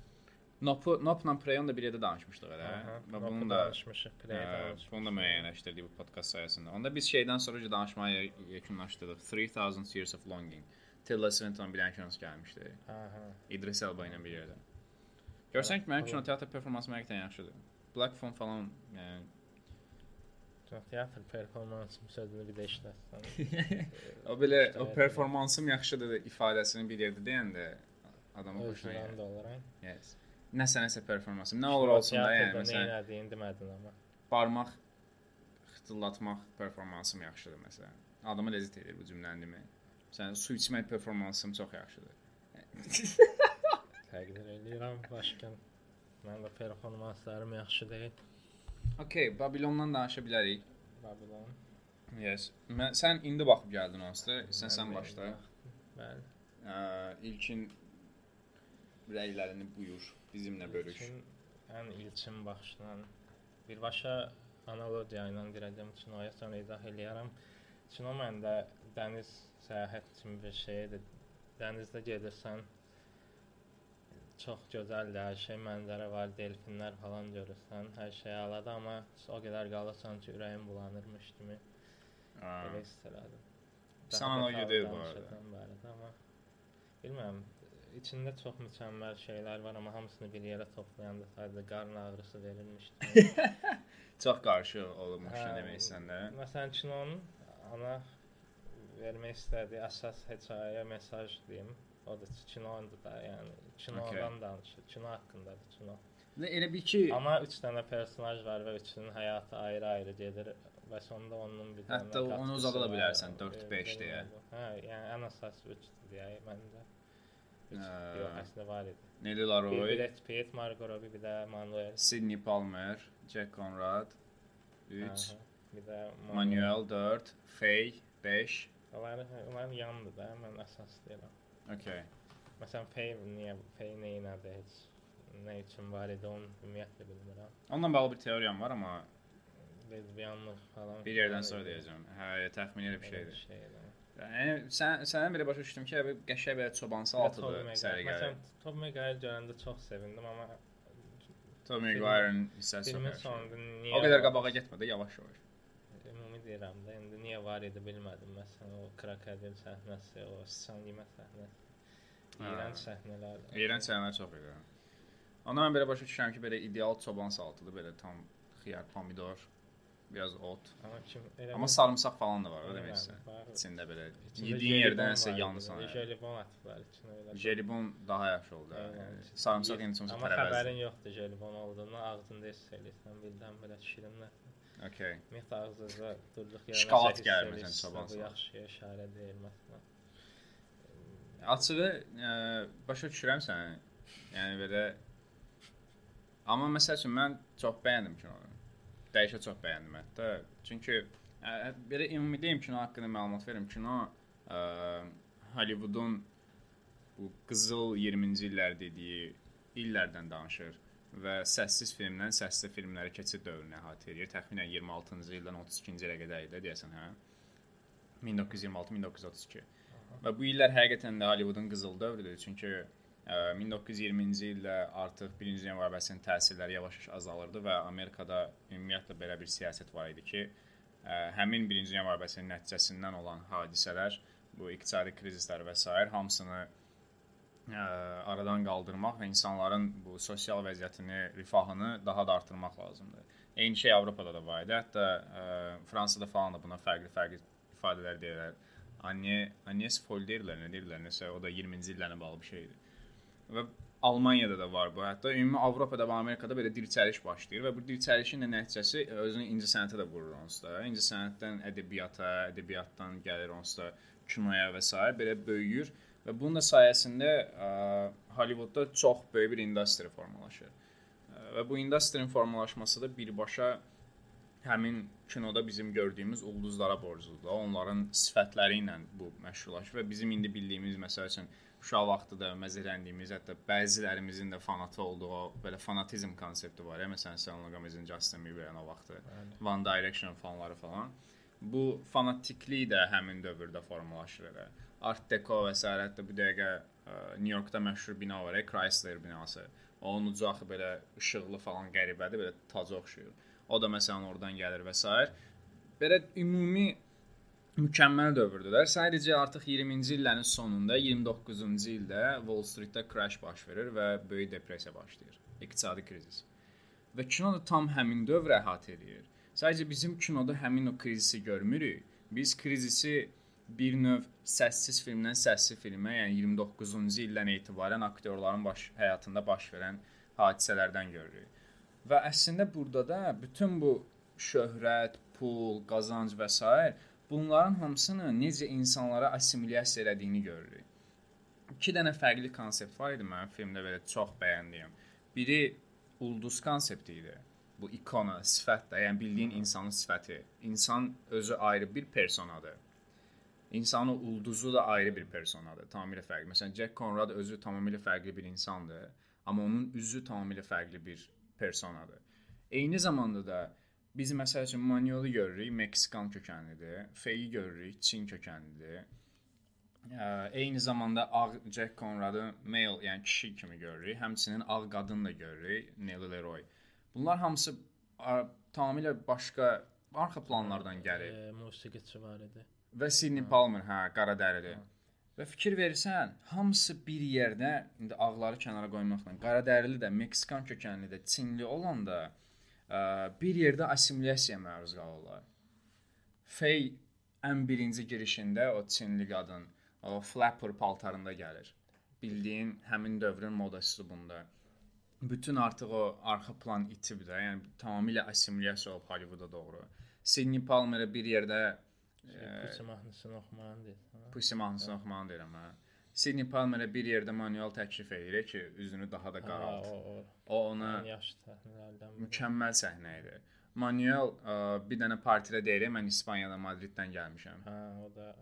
Nopu, 0.62 0.98
Nopla 1.06 1.34
Prey-on 1.42 1.68
da 1.68 1.74
bir 1.78 1.88
yerdə 1.88 2.02
danışmışdıq 2.02 2.52
elə. 2.54 2.68
Və 3.14 3.22
bunun 3.24 3.50
da 3.50 3.64
danışmışıq, 3.66 4.18
Prey 4.22 4.38
Ə, 4.38 4.52
danışmışıq. 4.52 4.92
bunu 4.92 5.10
da 5.10 5.14
müəyyənləşdirdik 5.18 5.88
bu 5.88 5.96
podkast 5.98 6.36
sayəsində. 6.36 6.76
Onda 6.78 6.92
biz 6.96 7.10
şeydən 7.10 7.42
sonra 7.42 7.72
danışmaya 7.72 8.28
yekunlaşdırdıq. 8.56 9.24
3000 9.32 9.98
Years 9.98 10.16
of 10.16 10.28
Longing. 10.28 10.64
Tilda 11.06 11.32
Swinton 11.32 11.74
bir 11.74 11.82
dənə 11.82 12.10
gəlmişdi. 12.26 12.72
Aha. 12.94 13.24
İdris 13.50 13.82
Elba 13.84 14.06
ilə 14.06 14.22
bir 14.24 14.38
yerdə. 14.38 14.58
Görsən 15.54 15.82
ki, 15.82 15.90
mənim 15.90 16.06
Tamam. 16.06 16.12
kinoteatr 16.14 16.52
performansım 16.54 16.94
həqiqətən 16.94 17.24
yaxşıdır. 17.26 17.54
Black 17.96 18.16
Phone 18.20 18.34
falan, 18.34 18.70
yəni 18.96 19.24
Teatr 20.90 21.20
performansım 21.32 22.10
sözünü 22.10 22.46
bir 22.48 22.56
də 22.56 22.66
işlətsən. 22.70 23.26
o 24.32 24.38
belə 24.40 24.62
o 24.80 24.86
performansım 24.94 25.68
yaxşıdır 25.68 26.22
ifadəsini 26.30 26.88
bir 26.90 27.04
yerdə 27.08 27.24
deyəndə 27.26 27.66
adama 28.40 28.70
xoşuna 28.70 28.94
gəlir. 28.94 29.58
Yes. 29.84 30.14
Nəsə 30.60 30.82
nəsə 30.84 31.02
performansım. 31.08 31.60
Nə 31.64 31.68
olur 31.72 31.94
olsun 31.98 32.18
da, 32.20 32.30
yəni 32.36 32.54
məsələn 32.58 32.90
Məsələn, 32.92 33.30
demədin 33.32 33.70
amma. 33.76 33.92
barmaq 34.32 34.72
xıtıllatmaq 35.76 36.42
performansım 36.58 37.22
yaxşıdır 37.24 37.62
məsələn. 37.68 37.96
Adama 38.34 38.52
ləzzət 38.52 38.82
edir 38.84 38.98
bu 39.00 39.06
cümləni 39.08 39.46
demək. 39.46 39.70
Məsələn, 40.12 40.36
su 40.36 40.54
içmək 40.60 40.90
performansım 40.92 41.54
çox 41.60 41.74
yaxşıdır. 41.74 42.18
Təqdir 44.12 44.52
edirəm 44.58 45.00
başqa. 45.12 45.54
Mən 46.26 46.44
də 46.46 46.50
performanslarım 46.60 47.54
yaxşı 47.54 47.90
deyil. 47.90 48.12
Okay, 49.00 49.32
Babilondan 49.40 49.94
danışa 49.94 50.22
bilərik. 50.22 50.62
Babylon. 51.04 51.48
Yes. 52.20 52.50
Mən, 52.70 52.92
sən 53.02 53.24
indi 53.26 53.48
baxıb 53.48 53.72
gəldin 53.74 54.04
onsuz. 54.10 54.52
Sən 54.60 54.70
sən 54.76 54.92
başla. 54.96 55.32
Bəli. 55.98 56.22
İlkin 57.30 57.64
rəylərini 59.16 59.66
buyur, 59.78 60.12
bizimlə 60.34 60.68
bölüş. 60.74 61.02
İlkin, 61.02 61.24
ən 61.80 61.94
ilkin 61.96 62.44
baxışla 62.46 62.96
birbaşa 63.70 64.14
analogiya 64.74 65.28
ilə 65.32 65.48
girəcəm 65.56 65.90
kinoya, 66.02 66.32
sonra 66.40 66.60
izah 66.64 66.84
eləyərəm. 66.92 67.32
Kino 67.96 68.14
məndə 68.20 68.54
dəniz 68.98 69.32
səyahət 69.68 70.14
kimi 70.20 70.38
bir 70.44 70.56
şeydir. 70.66 71.04
Dənizdə 71.60 72.02
gedirsən, 72.08 72.64
çox 74.44 74.64
gözəldir, 74.74 75.20
hər 75.22 75.38
şey 75.44 75.60
mənzərə 75.68 76.08
var, 76.16 76.32
delfinlər 76.38 76.96
falan 77.02 77.30
görürsən, 77.36 77.92
hər 78.00 78.16
şey 78.22 78.34
əladır, 78.46 78.80
amma 78.80 78.96
o 79.36 79.40
qədər 79.44 79.70
qalırsan 79.76 80.24
ki, 80.24 80.34
ürəyin 80.38 80.66
bulanırmış 80.70 81.34
kimi 81.38 81.60
Ə, 82.42 82.52
elə 82.68 82.80
hiss 82.80 82.96
elədim. 83.06 83.42
Sən 84.16 84.38
ona 84.40 84.50
gedir 84.56 84.88
bu 84.90 84.98
arada. 85.04 85.42
Barədə, 85.54 85.92
amma 85.94 86.10
bilmirəm, 87.04 87.44
içində 88.00 88.32
çox 88.42 88.58
mükəmməl 88.64 89.18
şeylər 89.26 89.64
var, 89.66 89.76
amma 89.80 89.92
hamısını 89.96 90.30
bir 90.34 90.46
yerə 90.52 90.68
toplayanda 90.76 91.28
sadəcə 91.36 91.64
qarın 91.72 91.96
ağrısı 92.06 92.44
verilmiş 92.44 92.92
kimi. 93.02 93.26
Çox 94.24 94.42
qarşı 94.46 94.84
olmuş 95.04 95.34
Hə, 95.34 95.48
demək 95.58 95.80
istəndə. 95.82 96.18
Məsələn, 96.38 96.72
kinonun 96.78 97.22
ana 97.74 97.96
vermək 99.02 99.34
istədiyi 99.40 99.82
əsas 99.88 100.22
hekayə, 100.30 100.84
mesaj 100.92 101.40
deyim, 101.48 101.72
odur 102.12 102.30
ki, 102.36 102.44
kinodur 102.54 103.02
da, 103.06 103.16
yəni 103.26 103.56
kinodan 103.82 104.38
Okay. 104.38 104.42
danışır, 104.42 104.86
kino 104.94 105.08
haqqındadır 105.10 105.72
kino. 105.78 105.96
Və 106.40 106.48
elə 106.58 106.70
bir 106.74 106.86
ki, 106.88 107.02
Amma 107.18 107.40
3 107.44 107.58
dənə 107.66 107.82
personaj 107.90 108.46
var 108.46 108.62
və 108.68 108.76
üçünün 108.80 109.10
həyatı 109.18 109.58
ayrı-ayrı 109.58 110.14
gedir 110.22 110.54
və 110.92 111.02
sonda 111.04 111.36
onun 111.48 111.74
bir 111.78 111.84
dənə 111.90 112.06
Hətta 112.06 112.22
onu 112.38 112.54
uzada 112.62 112.86
da 112.86 112.88
bilərsən, 112.94 113.34
Ee, 113.36 113.42
4-5 113.42 113.98
deyə. 114.04 114.22
Hə, 114.54 114.64
yəni 114.86 115.12
ən 115.18 115.26
əsas 115.28 115.60
3-dür 115.66 116.12
deyə 116.14 116.30
məncə. 116.46 116.86
3 117.72 118.20
yox, 118.20 118.34
əslində 118.44 118.66
var 118.68 118.90
idi. 118.92 119.10
Nelly 119.22 119.42
Bir 119.44 119.48
Laroy, 119.52 119.98
Brad 119.98 120.22
Pitt, 120.28 120.54
Margot 120.58 120.90
Robbie, 120.90 121.12
bir 121.14 121.22
də 121.24 121.36
Manuel. 121.50 121.92
Sydney 121.96 122.38
Palmer, 122.38 122.98
Jack 123.28 123.56
Conrad 123.56 124.12
3, 124.90 125.06
Hə, 125.32 125.38
Bir 125.76 125.86
də 125.88 126.00
Manuel 126.34 126.88
4, 126.90 127.34
Faye 127.60 127.94
5. 128.24 128.70
Onlar, 128.94 129.22
onlar 129.50 129.72
yandı 129.72 130.12
da, 130.18 130.26
mən 130.42 130.58
əsas 130.66 130.98
deyirəm. 131.08 131.38
Okay. 131.78 132.02
Məsələn, 132.60 132.90
Faye 132.96 133.16
niyə, 133.38 133.56
Faye 133.78 133.96
nə 134.02 134.10
elədi 134.20 134.52
heç, 134.58 134.74
nə 135.46 135.56
üçün 135.64 135.92
var 135.94 136.12
idi, 136.12 136.28
onu 136.28 136.50
ümumiyyətlə 136.66 137.08
bilmirəm. 137.08 137.56
Onunla 137.70 137.94
bağlı 137.94 138.12
bir 138.12 138.20
teoriyam 138.26 138.62
var, 138.62 138.72
amma 138.76 138.98
Lezbiyanlıq 139.92 140.60
falan. 140.76 141.06
bir 141.06 141.16
yerdən 141.16 141.44
sonra 141.44 141.64
idi. 141.64 141.70
deyəcəm. 141.78 142.04
Hə, 142.20 142.28
təxmini 142.58 142.92
bir 143.02 143.08
şeydir. 143.08 143.40
şeydir. 143.48 143.88
Yəni 144.22 144.72
sən 144.78 145.06
səndən 145.10 145.36
belə 145.38 145.46
başa 145.50 145.64
düşdüm 145.66 145.86
ki, 145.90 145.96
abi 146.02 146.16
qəşəng 146.30 146.58
belə 146.60 146.72
altıdır 147.26 147.64
Maguire- 147.66 147.78
sərgəli. 147.84 148.10
Məsələn, 148.10 148.42
Tobey 148.64 148.80
Maguire 148.86 149.16
görəndə 149.24 149.58
çox 149.64 149.88
sevindim, 149.90 150.26
amma 150.32 150.48
Tom 151.68 151.84
Maguire'ın 151.86 152.42
hissəsi 152.58 152.94
niyə 152.98 153.94
O 153.96 154.02
qədər 154.04 154.22
qabağa 154.26 154.50
getmədi, 154.58 154.88
yavaş-yavaş. 154.92 155.40
Ümumi 156.12 156.40
deyirəm 156.46 156.80
də, 156.88 156.96
indi 157.02 157.20
niyə 157.26 157.40
var 157.46 157.64
idi 157.68 157.80
bilmədim. 157.86 158.34
Məsələn, 158.38 158.74
o 158.82 158.90
krokodil 159.02 159.54
səhnəsi, 159.62 160.26
o 160.26 160.42
sıçan 160.46 160.82
yemə 160.90 161.06
səhnəsi. 161.16 161.70
Hə. 162.40 162.50
İyrənc 162.50 162.82
səhnələr. 162.82 163.40
İyrənc 163.56 163.88
səhnələr 163.88 164.18
çox 164.18 164.36
idi. 164.40 164.54
Onda 165.46 165.66
mən 165.66 165.78
belə 165.78 165.88
başa 165.90 166.06
düşürəm 166.06 166.34
ki, 166.36 166.44
belə 166.44 166.60
ideal 166.68 167.00
çoban 167.06 167.30
salatıdır, 167.34 167.74
belə 167.80 167.96
tam 168.02 168.20
xiyar, 168.64 168.86
pomidor, 168.94 169.38
biraz 170.14 170.36
ot. 170.36 170.70
Amma 170.84 171.00
kim 171.06 171.24
elə 171.40 171.54
Amma 171.56 171.68
sarımsaq 171.68 172.18
falan 172.20 172.46
da 172.46 172.52
var, 172.52 172.68
o 172.70 172.76
demək 172.76 172.94
istəyirəm. 172.98 173.50
İçində 173.56 173.86
belə 173.90 174.06
yediyin 174.50 174.80
yerdən 174.86 175.14
nəsə 175.16 175.34
yanırsan. 175.38 175.82
yəni. 175.82 175.92
Jelibon 175.96 176.38
atıblar 176.44 176.84
içinə 176.86 177.18
elə. 177.22 177.36
Jelibon 177.44 177.92
daha 178.08 178.30
yaxşı 178.30 178.56
oldu. 178.58 178.80
Yəni. 178.80 179.26
Sarımsaq 179.46 179.84
çox 179.88 180.16
Amma 180.16 180.32
tərəvəz. 180.34 180.54
xəbərin 180.54 180.80
yoxdur 180.86 181.16
jelibon 181.20 181.56
olduğunu, 181.64 181.98
ağzında 182.12 182.54
hiss 182.54 182.74
eləyirsən, 182.80 183.22
birdən 183.26 183.62
belə 183.64 183.80
şirinlər. 183.92 184.34
Okay. 184.88 185.14
Ümumiyyətlə 185.30 185.58
ağzınızda 185.66 186.16
durduq 186.36 186.70
yerə 186.72 186.82
Şokolad 186.84 187.20
gəlir 187.28 187.52
məsələn, 187.54 187.78
çoban 187.82 188.08
Bu 188.10 188.18
yaxşıya 188.24 188.64
işarə 188.66 189.08
deyil 189.16 189.40
məsələn. 189.46 189.88
Açığı 191.54 191.90
ə, 192.30 192.32
başa 192.88 193.10
düşürəm 193.14 193.44
səni. 193.46 193.76
Yəni 194.34 194.58
belə 194.64 194.84
Amma 196.52 196.68
məsəl 196.74 196.98
üçün 196.98 197.14
mən 197.16 197.38
çox 197.62 197.78
bəyəndim 197.86 198.16
kinonu. 198.22 198.51
Dəyişə 199.16 199.42
çox 199.44 199.58
bəyəndim 199.64 199.98
hətta. 200.00 200.28
Çünki 200.68 201.02
ə, 201.02 201.74
belə 201.92 202.08
ümumi 202.16 202.42
deyim 202.42 202.62
kino 202.64 202.80
haqqında 202.80 203.10
məlumat 203.12 203.48
verim. 203.48 203.68
Kino 203.72 203.98
ə, 204.48 204.62
Hollywoodun 205.56 206.22
bu 207.18 207.32
qızıl 207.50 207.98
20-ci 208.00 208.48
illər 208.50 208.78
dediyi 208.80 209.34
illərdən 209.82 210.30
danışır 210.32 210.78
və 211.24 211.42
səssiz 211.48 211.92
filmdən 211.98 212.32
səsli 212.36 212.70
filmlərə 212.76 213.12
keçid 213.16 213.44
dövrünü 213.46 213.76
əhatə 213.82 214.14
edir. 214.14 214.30
Təxminən 214.32 214.70
26-cı 214.72 215.36
ildən 215.42 215.60
32-ci 215.60 216.08
ilə 216.08 216.18
qədər 216.24 216.48
idi 216.48 216.64
deyəsən, 216.68 216.96
hə? 216.96 217.10
1926-1932. 218.30 219.64
Və 220.24 220.34
bu 220.38 220.48
illər 220.48 220.72
həqiqətən 220.76 221.20
də 221.20 221.30
Hollywoodun 221.32 221.70
qızıl 221.72 222.00
dövrüdür. 222.00 222.38
Çünki 222.38 222.72
1920-ci 223.32 224.50
ildə 224.56 224.76
artıq 225.04 225.32
1-ci 225.40 225.64
Dünya 225.64 225.76
müharibəsinin 225.78 226.20
təsirləri 226.26 226.76
yavaş-yavaş 226.76 227.16
azalırdı 227.18 227.62
və 227.68 227.78
Amerikada 227.88 228.42
ümumiyyətlə 228.72 229.16
belə 229.22 229.38
bir 229.40 229.52
siyasət 229.54 229.94
var 229.96 230.10
idi 230.12 230.26
ki, 230.28 230.44
ə, 231.06 231.20
həmin 231.38 231.70
1-ci 231.70 231.94
Dünya 231.94 232.04
müharibəsinin 232.08 232.52
nəticəsindən 232.52 233.18
olan 233.22 233.46
hadisələr, 233.52 234.18
bu 234.58 234.72
iqtisadi 234.74 235.16
krizislər 235.16 235.64
və 235.68 235.76
s. 235.78 235.88
hamısını 236.12 236.60
ə, 236.62 237.86
aradan 238.34 238.66
qaldırmaq 238.68 239.22
və 239.22 239.30
insanların 239.32 239.88
bu 240.06 240.20
sosial 240.20 240.64
vəziyyətini, 240.66 241.22
rifahını 241.38 241.94
daha 242.06 242.28
da 242.28 242.34
artırmaq 242.42 242.80
lazımdır. 242.80 243.40
Eyni 243.56 243.76
şey 243.76 243.94
Avropada 243.94 244.34
da 244.34 244.46
var 244.46 244.66
idi. 244.66 244.76
Hətta 244.76 245.08
ə, 245.44 245.48
Fransada 245.88 246.28
falan 246.28 246.56
da 246.56 246.64
buna 246.64 246.80
fərqli-fərqli 246.84 247.40
ifadələr 247.78 248.20
deyirlər. 248.22 248.60
Anne, 249.08 249.52
Agnes 249.66 249.98
Foll 250.06 250.28
deyirlər, 250.28 250.60
nə 250.62 250.70
deyirlər, 250.72 251.02
nəsə 251.08 251.32
o 251.34 251.40
da 251.42 251.50
20-ci 251.50 251.96
illərlə 251.96 252.20
bağlı 252.20 252.42
bir 252.42 252.50
şeydir. 252.54 252.80
Və 253.52 253.66
Almaniyada 254.02 254.58
da 254.58 254.74
var 254.74 254.90
bu. 254.96 255.04
Hətta 255.06 255.30
ümumi 255.38 255.60
Avropada 255.62 256.08
və 256.10 256.16
Amerikada 256.24 256.56
belə 256.58 256.72
dirçəliş 256.74 257.20
başlayır 257.26 257.68
və 257.68 257.72
bu 257.76 257.84
dirçəlişin 257.90 258.42
də 258.42 258.48
nəticəsi 258.50 259.04
özünü 259.26 259.46
incəsənətə 259.56 260.00
də 260.00 260.08
vurur 260.10 260.40
onsuz 260.40 260.64
da. 260.64 260.80
İncəsənətdən 260.90 261.62
ədəbiyyata, 261.70 262.32
ədəbiyyatdan 262.54 263.20
gəlir 263.28 263.54
onsuz 263.54 263.84
da 263.84 263.92
kinoya 264.32 264.72
və 264.74 264.82
s. 264.82 264.98
belə 265.20 265.36
böyüyür 265.46 265.92
və 266.26 266.34
bunun 266.34 266.58
da 266.58 266.66
sayəsində 266.66 267.30
ə, 267.68 267.70
Hollywoodda 268.40 268.88
çox 269.04 269.22
böyük 269.34 269.54
bir 269.54 269.64
industri 269.68 270.10
formalaşır. 270.18 270.74
Və 271.56 271.70
bu 271.70 271.78
industrinin 271.78 272.28
formalaşması 272.32 273.02
da 273.02 273.18
birbaşa 273.18 273.72
həmin 274.66 275.06
kinoda 275.30 275.68
bizim 275.68 275.94
gördüyümüz 275.94 276.44
ulduzlara 276.44 276.98
borcludur. 277.02 277.50
Onların 277.50 278.08
sifətləri 278.14 278.82
ilə 278.82 278.98
bu 279.20 279.30
məşhurlaşır 279.46 280.02
və 280.02 280.10
bizim 280.10 280.32
indi 280.32 280.54
bildiyimiz 280.54 280.98
məsəl 281.06 281.30
üçün 281.30 281.50
uşaq 281.82 282.06
vaxtı 282.08 282.38
da 282.40 282.52
məzələndiyimiz, 282.62 283.34
hətta 283.34 283.56
bəzilərimizin 283.68 284.54
də 284.54 284.60
fanatı 284.62 285.02
olduğu 285.04 285.42
belə 285.64 285.80
fanatizm 285.82 286.36
konsepti 286.38 286.86
var 286.86 287.02
ya, 287.02 287.10
məsələn 287.10 287.42
Selena 287.42 287.70
Gomezin 287.74 288.06
Justin 288.06 288.46
Bieber'in 288.46 288.76
o 288.76 288.88
vaxtı 288.88 289.22
One 289.62 289.86
Direction 289.86 290.34
fanları 290.34 290.76
falan. 290.76 291.12
Bu 291.62 292.02
fanatiklik 292.14 292.90
də 292.94 293.04
həmin 293.12 293.42
dövrdə 293.44 293.82
formalaşır 293.82 294.50
elə. 294.54 294.68
Art 295.02 295.30
Deco 295.30 295.64
və 295.68 295.74
s. 295.76 295.88
hətta 295.88 296.26
bu 296.26 296.34
dəqiqə 296.38 296.70
ə, 296.72 296.82
New 297.38 297.54
Yorkda 297.54 297.82
məşhur 297.82 298.20
bina 298.20 298.44
var, 298.46 298.58
Chrysler 298.72 299.24
binası. 299.24 299.66
Onun 300.02 300.32
ucu 300.32 300.50
axı 300.50 300.66
belə 300.66 301.00
işıqlı 301.18 301.58
falan 301.62 301.90
qəribədir, 301.94 302.42
belə 302.42 302.54
taca 302.70 302.96
oxşuyur. 302.98 303.34
O 303.70 303.82
da 303.82 303.90
məsələn 303.90 304.26
oradan 304.30 304.58
gəlir 304.58 304.86
və 304.86 304.94
s. 304.94 305.08
Belə 306.02 306.22
ümumi 306.38 306.96
mükəmməl 307.80 308.36
dövrdülər. 308.36 308.88
Sadəcə 308.90 309.36
artıq 309.38 309.68
20-ci 309.70 310.18
illərin 310.18 310.48
sonunda, 310.48 310.98
29-cu 311.00 311.70
ildə 311.96 312.24
Wall 312.44 312.64
Street-də 312.68 313.06
crash 313.12 313.38
baş 313.42 313.68
verir 313.68 313.92
və 313.96 314.08
böyük 314.30 314.52
depressiya 314.52 314.96
başlayır. 314.96 315.40
İqtisadi 315.62 316.06
krizis. 316.06 316.44
Və 317.16 317.28
kino 317.28 317.54
da 317.56 317.64
tam 317.64 317.90
həmin 317.96 318.26
dövrə 318.28 318.60
əhatə 318.62 318.96
edir. 318.96 319.24
Sadəcə 319.56 319.88
bizim 319.90 320.18
kinoda 320.20 320.56
həmin 320.64 320.92
o 320.92 320.98
krizisi 320.98 321.44
görmürük. 321.44 322.04
Biz 322.32 322.58
krizisi 322.58 323.30
bir 323.68 323.96
növ 323.96 324.28
səssiz 324.48 325.00
filmdən 325.06 325.36
səssiz 325.38 325.80
filmə, 325.80 326.14
yəni 326.18 326.40
29-cu 326.44 327.04
ildən 327.26 327.52
etibarən 327.56 328.04
aktyorların 328.08 328.64
baş 328.66 328.92
həyatında 329.00 329.44
baş 329.48 329.68
verən 329.74 330.00
hadisələrdən 330.40 331.12
görürük. 331.12 331.60
Və 332.10 332.24
əslində 332.28 332.66
burada 332.74 333.04
da 333.08 333.20
bütün 333.42 333.80
bu 333.82 333.94
şöhrət, 334.42 335.20
pul, 335.38 335.84
qazanc 335.88 336.34
və 336.40 336.48
s. 336.50 336.66
bunların 337.32 337.76
hamısını 337.82 338.32
necə 338.38 338.66
insanlara 338.66 339.32
assimilyasiya 339.38 340.06
elədiyini 340.06 340.42
görürük. 340.44 340.86
İki 341.78 341.94
dənə 341.96 342.12
fərqli 342.24 342.52
konsept 342.54 343.00
var 343.00 343.16
idi 343.16 343.24
mənim 343.24 343.54
filmdə 343.56 343.86
belə 343.86 344.02
çox 344.14 344.36
bəyəndiyim. 344.42 344.92
Biri 345.36 345.62
ulduz 346.20 346.60
konsepti 346.62 347.14
idi. 347.22 347.38
bu 347.82 347.90
ikona, 347.98 348.38
sifət 348.46 348.92
də, 348.92 349.02
yəni 349.06 349.20
bildiyin 349.20 349.54
insanın 349.58 349.94
sifəti. 349.96 350.42
İnsan 350.70 351.16
özü 351.30 351.54
ayrı 351.54 351.96
bir 351.96 352.06
personadır. 352.06 352.78
İnsanın 353.72 354.18
ulduzu 354.18 354.74
da 354.74 354.86
ayrı 354.86 355.16
bir 355.16 355.26
personadır, 355.26 355.88
tamamilə 355.90 356.24
fərqli. 356.28 356.50
Məsələn, 356.52 356.76
Jack 356.78 356.98
Conrad 356.98 357.32
özü 357.32 357.58
tamamilə 357.64 358.02
fərqli 358.04 358.36
bir 358.38 358.44
insandır, 358.44 359.08
amma 359.46 359.64
onun 359.64 359.92
üzü 359.96 360.24
tamamilə 360.28 360.66
fərqli 360.68 361.06
bir 361.06 361.30
personadır. 361.60 362.20
Eyni 362.72 363.00
zamanda 363.00 363.46
da 363.48 363.62
biz 364.16 364.34
məsəl 364.34 364.64
üçün 364.64 364.82
Manuel'ı 364.82 365.28
görürük, 365.28 365.72
Meksikan 365.72 366.32
kökənlidir. 366.32 367.08
Feyi 367.14 367.52
görürük, 367.52 368.02
Çin 368.02 368.28
kökənlidir. 368.28 369.04
Eyni 370.52 370.80
zamanda 370.80 371.34
ağ 371.34 371.54
Jack 371.72 371.98
Conrad'ı 371.98 372.56
male, 372.66 373.06
yəni 373.08 373.24
kişi 373.24 373.56
kimi 373.56 373.80
görürük. 373.80 374.18
Həmçinin 374.18 374.64
ağ 374.68 374.90
qadın 374.90 375.26
da 375.26 375.32
görürük, 375.32 375.98
Nelly 375.98 376.32
Leroy. 376.32 376.64
Bunlar 377.16 377.38
hamısı 377.38 377.76
tamamilə 378.74 379.28
başqa 379.28 379.86
arxa 380.14 380.44
planlardan 380.44 381.04
gəlir. 381.04 381.50
E, 381.50 381.52
musiqiçi 381.52 382.22
var 382.22 382.40
idi. 382.40 382.66
Və 382.98 383.10
Sidney 383.12 383.44
Palmer, 383.44 383.84
hə, 383.88 384.00
qara 384.14 384.36
dəridir. 384.40 384.82
Və 385.40 385.46
fikir 385.48 385.78
versən, 385.80 386.34
hamısı 386.52 386.98
bir 387.08 387.22
yerdə, 387.22 387.72
indi 388.00 388.16
ağları 388.16 388.60
kənara 388.66 388.90
qoymaqla, 388.92 389.38
qara 389.46 389.64
dərili 389.66 390.02
də, 390.02 390.10
Meksikan 390.12 390.66
kökənli 390.68 391.08
də, 391.14 391.22
Çinli 391.26 391.66
olanda 391.66 392.18
ə, 392.26 392.32
bir 393.42 393.56
yerdə 393.56 393.88
assimilyasiyaya 393.96 394.62
məruz 394.64 394.96
qalırlar. 394.98 395.44
Fey 396.46 396.90
ən 397.48 397.68
birinci 397.68 398.08
girişində 398.08 398.72
o 398.78 398.88
Çinli 398.88 399.28
qadın 399.30 399.68
o 400.02 400.20
flapper 400.22 400.74
paltarında 400.82 401.34
gəlir. 401.34 401.70
Bildiyin 402.22 402.74
həmin 402.90 403.22
dövrün 403.22 403.54
moda 403.54 403.80
üslubunda. 403.80 404.46
Bütün 405.22 405.56
artıq 405.56 405.94
o 405.94 406.04
arxa 406.34 406.54
plan 406.64 406.88
itib 406.90 407.22
də, 407.28 407.38
yəni 407.46 407.72
tamamilə 407.82 408.26
assimilyasiya 408.34 408.96
olub 408.96 409.10
Hollivooda 409.10 409.52
doğru. 409.52 409.82
Sidney 410.24 410.62
Palmerə 410.66 411.08
bir 411.14 411.26
yerdə 411.26 411.62
Pussy 412.22 412.84
mahnısını 412.84 413.38
oxumağı 413.38 413.84
deyir. 413.84 413.98
Pussy 414.32 414.56
mahnısını 414.56 414.96
oxumağı 414.96 415.28
deyirəm 415.30 415.56
hə. 415.58 415.66
Sidney 416.22 416.46
Palmerə 416.54 416.88
bir 416.94 417.08
yerdə 417.10 417.34
manual 417.34 417.72
təklif 417.74 418.12
edir 418.18 418.46
ki, 418.52 418.62
üzünü 418.84 419.08
daha 419.12 419.34
da 419.34 419.42
qaralt. 419.46 419.88
O, 419.88 419.96
o, 420.12 420.26
o 420.46 420.60
ona 420.74 420.92
yaxşı 421.08 421.38
səhnələrdən 421.48 422.14
biri. 422.14 422.26
Mükəmməl 422.26 422.78
səhnə 422.84 423.16
idi. 423.22 423.40
Manuel 423.84 424.34
ə, 424.44 424.58
bir 424.90 425.00
dənə 425.02 425.18
partidə 425.24 425.64
deyir, 425.66 425.88
mən 425.96 426.10
İspaniyadan, 426.12 426.62
Madriddən 426.68 427.16
gəlmişəm. 427.16 427.66
Hə, 427.68 427.80
o 428.06 428.12
da 428.18 428.34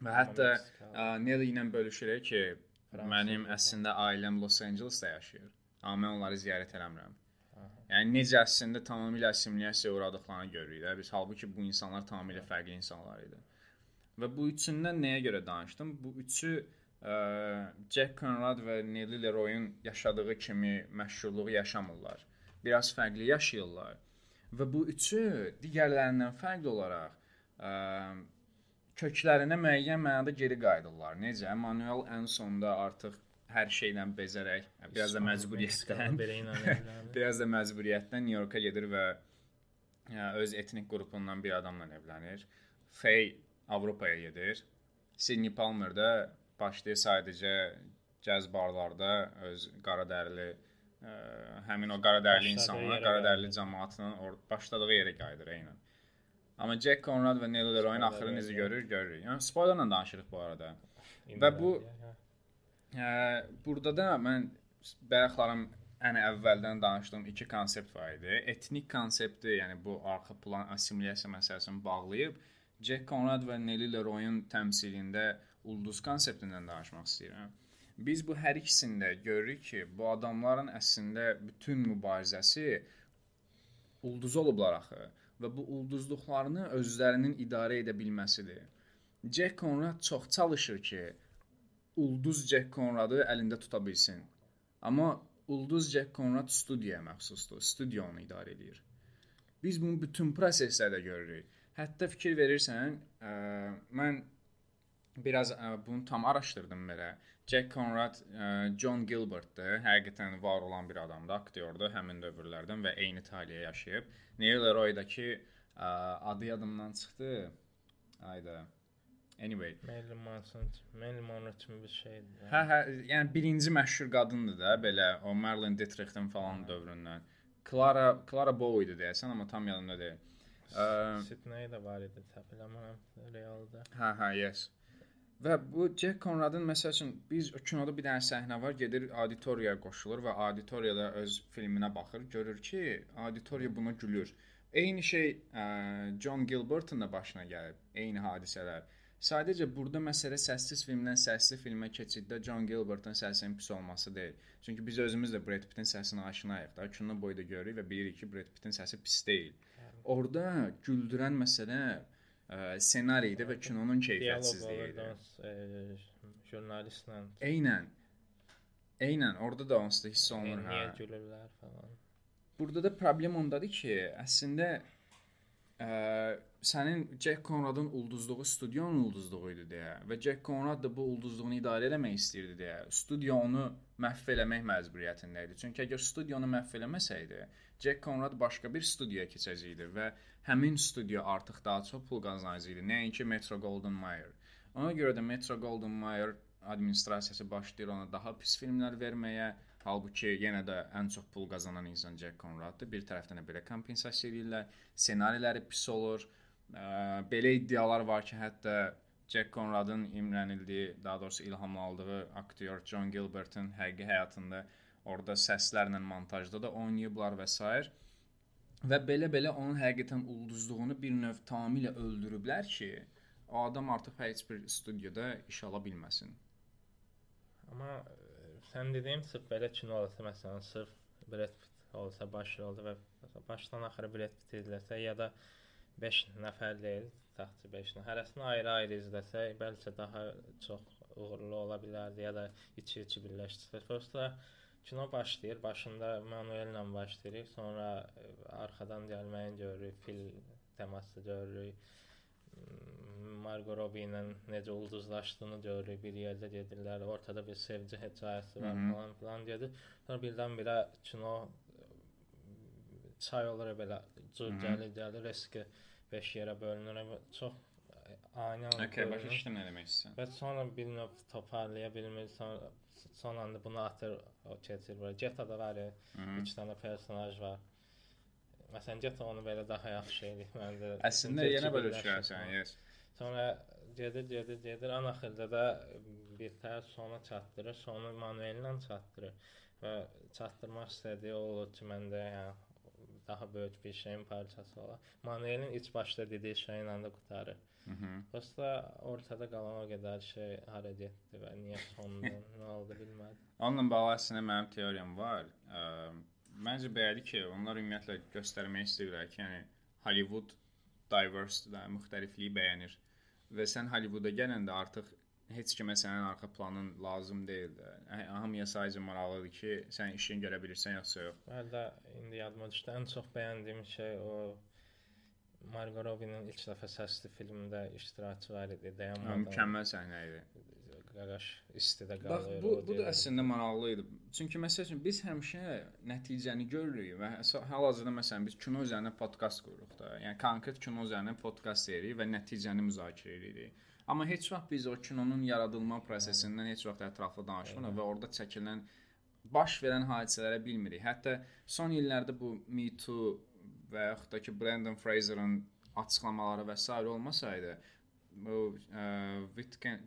və 0.00 0.16
hətta 0.16 0.50
ə, 0.56 1.06
Nelly 1.22 1.50
ilə 1.52 1.66
bölüşür 1.72 2.12
ki, 2.24 2.42
Fransız 2.90 3.10
mənim 3.12 3.46
əslində 3.54 3.94
ailəm 4.08 4.40
Los 4.42 4.58
Angelesdə 4.66 5.12
yaşayır. 5.14 5.50
Amma 5.82 6.06
mən 6.06 6.16
onları 6.16 6.38
ziyarət 6.44 6.72
eləmirəm. 6.78 7.14
Yəni 7.90 8.14
necə 8.14 8.40
əslində 8.40 8.82
tamamilə 8.86 9.30
assimilyasiyaya 9.34 9.96
uğradıqlarını 9.96 10.52
görürük 10.56 10.82
də. 10.84 10.96
Biz 10.98 11.12
halbuki 11.12 11.48
bu 11.54 11.62
insanlar 11.66 12.04
tamamilə 12.10 12.42
fərqli 12.46 12.76
insanlar 12.78 13.22
idi. 13.24 13.38
Və 14.20 14.28
bu 14.36 14.48
üçündən 14.50 15.00
nəyə 15.02 15.22
görə 15.26 15.40
danışdım? 15.46 15.96
Bu 16.02 16.12
üçü 16.22 16.52
Jack 17.00 18.18
Conrad 18.20 18.60
və 18.60 18.82
Nelly 18.84 19.22
Leroy'un 19.22 19.70
yaşadığı 19.84 20.38
kimi 20.38 20.86
məşhurluğu 20.92 21.50
yaşamırlar. 21.50 22.26
Biraz 22.64 22.92
fərqli 22.96 23.30
yaşayırlar. 23.30 23.96
Və 24.52 24.66
bu 24.72 24.84
üçü 24.92 25.22
digərlərindən 25.62 26.36
fərqli 26.36 26.68
olaraq 26.68 27.16
ə, 27.56 27.70
köklərinə 29.00 29.56
müəyyən 29.56 30.02
mənada 30.04 30.34
geri 30.36 30.58
qayıdırlar. 30.60 31.16
Necə? 31.22 31.54
Manuel 31.56 32.04
ən 32.18 32.26
sonda 32.28 32.74
artıq 32.84 33.16
hər 33.50 33.70
şeylə 33.74 34.04
bezərək, 34.18 34.66
biraz 34.94 35.14
da 35.16 35.22
məcburiyyətdən, 35.24 36.18
biraz 37.14 37.40
da 37.40 37.46
məcburiyyətdən 37.50 38.26
New 38.26 38.36
Yorka 38.36 38.60
gedir 38.62 38.86
və 38.92 39.06
ə, 39.14 40.28
öz 40.42 40.52
etnik 40.54 40.90
qrupundan 40.90 41.42
bir 41.42 41.56
adamla 41.62 41.88
evlənir. 41.96 42.44
Faye 43.00 43.38
Avropaya 43.70 44.18
gedir. 44.18 44.64
Sidney 45.16 45.54
Palmer 45.54 45.96
da 45.96 46.10
başlayır 46.60 46.98
sadəcə 47.04 47.54
cəz 48.26 48.50
barlarda 48.52 49.12
öz 49.48 49.68
qara 49.84 50.04
dərili 50.08 50.48
ə, 50.50 51.14
həmin 51.70 51.96
o 51.96 52.00
qara 52.04 52.20
dərili 52.24 52.54
insanlar, 52.56 53.00
qara 53.04 53.22
dərili 53.24 53.52
cəmaatının 53.56 54.38
başladığı 54.50 54.92
yerə 54.98 55.16
qayıdır 55.18 55.54
eynən. 55.56 55.80
Amma 56.60 56.76
Jack 56.76 57.04
Conrad 57.04 57.40
və 57.40 57.48
Nelly 57.48 57.72
Leroy'un 57.78 58.04
axırı 58.04 58.34
necə 58.36 58.52
görür, 58.52 58.84
görürük. 58.88 59.24
Yəni 59.24 59.40
spoilerla 59.40 59.86
danışırıq 59.90 60.26
bu 60.30 60.40
arada. 60.44 60.74
Və 61.40 61.50
bu 61.56 61.78
Hə, 62.90 63.10
burada 63.64 63.92
da 63.94 64.06
mən 64.18 64.48
bayaqlarım 65.10 65.60
ən 66.08 66.16
əvvəldən 66.18 66.80
danışdığım 66.82 67.26
iki 67.30 67.46
konsept 67.48 67.94
var 67.94 68.16
idi. 68.16 68.40
Etnik 68.50 68.88
konsepti, 68.90 69.52
yəni 69.60 69.76
bu 69.84 70.00
arxa 70.14 70.34
plan 70.44 70.72
assimilyasiya 70.74 71.30
məsələsini 71.36 71.84
bağlayıb 71.84 72.38
Jack 72.88 73.06
Conrad 73.08 73.44
və 73.46 73.60
Nelly 73.62 73.90
Leroy'un 73.92 74.40
təmsilində 74.50 75.24
ulduz 75.64 76.00
konseptindən 76.04 76.68
danışmaq 76.70 77.06
istəyirəm. 77.10 77.52
Biz 78.08 78.26
bu 78.26 78.36
hər 78.42 78.56
ikisində 78.60 79.12
görürük 79.24 79.62
ki, 79.70 79.80
bu 79.96 80.08
adamların 80.14 80.70
əslində 80.78 81.24
bütün 81.46 81.82
mübarizəsi 81.84 82.66
ulduz 84.10 84.36
olublar 84.42 84.78
axı 84.80 85.00
və 85.40 85.50
bu 85.56 85.64
ulduzluqlarını 85.76 86.68
özlərinin 86.78 87.34
idarə 87.44 87.80
edə 87.82 87.96
bilməsidir. 87.96 88.62
Jack 89.24 89.58
Conrad 89.60 90.00
çox 90.00 90.30
çalışır 90.36 90.82
ki, 90.82 91.02
Ulduz 91.96 92.46
Jack 92.48 92.72
Conradı 92.74 93.20
əlində 93.28 93.58
tuta 93.60 93.80
bilsin. 93.86 94.22
Amma 94.80 95.10
Ulduz 95.48 95.90
Jack 95.92 96.14
Conrad 96.16 96.48
studiyaya 96.48 97.02
məxsusdur. 97.04 97.60
Studiya 97.60 98.06
onu 98.08 98.22
idarə 98.24 98.54
edir. 98.54 98.82
Biz 99.62 99.80
bunu 99.82 100.00
bütün 100.02 100.32
proseslərdə 100.36 101.00
görürük. 101.04 101.48
Hətta 101.76 102.08
fikir 102.08 102.36
verirsən, 102.38 102.96
ə, 103.20 103.32
mən 104.00 104.22
biraz 105.16 105.52
ə, 105.52 105.76
bunu 105.86 106.04
tam 106.04 106.24
araşdırdım 106.24 106.88
belə. 106.92 107.12
Jack 107.50 107.72
Conrad 107.74 108.18
ə, 108.30 108.48
John 108.78 109.06
Gilbertdir. 109.06 109.80
Həqiqətən 109.86 110.42
var 110.42 110.62
olan 110.62 110.88
bir 110.88 111.00
adamdır, 111.04 111.34
aktyordur 111.40 111.94
həmin 111.94 112.22
dövrlərdən 112.22 112.84
və 112.86 112.96
eyni 112.96 113.22
taliyyə 113.26 113.62
yaşayıb. 113.70 114.12
Neil 114.38 114.60
Leroy-dakı 114.64 115.40
adı 115.80 116.44
yadımdan 116.44 116.92
çıxdı. 116.92 117.52
Ayda. 118.22 118.66
Anyway. 119.42 119.76
Marilyn 119.82 120.16
Manson, 120.16 120.68
Marilyn 120.98 121.24
Monroe 121.24 121.52
kimi 121.58 121.82
bir 121.82 121.88
şeydir. 121.88 122.48
Hə, 122.52 122.60
hə, 122.70 122.78
yəni 123.08 123.34
birinci 123.34 123.70
məşhur 123.72 124.10
qadındır 124.12 124.58
da, 124.58 124.74
belə 124.82 125.06
o 125.24 125.32
Marilyn 125.34 125.78
Dietrich'in 125.78 126.28
falan 126.28 126.66
dövründən. 126.68 127.24
Clara 127.70 128.18
Clara 128.30 128.52
Bow 128.60 128.82
idi 128.84 128.98
deyəsən, 129.00 129.32
amma 129.32 129.46
tam 129.48 129.68
yadımda 129.68 129.96
deyil. 129.98 130.18
Sydney 131.28 131.70
də 131.72 131.80
var 131.84 132.04
idi, 132.04 132.26
təpələməm 132.34 133.32
realda. 133.32 133.86
Hə, 133.96 134.12
hə, 134.20 134.30
yes. 134.42 134.66
Və 135.44 135.56
bu 135.72 135.86
Jack 136.00 136.20
Conrad'ın 136.22 136.66
məsəl 136.68 136.92
üçün 136.94 137.10
biz 137.30 137.46
kinoda 137.68 137.94
bir 137.96 138.04
dənə 138.04 138.20
səhnə 138.26 138.58
var, 138.62 138.74
gedir 138.82 139.06
auditoriyaya 139.22 139.78
qoşulur 139.80 140.20
və 140.26 140.34
auditoriyada 140.46 141.06
öz 141.22 141.36
filminə 141.54 141.88
baxır, 141.94 142.26
görür 142.34 142.58
ki, 142.68 142.82
auditoriya 143.26 143.76
buna 143.76 143.94
gülür. 144.02 144.34
Eyni 144.82 145.02
şey 145.02 145.30
ə, 145.30 145.64
John 146.20 146.44
Gilbert'ın 146.50 147.00
da 147.00 147.08
başına 147.12 147.46
gəlib, 147.54 147.80
eyni 148.04 148.20
hadisələr. 148.26 148.84
Sadəcə 149.30 149.66
burada 149.76 150.04
məsələ 150.10 150.36
səssiz 150.40 150.84
filmdən 150.88 151.18
səsli 151.24 151.56
filmə 151.64 151.88
keçiddə 151.96 152.42
John 152.44 152.68
Gilbertın 152.68 153.16
səsinin 153.22 153.56
pis 153.56 153.70
olması 153.70 154.14
deyil. 154.14 154.36
Çünki 154.62 154.86
biz 154.86 154.98
özümüz 155.06 155.34
də 155.34 155.40
Brad 155.46 155.66
Pittin 155.72 155.88
səsinə 155.88 156.28
aşinayıq 156.28 156.76
da. 156.76 156.90
Kino 156.98 157.16
boyda 157.24 157.42
görürük 157.42 157.80
və 157.80 157.88
bilirik 157.90 158.20
ki, 158.20 158.32
Brad 158.32 158.52
Pittin 158.54 158.76
səsi 158.76 159.00
pis 159.08 159.18
deyil. 159.26 159.52
Orda 160.04 160.46
güldürən 160.86 161.36
məsələ 161.42 161.82
ssenari 162.82 163.32
idi 163.34 163.46
və 163.46 163.56
kinonun 163.62 164.00
keyfiyyətsizliyi 164.06 164.90
idi. 164.90 165.08
Jurnalistlə. 166.50 167.22
Eynən. 167.46 167.88
Eynən, 169.00 169.38
orada 169.40 169.64
da 169.68 169.78
onsuz 169.80 170.04
da 170.04 170.10
hiss 170.12 170.32
olunur, 170.36 170.64
hə. 170.66 170.70
Niyə 170.74 170.88
gülürlər 170.98 171.46
falan. 171.60 171.92
Burada 172.58 172.82
da 172.84 172.90
problem 172.96 173.36
ondadır 173.40 173.70
ki, 173.72 173.94
əslində 174.20 174.66
ə, 175.80 175.90
sənin 176.62 177.06
Jack 177.18 177.46
Conrad'ın 177.46 177.86
ulduzluğu 177.96 178.44
studionun 178.44 179.04
ulduzluğu 179.06 179.52
idi 179.54 179.66
deyə 179.70 179.94
və 180.08 180.18
Jack 180.20 180.44
Conrad 180.46 180.82
da 180.84 180.90
bu 180.96 181.06
ulduzluğunu 181.14 181.56
idarə 181.56 181.88
etmək 181.88 182.18
istirdi 182.18 182.56
deyə 182.58 182.82
studiyo 183.00 183.38
onu 183.46 183.64
məhv 184.04 184.34
eləmək 184.34 184.66
məcburiyyətində 184.72 185.46
idi. 185.46 185.56
Çünki 185.62 185.84
əgər 185.86 186.02
studionu 186.04 186.50
məhv 186.56 186.76
eləməsəydi, 186.80 187.40
Jack 187.80 188.04
Conrad 188.04 188.36
başqa 188.40 188.72
bir 188.74 188.84
studiyaya 188.84 189.30
keçəcəkdi 189.32 189.88
və 189.96 190.10
həmin 190.50 190.76
studiya 190.76 191.24
artıq 191.34 191.64
daha 191.64 191.82
çox 191.88 192.04
pul 192.08 192.22
qazanacaqdı, 192.28 192.84
nəinki 192.92 193.24
Metro 193.24 193.58
Goldwyn 193.60 193.96
Mayer. 194.04 194.30
Ona 194.74 194.92
görə 194.96 195.16
də 195.16 195.24
Metro 195.24 195.56
Goldwyn 195.60 195.96
Mayer 196.04 196.36
administrasiyası 196.62 197.50
başlayır 197.50 197.88
ona 197.96 198.12
daha 198.12 198.36
pis 198.38 198.56
filmlər 198.60 198.98
verməyə, 199.00 199.54
Halbuki 199.84 200.34
yenə 200.42 200.60
də 200.68 200.76
ən 200.98 201.08
çox 201.14 201.28
pul 201.34 201.46
qazanan 201.48 201.86
insan 201.88 202.16
Jack 202.20 202.36
Conraddır. 202.40 202.90
Bir 202.94 203.06
tərəfdən 203.08 203.40
də 203.40 203.44
belə 203.48 203.62
kompensasiya 203.68 204.32
edirlər. 204.32 204.66
Ssenariləri 204.94 205.62
pis 205.70 205.86
olur. 205.88 206.26
Ə, 206.74 206.82
belə 207.30 207.54
iddialar 207.56 208.04
var 208.10 208.26
ki, 208.28 208.36
hətta 208.36 208.74
Jack 209.30 209.54
Conradın 209.54 210.04
imrənildiyi, 210.20 211.04
daha 211.04 211.20
doğrusu 211.20 211.42
ilham 211.42 211.78
aldığı 211.78 212.20
aktyor 212.42 212.82
John 212.84 213.10
Gilbert'in 213.10 213.72
həqiqi 213.78 214.06
həyatında 214.10 214.64
orada 215.04 215.36
səslərlə 215.46 216.00
montajda 216.12 216.60
da 216.62 216.70
oynayıblar 216.82 217.38
və 217.40 217.46
s. 217.46 217.72
Və 218.90 218.98
belə-belə 219.08 219.52
onun 219.62 219.76
həqiqətən 219.80 220.26
ulduzluğunu 220.34 220.96
bir 221.02 221.16
növ 221.24 221.40
tamamilə 221.48 221.94
öldürüblər 222.04 222.68
ki, 222.76 222.90
o 223.48 223.64
adam 223.64 223.90
artıq 223.96 224.22
heç 224.24 224.44
bir 224.50 224.66
studiyada 224.68 225.34
iş 225.48 225.64
ala 225.64 225.80
bilməsin. 225.84 226.30
Amma 227.72 228.02
sən 228.72 228.92
dediyin 228.96 229.22
sırf 229.30 229.46
belə 229.52 229.70
kino 229.78 229.96
olsa, 230.02 230.24
məsələn, 230.26 230.62
sırf 230.72 230.92
Brad 231.32 231.56
Pitt 231.62 231.96
olsa 232.02 232.26
başrolda 232.32 232.84
və 232.86 232.94
başdan 233.48 233.86
axıra 233.88 234.10
Brad 234.14 234.36
Pitt 234.40 234.56
izləsə 234.60 235.00
ya 235.02 235.16
da 235.18 235.30
5 236.04 236.20
nəfər 236.44 236.78
deyil, 236.84 237.10
taxtçı 237.38 237.72
5 237.74 237.92
nəfər 237.96 238.10
hərəsini 238.12 238.46
ayrı-ayrı 238.52 238.98
izləsə, 239.02 239.44
bəlkə 239.62 239.92
daha 239.98 240.24
çox 240.66 240.96
uğurlu 241.16 241.56
ola 241.64 241.78
bilərdi 241.82 242.24
ya 242.24 242.32
da 242.36 242.46
iki-iki 242.82 243.22
birləşdirsə. 243.26 243.82
Prosta 243.88 244.30
kino 244.88 245.06
başlayır, 245.12 245.62
başında 245.62 246.12
Manuellə 246.32 246.84
başlayır, 246.94 247.46
sonra 247.54 247.88
arxadan 248.64 249.08
gəlməyini 249.10 249.58
görürük, 249.64 249.98
fil 250.06 250.22
teması 250.76 251.20
görürük. 251.20 251.90
Margot 253.44 253.76
Robbie 253.78 254.04
ilə 254.06 254.20
necə 254.52 254.74
ulduzlaşdığını 254.74 255.60
görürük. 255.64 256.02
Bir 256.04 256.18
yerdə 256.24 256.50
gedirlər, 256.52 257.04
ortada 257.14 257.42
bir 257.46 257.58
sevgi 257.58 257.98
hekayəsi 258.02 258.62
var 258.62 258.78
falan 258.90 259.14
filan 259.20 259.46
gedir. 259.48 259.72
Sonra 260.06 260.20
birdən-birə 260.24 260.76
kino 261.10 261.32
çay 263.20 263.48
olur 263.48 263.72
belə 263.78 264.00
cür 264.36 264.54
gəlir, 264.62 264.92
gəlir, 264.96 265.24
riski 265.28 265.64
5 266.12 266.36
yerə 266.36 266.54
bölünür. 266.60 267.18
Çox 267.38 267.56
ani 268.34 268.66
anda. 268.66 268.84
Okay, 268.86 269.10
başa 269.10 269.32
düşdüm 269.32 269.58
nə 269.58 269.66
demək 269.68 269.88
istəyirsən. 269.90 270.16
Və 270.18 270.26
sonra 270.36 270.66
bir 270.76 270.92
növ 270.98 271.18
toparlaya 271.32 271.90
bilmir. 271.94 272.28
Sonra 272.36 272.70
son 273.12 273.36
anda 273.36 273.64
bunu 273.64 273.80
atır, 273.80 274.16
o 274.44 274.58
keçir 274.62 274.98
bura. 275.00 275.12
GTA-da 275.12 275.58
var 275.58 275.76
ya, 275.76 275.90
3 276.42 276.56
dənə 276.58 276.76
personaj 276.82 277.40
var. 277.40 277.58
Məsələn, 278.74 279.02
GTA 279.04 279.28
onu 279.32 279.42
belə 279.46 279.66
daha 279.68 279.96
yaxşı 279.96 280.26
edir 280.30 280.54
məndə. 280.54 280.94
Əslində 281.10 281.46
yenə 281.48 281.72
belə 281.74 281.92
düşünürsən, 281.94 282.52
yes. 282.54 282.76
Sonra 283.18 283.46
gedir, 283.96 284.26
gedir, 284.30 284.60
gedir. 284.64 284.94
Ən 284.96 285.08
axırda 285.10 285.48
da 285.52 285.64
bir 286.40 286.54
tər 286.62 286.82
sona 286.94 287.20
çatdırır, 287.28 287.76
sonu 287.84 288.12
Manuellə 288.20 288.74
çatdırır 288.86 289.50
və 289.82 289.94
çatdırmaq 290.36 290.92
istədiyi 290.94 291.36
olur 291.36 291.72
ki, 291.76 291.88
məndə 291.90 292.20
yəni 292.20 292.54
daha 293.28 293.54
böyük 293.54 293.84
bir 293.84 293.92
şeyin 293.92 294.24
parçası 294.24 294.80
ola. 294.80 294.98
Manuelin 295.22 295.72
iç 295.72 295.94
başda 295.94 296.30
dediyi 296.30 296.56
şeyin 296.56 296.86
anda 296.86 297.12
qutarır. 297.12 297.58
Prosta 298.32 298.66
ortada 299.02 299.46
qalan 299.50 299.78
o 299.82 299.86
qədər 299.90 300.20
şey 300.22 300.52
hara 300.70 300.92
getdi 300.98 301.40
və 301.42 301.54
niyə 301.62 301.78
sonda 301.94 302.36
nə 302.60 302.68
oldu 302.76 302.96
bilmədim. 302.98 303.48
Onunla 303.58 303.84
bağlı 303.94 304.12
əslində 304.14 304.42
mənim 304.50 304.68
teoriyam 304.74 305.16
var. 305.18 305.48
Ə, 305.66 305.80
məncə 306.66 306.90
belədir 306.96 307.24
ki, 307.30 307.44
onlar 307.54 307.80
ümumiyyətlə 307.80 308.18
göstərmək 308.34 308.88
istəyirlər 308.88 309.30
ki, 309.32 309.40
yəni 309.42 309.62
Hollywood 310.06 310.52
diverse-dir, 311.12 311.76
yəni 311.78 311.96
müxtəlifliyi 311.98 312.52
bəyənir. 312.58 312.96
Və 313.56 313.66
sən 313.66 313.90
Hollywooda 313.92 314.30
gələndə 314.40 314.74
artıq 314.82 315.08
heç 315.56 315.74
kimə 315.78 315.96
sənin 315.98 316.26
arxa 316.28 316.48
planın 316.56 316.90
lazım 317.02 317.42
deyil 317.48 317.72
də. 317.78 317.92
Hamıya 318.30 318.66
sadəcə 318.72 319.02
maraqlıdır 319.02 319.54
ki, 319.58 319.72
sən 319.96 320.14
işini 320.18 320.44
görə 320.46 320.60
bilirsən 320.62 320.94
yoxsa 321.00 321.24
yox. 321.28 321.40
Hətta 321.50 321.84
indi 322.20 322.38
yadıma 322.38 322.70
düşdü. 322.70 322.92
Ən 322.98 323.08
çox 323.14 323.30
bəyəndiyim 323.34 323.82
şey 323.94 324.18
o 324.22 324.36
Margot 325.74 326.06
Robbie-nin 326.06 326.46
ilk 326.52 326.62
dəfə 326.70 326.88
səsli 326.94 327.30
filmdə 327.38 327.82
iştirakçı 327.98 328.54
var 328.54 328.70
idi. 328.76 328.94
Dayanmadan. 328.98 329.44
Mükəmməl 329.48 329.88
səhnə 329.90 330.22
idi. 330.28 330.44
Qaqaş 331.14 331.46
istidə 331.80 332.16
qalır. 332.22 332.46
Bax 332.46 332.62
bu 332.64 332.72
bu 332.88 332.96
da 332.98 333.08
əslində 333.10 333.44
maraqlı 333.46 333.90
idi. 333.94 334.04
Çünki 334.38 334.60
məsəl 334.62 334.86
üçün 334.86 335.02
biz 335.04 335.20
həmişə 335.26 335.64
nəticəni 336.12 336.66
görürük 336.74 337.18
və 337.20 337.30
hal-hazırda 337.72 338.12
məsələn 338.20 338.46
biz 338.48 338.56
kino 338.64 338.84
üzərinə 338.86 339.12
podkast 339.22 339.64
qururuq 339.66 339.96
da. 339.98 340.12
Yəni 340.24 340.38
konkret 340.44 340.78
kino 340.86 341.06
üzərinə 341.08 341.34
podkast 341.42 341.90
edirik 341.90 342.18
və 342.20 342.28
nəticəni 342.30 342.86
müzakirə 342.86 343.36
edirik. 343.40 343.86
Amma 344.10 344.26
heç 344.26 344.48
vaxt 344.52 344.70
biz 344.70 344.86
o 344.90 344.96
kinonun 345.08 345.42
yaradılma 345.46 346.00
prosesindən 346.06 346.70
heç 346.72 346.86
vaxt 346.88 347.04
ətraflı 347.10 347.46
danışmırıq 347.50 347.98
və 347.98 348.06
orada 348.12 348.30
çəkilən 348.38 348.80
baş 349.56 349.76
verən 349.84 350.06
hadisələri 350.08 350.64
bilmirik. 350.64 351.04
Hətta 351.04 351.36
son 351.66 351.94
illərdə 351.94 352.34
bu 352.40 352.56
Me 352.68 352.88
Too 353.04 353.36
və 353.92 354.10
yaxud 354.10 354.32
da 354.32 354.42
ki 354.46 354.54
Brandon 354.60 354.98
Fraser'ın 354.98 355.60
açıqlamaları 356.02 356.66
və 356.70 356.76
s. 356.76 356.92
olmasaydı, 357.14 357.78
bu 358.46 358.58
Witken 359.56 360.00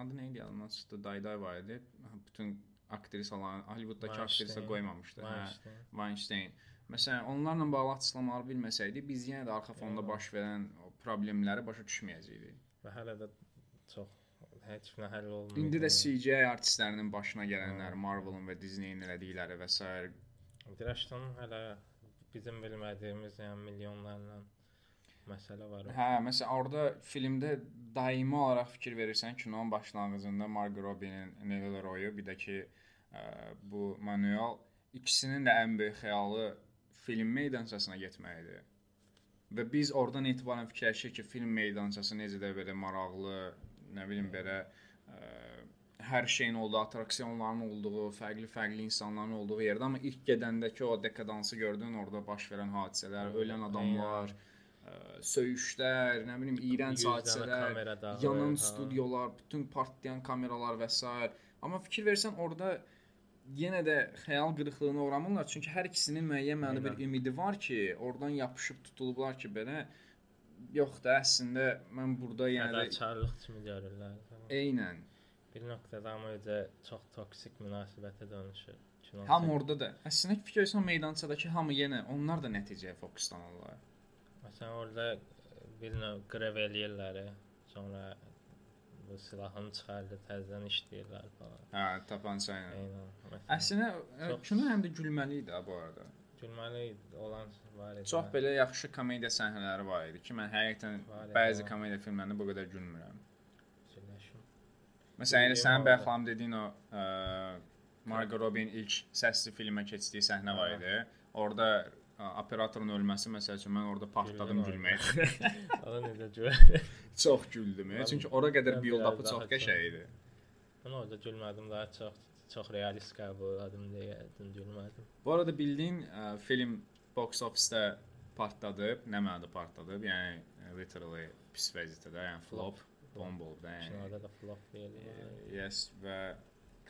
adı 0.00 0.16
nə 0.18 0.30
idi 0.30 0.38
yadımdan 0.38 0.68
çıxdı, 0.68 1.04
Dayday 1.04 1.40
var 1.40 1.56
idi. 1.62 1.82
Bütün 2.26 2.62
aktrisaların 2.90 3.62
Hollywooddakı 3.62 4.22
aktrisa 4.22 4.66
qoymamışdı. 4.66 5.22
Hə, 5.22 5.74
Weinstein. 5.90 6.52
Məsələn, 6.90 7.26
onlarla 7.32 7.66
bağlı 7.72 7.92
açıqlamaları 7.96 8.48
bilməsəydi, 8.48 9.02
biz 9.08 9.28
yenə 9.30 9.44
də 9.46 9.52
arxa 9.54 9.76
fonda 9.78 10.02
baş 10.08 10.32
verən 10.34 10.64
problemləri 11.04 11.62
başa 11.66 11.84
düşməyəcəkdik. 11.86 12.56
Və 12.84 12.94
hələ 12.96 13.14
də 13.20 13.28
çox 13.94 14.16
heç 14.66 14.90
nə 14.98 15.10
həll 15.12 15.28
olmur. 15.36 15.60
İndi 15.62 15.78
də 15.84 15.90
CGI 15.98 16.40
artistlərinin 16.48 17.12
başına 17.12 17.46
gələnlər, 17.52 17.94
Marvel-ın 18.06 18.50
və 18.50 18.58
Disney-in 18.60 19.04
elədikləri 19.06 19.58
və 19.60 19.68
s. 19.70 19.90
Dirəşdən 20.80 21.28
hələ 21.38 21.62
bizim 22.34 22.60
bilmədiyimiz 22.64 23.38
yəni 23.42 23.64
milyonlarla 23.68 24.40
məsələ 25.28 25.68
var. 25.70 25.90
Hə, 25.96 26.08
məsələn, 26.24 26.54
orada 26.56 26.86
filmdə 27.06 27.52
daimi 27.94 28.36
olaraq 28.36 28.72
fikir 28.76 28.96
verirsən 28.98 29.36
kinonun 29.36 29.70
başlanğıcında 29.70 30.48
Margot 30.48 30.84
Robbie-nin 30.84 31.34
Neville 31.48 31.82
Roy-u, 31.82 32.16
bir 32.16 32.26
də 32.30 32.36
ki 32.36 32.58
ə, 32.62 33.22
bu 33.62 33.96
Manuel 34.00 34.58
ikisinin 34.92 35.46
də 35.46 35.54
ən 35.64 35.78
böyük 35.78 35.98
xəyalı 36.02 36.50
film 37.06 37.32
meydançasına 37.38 37.96
getməkdir. 37.96 38.62
Və 39.56 39.66
biz 39.72 39.90
oradan 39.92 40.28
etibarən 40.30 40.68
fikirləşirik 40.70 41.16
ki, 41.18 41.22
film 41.22 41.50
meydançası 41.58 42.14
necə 42.18 42.38
də 42.42 42.52
belə 42.54 42.74
maraqlı, 42.78 43.38
nə 43.96 44.06
bilim 44.10 44.28
belə 44.30 44.60
ə, 44.62 45.18
hər 46.10 46.26
şeyin 46.26 46.54
olduğu, 46.54 46.78
attraksiyonların 46.78 47.64
olduğu, 47.66 48.04
fərqli-fərqli 48.18 48.86
insanların 48.86 49.34
olduğu 49.40 49.60
yerdə, 49.62 49.84
amma 49.88 49.98
ilk 49.98 50.22
gedəndəki 50.28 50.86
o 50.86 50.94
dekadansı 51.02 51.58
gördün, 51.60 51.98
orada 52.02 52.22
baş 52.26 52.46
verən 52.52 52.70
hadisələr, 52.74 53.34
ölən 53.42 53.66
adamlar, 53.66 54.34
ə, 54.86 54.94
söyüşlər, 55.32 56.24
nə 56.28 56.38
bilim 56.42 56.60
iyrənc 56.70 57.04
hadisələr, 57.08 57.80
yanan 58.24 58.56
studiolar, 58.60 59.34
bütün 59.42 59.66
partlayan 59.74 60.22
kameralar 60.26 60.80
və 60.80 60.88
s. 60.88 61.06
Amma 61.60 61.80
fikir 61.84 62.06
versən 62.08 62.38
orada 62.40 62.78
yenə 63.56 63.80
də 63.86 63.96
xəyal 64.24 64.54
qırıqlığına 64.58 65.02
uğramırlar, 65.06 65.46
çünki 65.52 65.72
hər 65.74 65.88
ikisinin 65.90 66.28
müəyyən 66.30 66.60
mənada 66.62 66.84
bir 66.84 67.04
ümidi 67.04 67.36
var 67.36 67.58
ki, 67.60 67.96
oradan 67.98 68.36
yapışıb 68.38 68.84
tutulublar 68.88 69.38
ki, 69.38 69.50
belə 69.56 69.84
yox 70.76 71.00
da 71.04 71.16
əslində 71.20 71.66
mən 71.96 72.16
burada 72.20 72.48
yəni 72.50 72.76
fədakarlıq 72.76 73.36
kimi 73.44 73.64
görürlər. 73.66 74.18
Eynən. 74.60 75.02
Bir 75.54 75.66
nöqtədə 75.66 76.14
amma 76.14 76.34
özə 76.36 76.60
çox 76.86 77.06
toksik 77.16 77.56
münasibətə 77.64 78.28
dönüşür. 78.30 78.78
Hamı 79.26 79.52
orada 79.52 79.74
da. 79.80 79.88
Əslində 80.06 80.36
fikirləsən 80.46 80.84
meydançadakı 80.86 81.50
hamı 81.56 81.74
yenə 81.74 82.04
onlar 82.14 82.42
da 82.44 82.52
nəticəyə 82.52 82.94
fokuslanırlar. 83.00 83.80
Məsələn 84.50 84.74
orada 84.82 85.06
bir 85.80 85.94
növ 85.96 86.24
qrev 86.32 86.58
eləyirlər, 86.66 87.20
sonra 87.72 88.02
bu 89.08 89.18
silahını 89.18 89.72
çıxardı, 89.78 90.18
təzədən 90.28 90.66
işləyirlər 90.68 91.28
falan. 91.38 91.62
Hə, 91.74 91.84
tapança 92.10 92.56
ilə. 92.58 92.82
Eynən. 92.82 93.46
Əslində 93.56 93.92
kino 94.46 94.66
həm 94.70 94.84
də 94.84 94.92
gülməli 94.98 95.40
idi 95.44 95.62
bu 95.66 95.78
arada. 95.78 96.06
Gülməli 96.40 96.84
olan 97.20 97.50
var 97.78 97.96
idi. 97.96 98.06
Çox 98.10 98.30
belə 98.34 98.54
yaxşı 98.56 98.92
komediya 98.94 99.30
səhnələri 99.34 99.86
var 99.88 100.06
idi 100.12 100.22
ki, 100.26 100.36
mən 100.38 100.52
həqiqətən 100.54 101.00
bəzi 101.34 101.66
komediya 101.68 102.02
filmlərində 102.04 102.38
bu 102.38 102.46
qədər 102.52 102.70
gülmürəm. 102.74 103.18
Məsələn, 105.20 105.52
sənin 105.60 105.84
bayaqlam 105.84 106.22
dediyin 106.24 106.54
o 106.56 106.62
ə, 106.96 107.00
Margot 108.08 108.40
Robbie-in 108.40 108.70
ilk 108.80 108.94
səsli 109.20 109.52
filmə 109.52 109.84
keçdiyi 109.88 110.24
səhnə 110.24 110.54
var 110.56 110.78
idi. 110.78 110.94
Orda 111.36 111.66
operatorun 112.42 112.92
ölməsi 112.96 113.30
məsəl 113.32 113.60
üçün 113.60 113.72
mən 113.76 113.86
orada 113.90 114.08
partladım 114.12 114.62
gülməyə. 114.66 114.98
Ana 115.80 116.00
necə 116.08 116.28
gül. 116.34 116.50
çox 117.24 117.46
güldüm. 117.54 117.94
Çünki 118.10 118.28
ora 118.28 118.50
qədər 118.54 118.80
build-up'ı 118.84 119.26
çox 119.30 119.46
qəşəng 119.52 119.86
idi. 119.88 120.02
Mən 120.84 120.96
orada 121.02 121.18
gülmədim 121.24 121.70
daha 121.72 121.86
çox 121.96 122.18
çox 122.50 122.70
realist 122.74 123.14
qəbul 123.14 123.56
elədim 123.56 123.88
deyə 123.94 124.18
gülmədim. 124.56 125.08
Bu 125.24 125.34
arada 125.36 125.54
bildiyin 125.56 126.00
ə, 126.08 126.30
film 126.46 126.80
box 127.16 127.42
office-də 127.46 127.82
partladıb, 128.38 129.04
nə 129.06 129.20
mənada 129.22 129.50
partladıb? 129.52 130.02
Yəni 130.06 130.74
literally 130.78 131.28
pis 131.54 131.68
vəziyyətdə, 131.76 132.14
yəni 132.26 132.42
flop, 132.48 132.80
bomb 133.14 133.42
olub 133.44 133.62
da, 133.62 133.74
yəni. 133.78 133.94
Kinoda 133.94 134.22
da 134.24 134.30
flop 134.40 134.66
deyilir. 134.74 135.06
Yes 135.54 135.88
və 136.02 136.18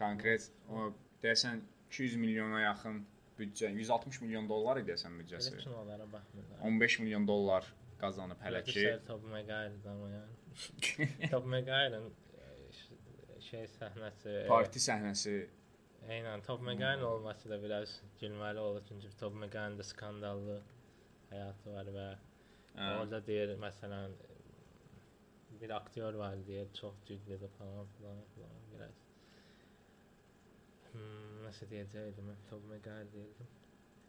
konkret 0.00 0.48
o 0.68 0.90
deyəsən 1.24 1.60
200 1.90 2.16
milyona 2.22 2.62
yaxın 2.64 3.02
büdcə, 3.40 3.70
160 3.76 4.20
milyon 4.24 4.48
dollar 4.48 4.80
idi 4.80 4.92
deyəsən 4.92 5.16
büdcəsi. 5.22 5.54
Elə 5.54 5.62
kinolara 5.64 6.08
baxmırlar. 6.12 6.64
15 6.72 6.98
milyon 7.04 7.28
dollar 7.28 7.68
qazanıb 8.00 8.42
hələ 8.46 8.64
ki. 8.68 8.84
Top 9.06 9.24
Megair'dan 9.34 10.02
o 10.06 10.10
yəni. 10.14 11.30
Top 11.34 11.46
Megair'ın 11.54 12.10
şey 13.50 13.66
səhnəsi, 13.78 14.34
parti 14.50 14.82
səhnəsi. 14.82 15.38
Eynən 16.08 16.42
Top 16.46 16.62
Megan 16.64 17.02
olması 17.04 17.50
da 17.50 17.58
biraz 17.62 18.00
gülməli 18.20 18.58
olur 18.58 18.82
çünki 18.88 19.10
Top 19.20 19.34
Megan 19.36 19.78
da 19.78 19.84
skandallı 19.84 20.60
həyatı 21.30 21.74
var 21.74 21.90
və 21.96 22.06
Hə. 22.76 22.88
orada 23.00 23.20
deyir 23.26 23.52
məsələn 23.60 24.14
bir 25.60 25.70
aktyor 25.76 26.14
var 26.14 26.36
deyir 26.46 26.72
çox 26.80 26.94
ciddidir 27.06 27.52
falan 27.58 27.86
filan 27.96 28.22
filan 28.34 28.56
biraz. 28.74 28.96
Hmm, 30.92 31.29
nəsə 31.50 31.68
deyəcəydim, 31.72 32.30
Tob 32.50 32.64
Maguire 32.70 33.08
deyirdim. 33.14 33.50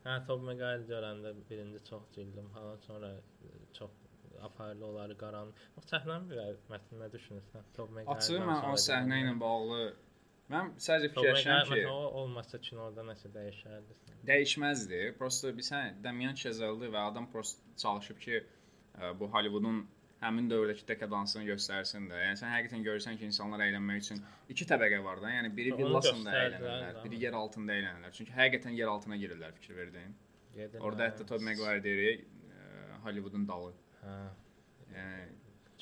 Hə, 0.06 0.16
Tob 0.30 0.46
Maguire 0.46 0.86
görəndə 0.89 1.34
birinci 1.50 1.82
çox 1.89 2.08
cildim 2.16 2.48
falan, 2.54 2.78
sonra 2.86 3.12
e, 3.18 3.52
çox 3.78 3.92
apardı 4.42 4.86
onları 4.86 5.18
qaran. 5.18 5.52
O 5.78 5.84
səhnəni 5.86 6.30
bir 6.32 6.62
mətn 6.72 7.02
nə 7.02 7.10
düşünürsən? 7.16 7.68
Tob 7.78 7.92
Maguire. 7.98 8.16
Açığı 8.16 8.39
mən 8.50 8.70
o 8.72 8.78
səhnə 8.86 9.20
ilə 9.26 9.36
bağlı 9.42 9.82
mən 10.52 10.74
sadəcə 10.86 11.12
fikirləşirəm 11.14 11.70
ki, 11.72 11.82
o 11.88 12.00
olmasa 12.22 12.60
kinoda 12.68 13.06
nəsə 13.08 13.32
dəyişərdi. 13.36 13.98
dəyişməzdi. 14.30 15.02
Prosta 15.20 15.54
bilsən, 15.58 16.02
Damian 16.04 16.36
Chazelle 16.42 16.89
və 16.96 17.06
adam 17.12 17.30
prosta 17.32 17.78
çalışıb 17.84 18.20
ki, 18.26 18.42
ə, 19.00 19.14
bu 19.20 19.30
Hollywoodun 19.36 19.86
həmin 20.22 20.49
dövrdəki 20.51 20.86
dekadansını 20.88 21.45
göstərsin 21.49 22.05
də. 22.11 22.19
Yəni 22.26 22.39
sən 22.41 22.51
həqiqətən 22.53 22.84
görürsən 22.86 23.17
ki, 23.17 23.26
insanlar 23.32 23.63
əylənmək 23.65 24.03
üçün 24.03 24.22
iki 24.53 24.67
təbəqə 24.69 24.99
var 25.03 25.22
da. 25.24 25.32
Yəni 25.34 25.49
biri 25.57 25.74
villasında 25.78 26.36
əylənirlər, 26.43 26.99
biri 27.05 27.22
yer 27.24 27.38
altında 27.39 27.78
əylənirlər. 27.80 28.13
Çünki 28.19 28.36
həqiqətən 28.38 28.78
yer 28.78 28.91
altına 28.93 29.17
girirlər 29.24 29.55
fikir 29.57 29.78
verdin. 29.82 30.15
Gedin, 30.55 30.80
Orada 30.84 31.05
hə, 31.05 31.11
hətta 31.13 31.26
Tobey 31.26 31.45
Maguire 31.47 31.84
deyir, 31.84 32.26
Hollywoodun 33.05 33.47
dalı. 33.49 33.74
Hə, 34.03 34.15
Yəni 34.91 35.28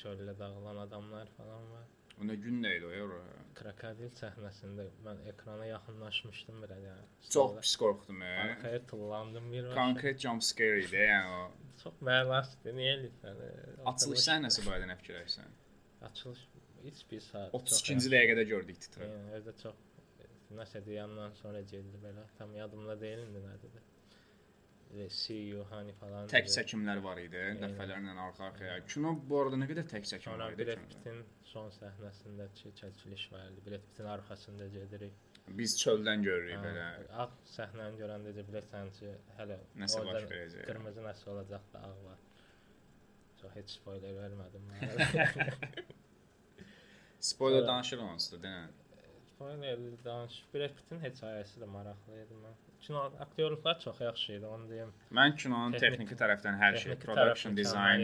çöldə 0.00 0.36
dağılan 0.38 0.76
adamlar 0.86 1.28
falan 1.36 1.64
var. 1.72 1.86
o 2.20 2.24
nə 2.24 2.34
gün 2.34 2.62
idi 2.64 2.86
o. 2.86 3.20
Krokodil 3.58 4.10
səhnəsində 4.16 4.86
mən 5.04 5.18
ekrana 5.32 5.66
yaxınlaşmışdım 5.68 6.62
biraz 6.64 6.84
yəni. 6.86 7.06
Çox 7.34 7.56
pis 7.64 7.74
qorxdum. 7.82 8.22
ə. 8.24 8.30
Arkaya 8.44 8.80
tullandım 8.92 9.50
bir 9.52 9.64
vaxt. 9.68 9.76
Konkret 9.80 10.22
jump 10.24 10.44
scare 10.46 10.80
idi, 10.84 10.96
yəni 11.02 11.34
o. 11.40 11.42
Çox 11.82 12.00
məlasdır. 12.08 12.76
Niyə 12.78 12.94
eləyirsən? 12.96 13.42
Açılış 13.92 14.24
səhnəsi 14.28 14.64
barədə 14.68 14.88
nə 14.90 14.96
fikirləşirsən? 15.02 15.54
Açılış 16.08 16.42
heç 16.84 17.04
bir 17.10 17.20
saat. 17.26 17.54
32-ci 17.60 18.12
dəqiqədə 18.16 18.44
gördük 18.54 18.80
titri. 18.86 19.08
Yəni 19.08 19.38
özü 19.40 19.56
çox 19.62 19.86
nəsə 20.60 20.84
deyəndən 20.86 21.34
sonra 21.42 21.60
gəldi 21.74 22.00
belə. 22.04 22.24
Tam 22.38 22.54
yadımda 22.56 22.96
deyil 23.00 23.26
indi 23.26 23.42
nədir. 23.48 23.80
You 24.90 25.64
hani 25.70 25.92
falan. 26.00 26.26
Tək 26.30 26.48
çəkimlər 26.50 26.98
var 27.04 27.18
idi, 27.22 27.42
dəfələrlə 27.60 28.14
arxa-arxaya. 28.26 28.80
Kino 28.90 29.12
bu 29.30 29.36
arada 29.44 29.60
nə 29.60 29.68
qədər 29.70 29.86
tək 29.92 30.08
çəkim 30.10 30.34
var 30.34 30.56
idi. 30.56 30.66
Brad? 30.66 30.82
Pitt'in 30.90 31.20
son 31.46 31.70
səhnəsindəki 31.76 32.72
çəkiliş 32.80 33.28
var 33.32 33.44
idi. 33.52 33.62
Brad 33.68 33.84
Pitt'in 33.86 34.08
arxasında 34.16 34.66
gedirik. 34.74 35.14
Biz 35.60 35.76
çöldən 35.82 36.26
görürük 36.26 36.58
belə. 36.64 36.88
Ağ 37.22 37.28
səhnəni 37.52 38.02
görəndə 38.02 38.34
də 38.34 38.44
bilirsən 38.50 38.90
ki, 38.98 39.14
hələ 39.38 39.60
Nəsə 39.78 40.02
baş 40.10 40.26
verəcək. 40.32 40.66
Qırmızı 40.66 41.06
nəsə 41.06 41.30
olacaq 41.36 41.70
da 41.72 41.84
ağ 41.86 41.94
var. 42.08 42.20
Çox 43.40 43.56
heç 43.56 43.78
spoiler 43.78 44.12
vermədim. 44.18 44.68
Spoiler 47.30 47.66
danışırıq 47.66 48.02
onsuz 48.02 48.42
da, 48.42 48.68
denən. 49.40 49.60
spoiler 49.60 50.04
danış. 50.04 50.34
Brad 50.54 50.74
Pitt'in 50.76 51.00
hekayəsi 51.04 51.60
də 51.62 51.66
maraqlı 51.76 52.18
idi 52.24 52.34
mən. 52.44 52.54
Kino 52.80 53.00
aktyorluqlar 53.24 53.80
çox 53.80 54.00
yaxşı 54.00 54.32
idi, 54.38 54.46
onu 54.46 54.68
deyim. 54.70 54.92
Mən 55.12 55.36
kinonun 55.36 55.72
Texnik- 55.72 55.90
texniki 55.98 56.14
tərəfdən 56.22 56.56
hər 56.62 56.72
şey, 56.76 56.92
Texniki 56.92 57.06
production 57.06 57.52
tərəfi 57.52 57.56
design, 57.56 58.00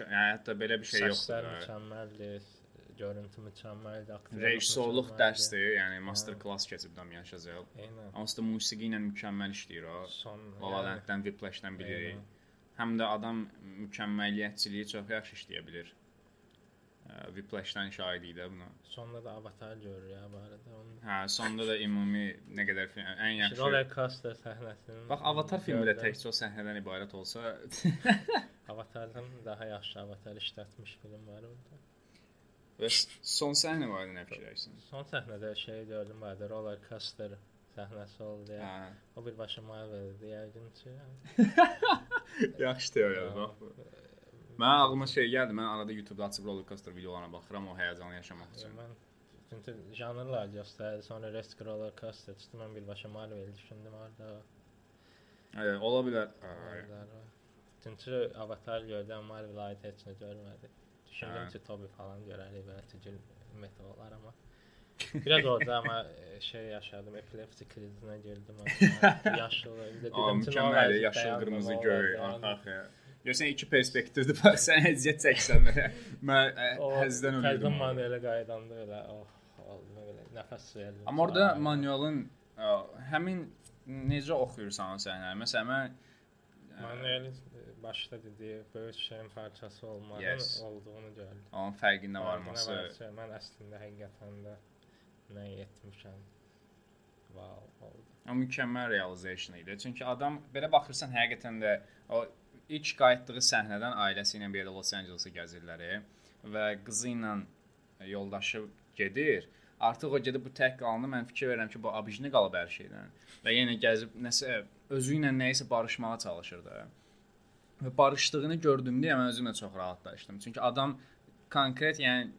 yəni 0.00 0.30
hətta 0.32 0.52
belə 0.62 0.78
bir 0.82 0.88
şey 0.92 1.00
Səslər 1.00 1.08
yoxdur. 1.08 1.42
da. 1.42 1.50
mükəmməldir, 1.56 2.42
görüntü 2.98 3.40
mükəmməldir, 3.48 4.12
aktyorluq 4.18 4.44
Rejissorluq 4.46 5.08
dərsdir, 5.20 5.66
yəni 5.80 6.00
master 6.00 6.34
class 6.42 6.66
keçib 6.70 6.96
Damian 6.96 7.24
Chazelle. 7.24 7.66
Onsuz 8.14 8.36
da 8.38 8.42
musiqi 8.42 8.88
ilə 8.90 9.00
mükəmməl 9.10 9.50
işləyir 9.58 9.84
o. 9.90 9.98
La 10.62 10.70
La 10.70 10.80
Land-dən, 10.86 11.22
Whiplash-dən 11.26 11.78
bilirik. 11.78 12.14
Eynən. 12.16 12.32
Həm 12.78 12.90
də 13.00 13.04
adam 13.16 13.36
mükəmməliyyətçiliyi 13.82 14.86
çox 14.92 15.10
yaxşı 15.10 15.34
işləyə 15.40 15.66
bilir. 15.66 15.92
Ə, 17.06 17.26
Whiplash-dan 17.36 17.90
şahidik 17.94 18.32
də 18.36 18.48
buna. 18.50 18.66
Sonda 18.90 19.20
da 19.24 19.30
Avatar 19.38 19.76
görür 19.76 20.08
ya 20.10 20.22
bu 20.32 20.36
arada. 20.42 20.70
Onun 20.80 20.96
Hə, 21.06 21.28
sonda 21.30 21.66
da 21.68 21.76
ümumi 21.78 22.24
nə 22.58 22.64
qədər 22.68 22.88
film, 22.94 23.06
ən 23.26 23.34
yaxşı. 23.40 23.58
Roller 23.60 23.88
coaster 23.94 24.34
səhnəsinin. 24.40 25.04
Bax 25.10 25.20
Avatar 25.32 25.60
filmi 25.66 25.84
də 25.86 25.92
gördüm. 25.94 26.02
təkcə 26.04 26.28
o 26.28 26.34
səhnədən 26.40 26.80
ibarət 26.82 27.14
olsa, 27.14 27.56
Avatardan 28.72 29.28
daha 29.44 29.64
yaxşı 29.70 30.00
Avatar 30.00 30.36
işlətmiş 30.42 30.96
film 31.02 31.26
var 31.30 31.42
orada. 31.50 31.78
və 32.80 32.88
s- 32.90 33.08
son 33.22 33.54
səhnə 33.56 33.86
var 33.92 34.06
idi 34.08 34.16
nə 34.18 34.24
fikirləşirsən? 34.28 34.80
Son 34.90 35.04
səhnədə 35.12 35.52
şey 35.62 35.84
gördüm 35.92 36.20
vardı, 36.20 36.48
roller 36.50 36.78
coaster 36.88 37.36
səhnəsi 37.76 38.22
oldu 38.22 38.52
ya. 38.58 38.66
Hə. 38.66 38.90
O 39.16 39.24
birbaşa 39.26 39.62
Marvel 39.62 40.10
idi 40.16 40.32
yəqin 40.34 40.66
ki. 40.80 40.96
Yaxşı 42.66 42.92
teoriyadır 42.92 43.36
bax 43.36 43.50
bu. 43.60 43.72
Mən 44.62 44.72
ağlıma 44.82 45.06
şey 45.12 45.28
gəldi, 45.32 45.56
mən 45.58 45.68
arada 45.68 45.92
YouTube-da 45.92 46.24
açıb 46.30 46.46
roller 46.48 46.64
coaster 46.68 46.96
videolarına 46.96 47.32
baxıram 47.32 47.68
o 47.68 47.74
həyəcanı 47.76 48.14
yaşamaq 48.14 48.54
üçün. 48.56 48.72
Mən 48.78 48.94
çünki 49.50 49.74
janrlar 49.98 50.48
göstərdi, 50.54 51.02
sonra 51.02 51.32
Rest 51.32 51.60
roller 51.68 51.92
coaster 52.00 52.38
çıxdı, 52.40 52.62
mən 52.62 52.74
birbaşa 52.78 53.08
Marvel 53.08 53.52
düşündüm 53.54 53.94
orada. 54.00 54.30
Hə, 55.56 55.76
ola 55.78 56.00
bilər. 56.08 56.32
Ay. 56.72 56.82
Çünki 57.82 58.22
Avatar 58.38 58.88
gördüm, 58.92 59.30
Marvel 59.30 59.62
aid 59.68 59.84
heç 59.84 60.06
nə 60.08 60.16
görmədi. 60.24 60.72
Düşündüm 61.10 61.48
ki, 61.52 61.64
Toby 61.68 61.92
falan 61.98 62.24
görərik 62.30 62.66
belə 62.70 62.82
tücül 62.92 63.20
meteorlar 63.60 64.12
amma 64.12 64.34
Biraz 65.14 65.44
orada 65.44 65.76
amma 65.76 66.06
e, 66.36 66.40
şey 66.40 66.64
yaşadım, 66.64 67.16
epilepsi 67.16 67.64
krizinə 67.64 68.16
girdim. 68.22 68.56
Yaşlı, 69.38 69.70
bir 70.02 70.10
Aa, 70.12 70.28
dedim 70.28 70.40
ki, 70.40 70.58
yaşıl, 71.02 71.20
dayandım, 71.20 71.44
qırmızı, 71.44 71.74
o 71.76 71.82
göy, 71.82 72.18
dayandım. 72.18 72.44
arxa-arxaya. 72.44 72.86
Görsən 73.26 73.50
iki 73.52 73.66
perspektivdir, 73.70 74.36
bax 74.44 74.68
sən 74.68 74.86
əziyyət 74.92 75.22
çəksən 75.26 75.64
belə. 75.66 75.86
Mən 76.30 76.58
həzdən 77.02 77.40
ölürdüm. 77.40 77.72
orada. 77.72 77.84
manuelə 77.84 78.20
qaydanda 78.22 78.80
elə 78.86 79.00
oh, 79.14 79.26
oldu 79.66 79.96
belə 79.98 80.26
nəfəs 80.36 80.66
verdim. 80.78 81.02
Amma 81.10 81.22
orada 81.26 81.46
manualın 81.68 82.20
həmin 83.12 83.46
necə 84.12 84.32
oxuyursan 84.36 84.94
o 84.96 85.00
səhnəni. 85.02 85.40
Məsələn 85.42 85.72
mən 86.76 87.26
e, 87.26 87.32
başda 87.82 88.18
dediyi 88.22 88.62
böyük 88.74 88.94
şeyin 88.94 89.28
parçası 89.34 89.86
olmağın 89.86 90.20
Yes. 90.20 90.62
olduğunu 90.62 91.14
gördüm. 91.14 91.42
onun 91.52 91.72
fərqində 91.72 92.20
Fərqinə 92.20 92.24
varması 92.24 92.70
varsa, 92.76 93.04
Mən 93.18 93.30
əslində 93.38 93.80
həqiqətən 93.84 94.34
də 94.46 94.56
nə 95.36 95.44
etmişəm. 95.64 96.18
Wow, 97.36 97.62
oldu. 97.86 98.04
o 98.28 98.32
mükəmməl 98.32 98.90
realization 98.90 99.56
idi. 99.56 99.78
Çünki 99.78 100.04
adam 100.04 100.38
belə 100.54 100.70
baxırsan 100.72 101.10
həqiqətən 101.12 101.58
də 101.64 101.72
o 102.08 102.24
ilk 102.68 102.92
qayıtdığı 103.00 103.42
səhnədən 103.48 103.98
ailəsi 104.06 104.38
ilə 104.38 104.48
belə 104.52 104.72
Los 104.74 104.92
Angeles-ı 104.96 105.32
gəzirlər 105.34 105.82
e, 105.86 106.00
və 106.54 106.66
qızı 106.86 107.12
ilə 107.12 107.34
yoldaşı 108.10 108.64
gedir. 108.96 109.48
Artıq 109.80 110.14
o 110.16 110.20
gedib 110.28 110.46
bu 110.46 110.52
tək 110.56 110.78
qalanda 110.80 111.08
mən 111.12 111.26
fikir 111.28 111.50
verirəm 111.52 111.68
ki, 111.72 111.82
bu 111.82 111.92
abijini 111.92 112.30
qalıb 112.32 112.56
hər 112.56 112.70
şeydən. 112.72 113.12
Və 113.44 113.52
yenə 113.52 113.76
gəzib 113.82 114.14
nəsə 114.26 114.62
özü 114.96 115.18
ilə 115.18 115.34
nəyisə 115.36 115.68
barışmağa 115.70 116.16
çalışır 116.24 116.64
da. 116.64 116.86
Və 117.84 117.92
barışdığını 117.98 118.56
gördüyümdə 118.64 119.12
mən 119.20 119.30
özümlə 119.34 119.52
çox 119.58 119.74
rahatlaşdım. 119.76 120.38
Çünki 120.44 120.60
adam 120.60 120.96
konkret, 121.52 122.00
yəni 122.00 122.30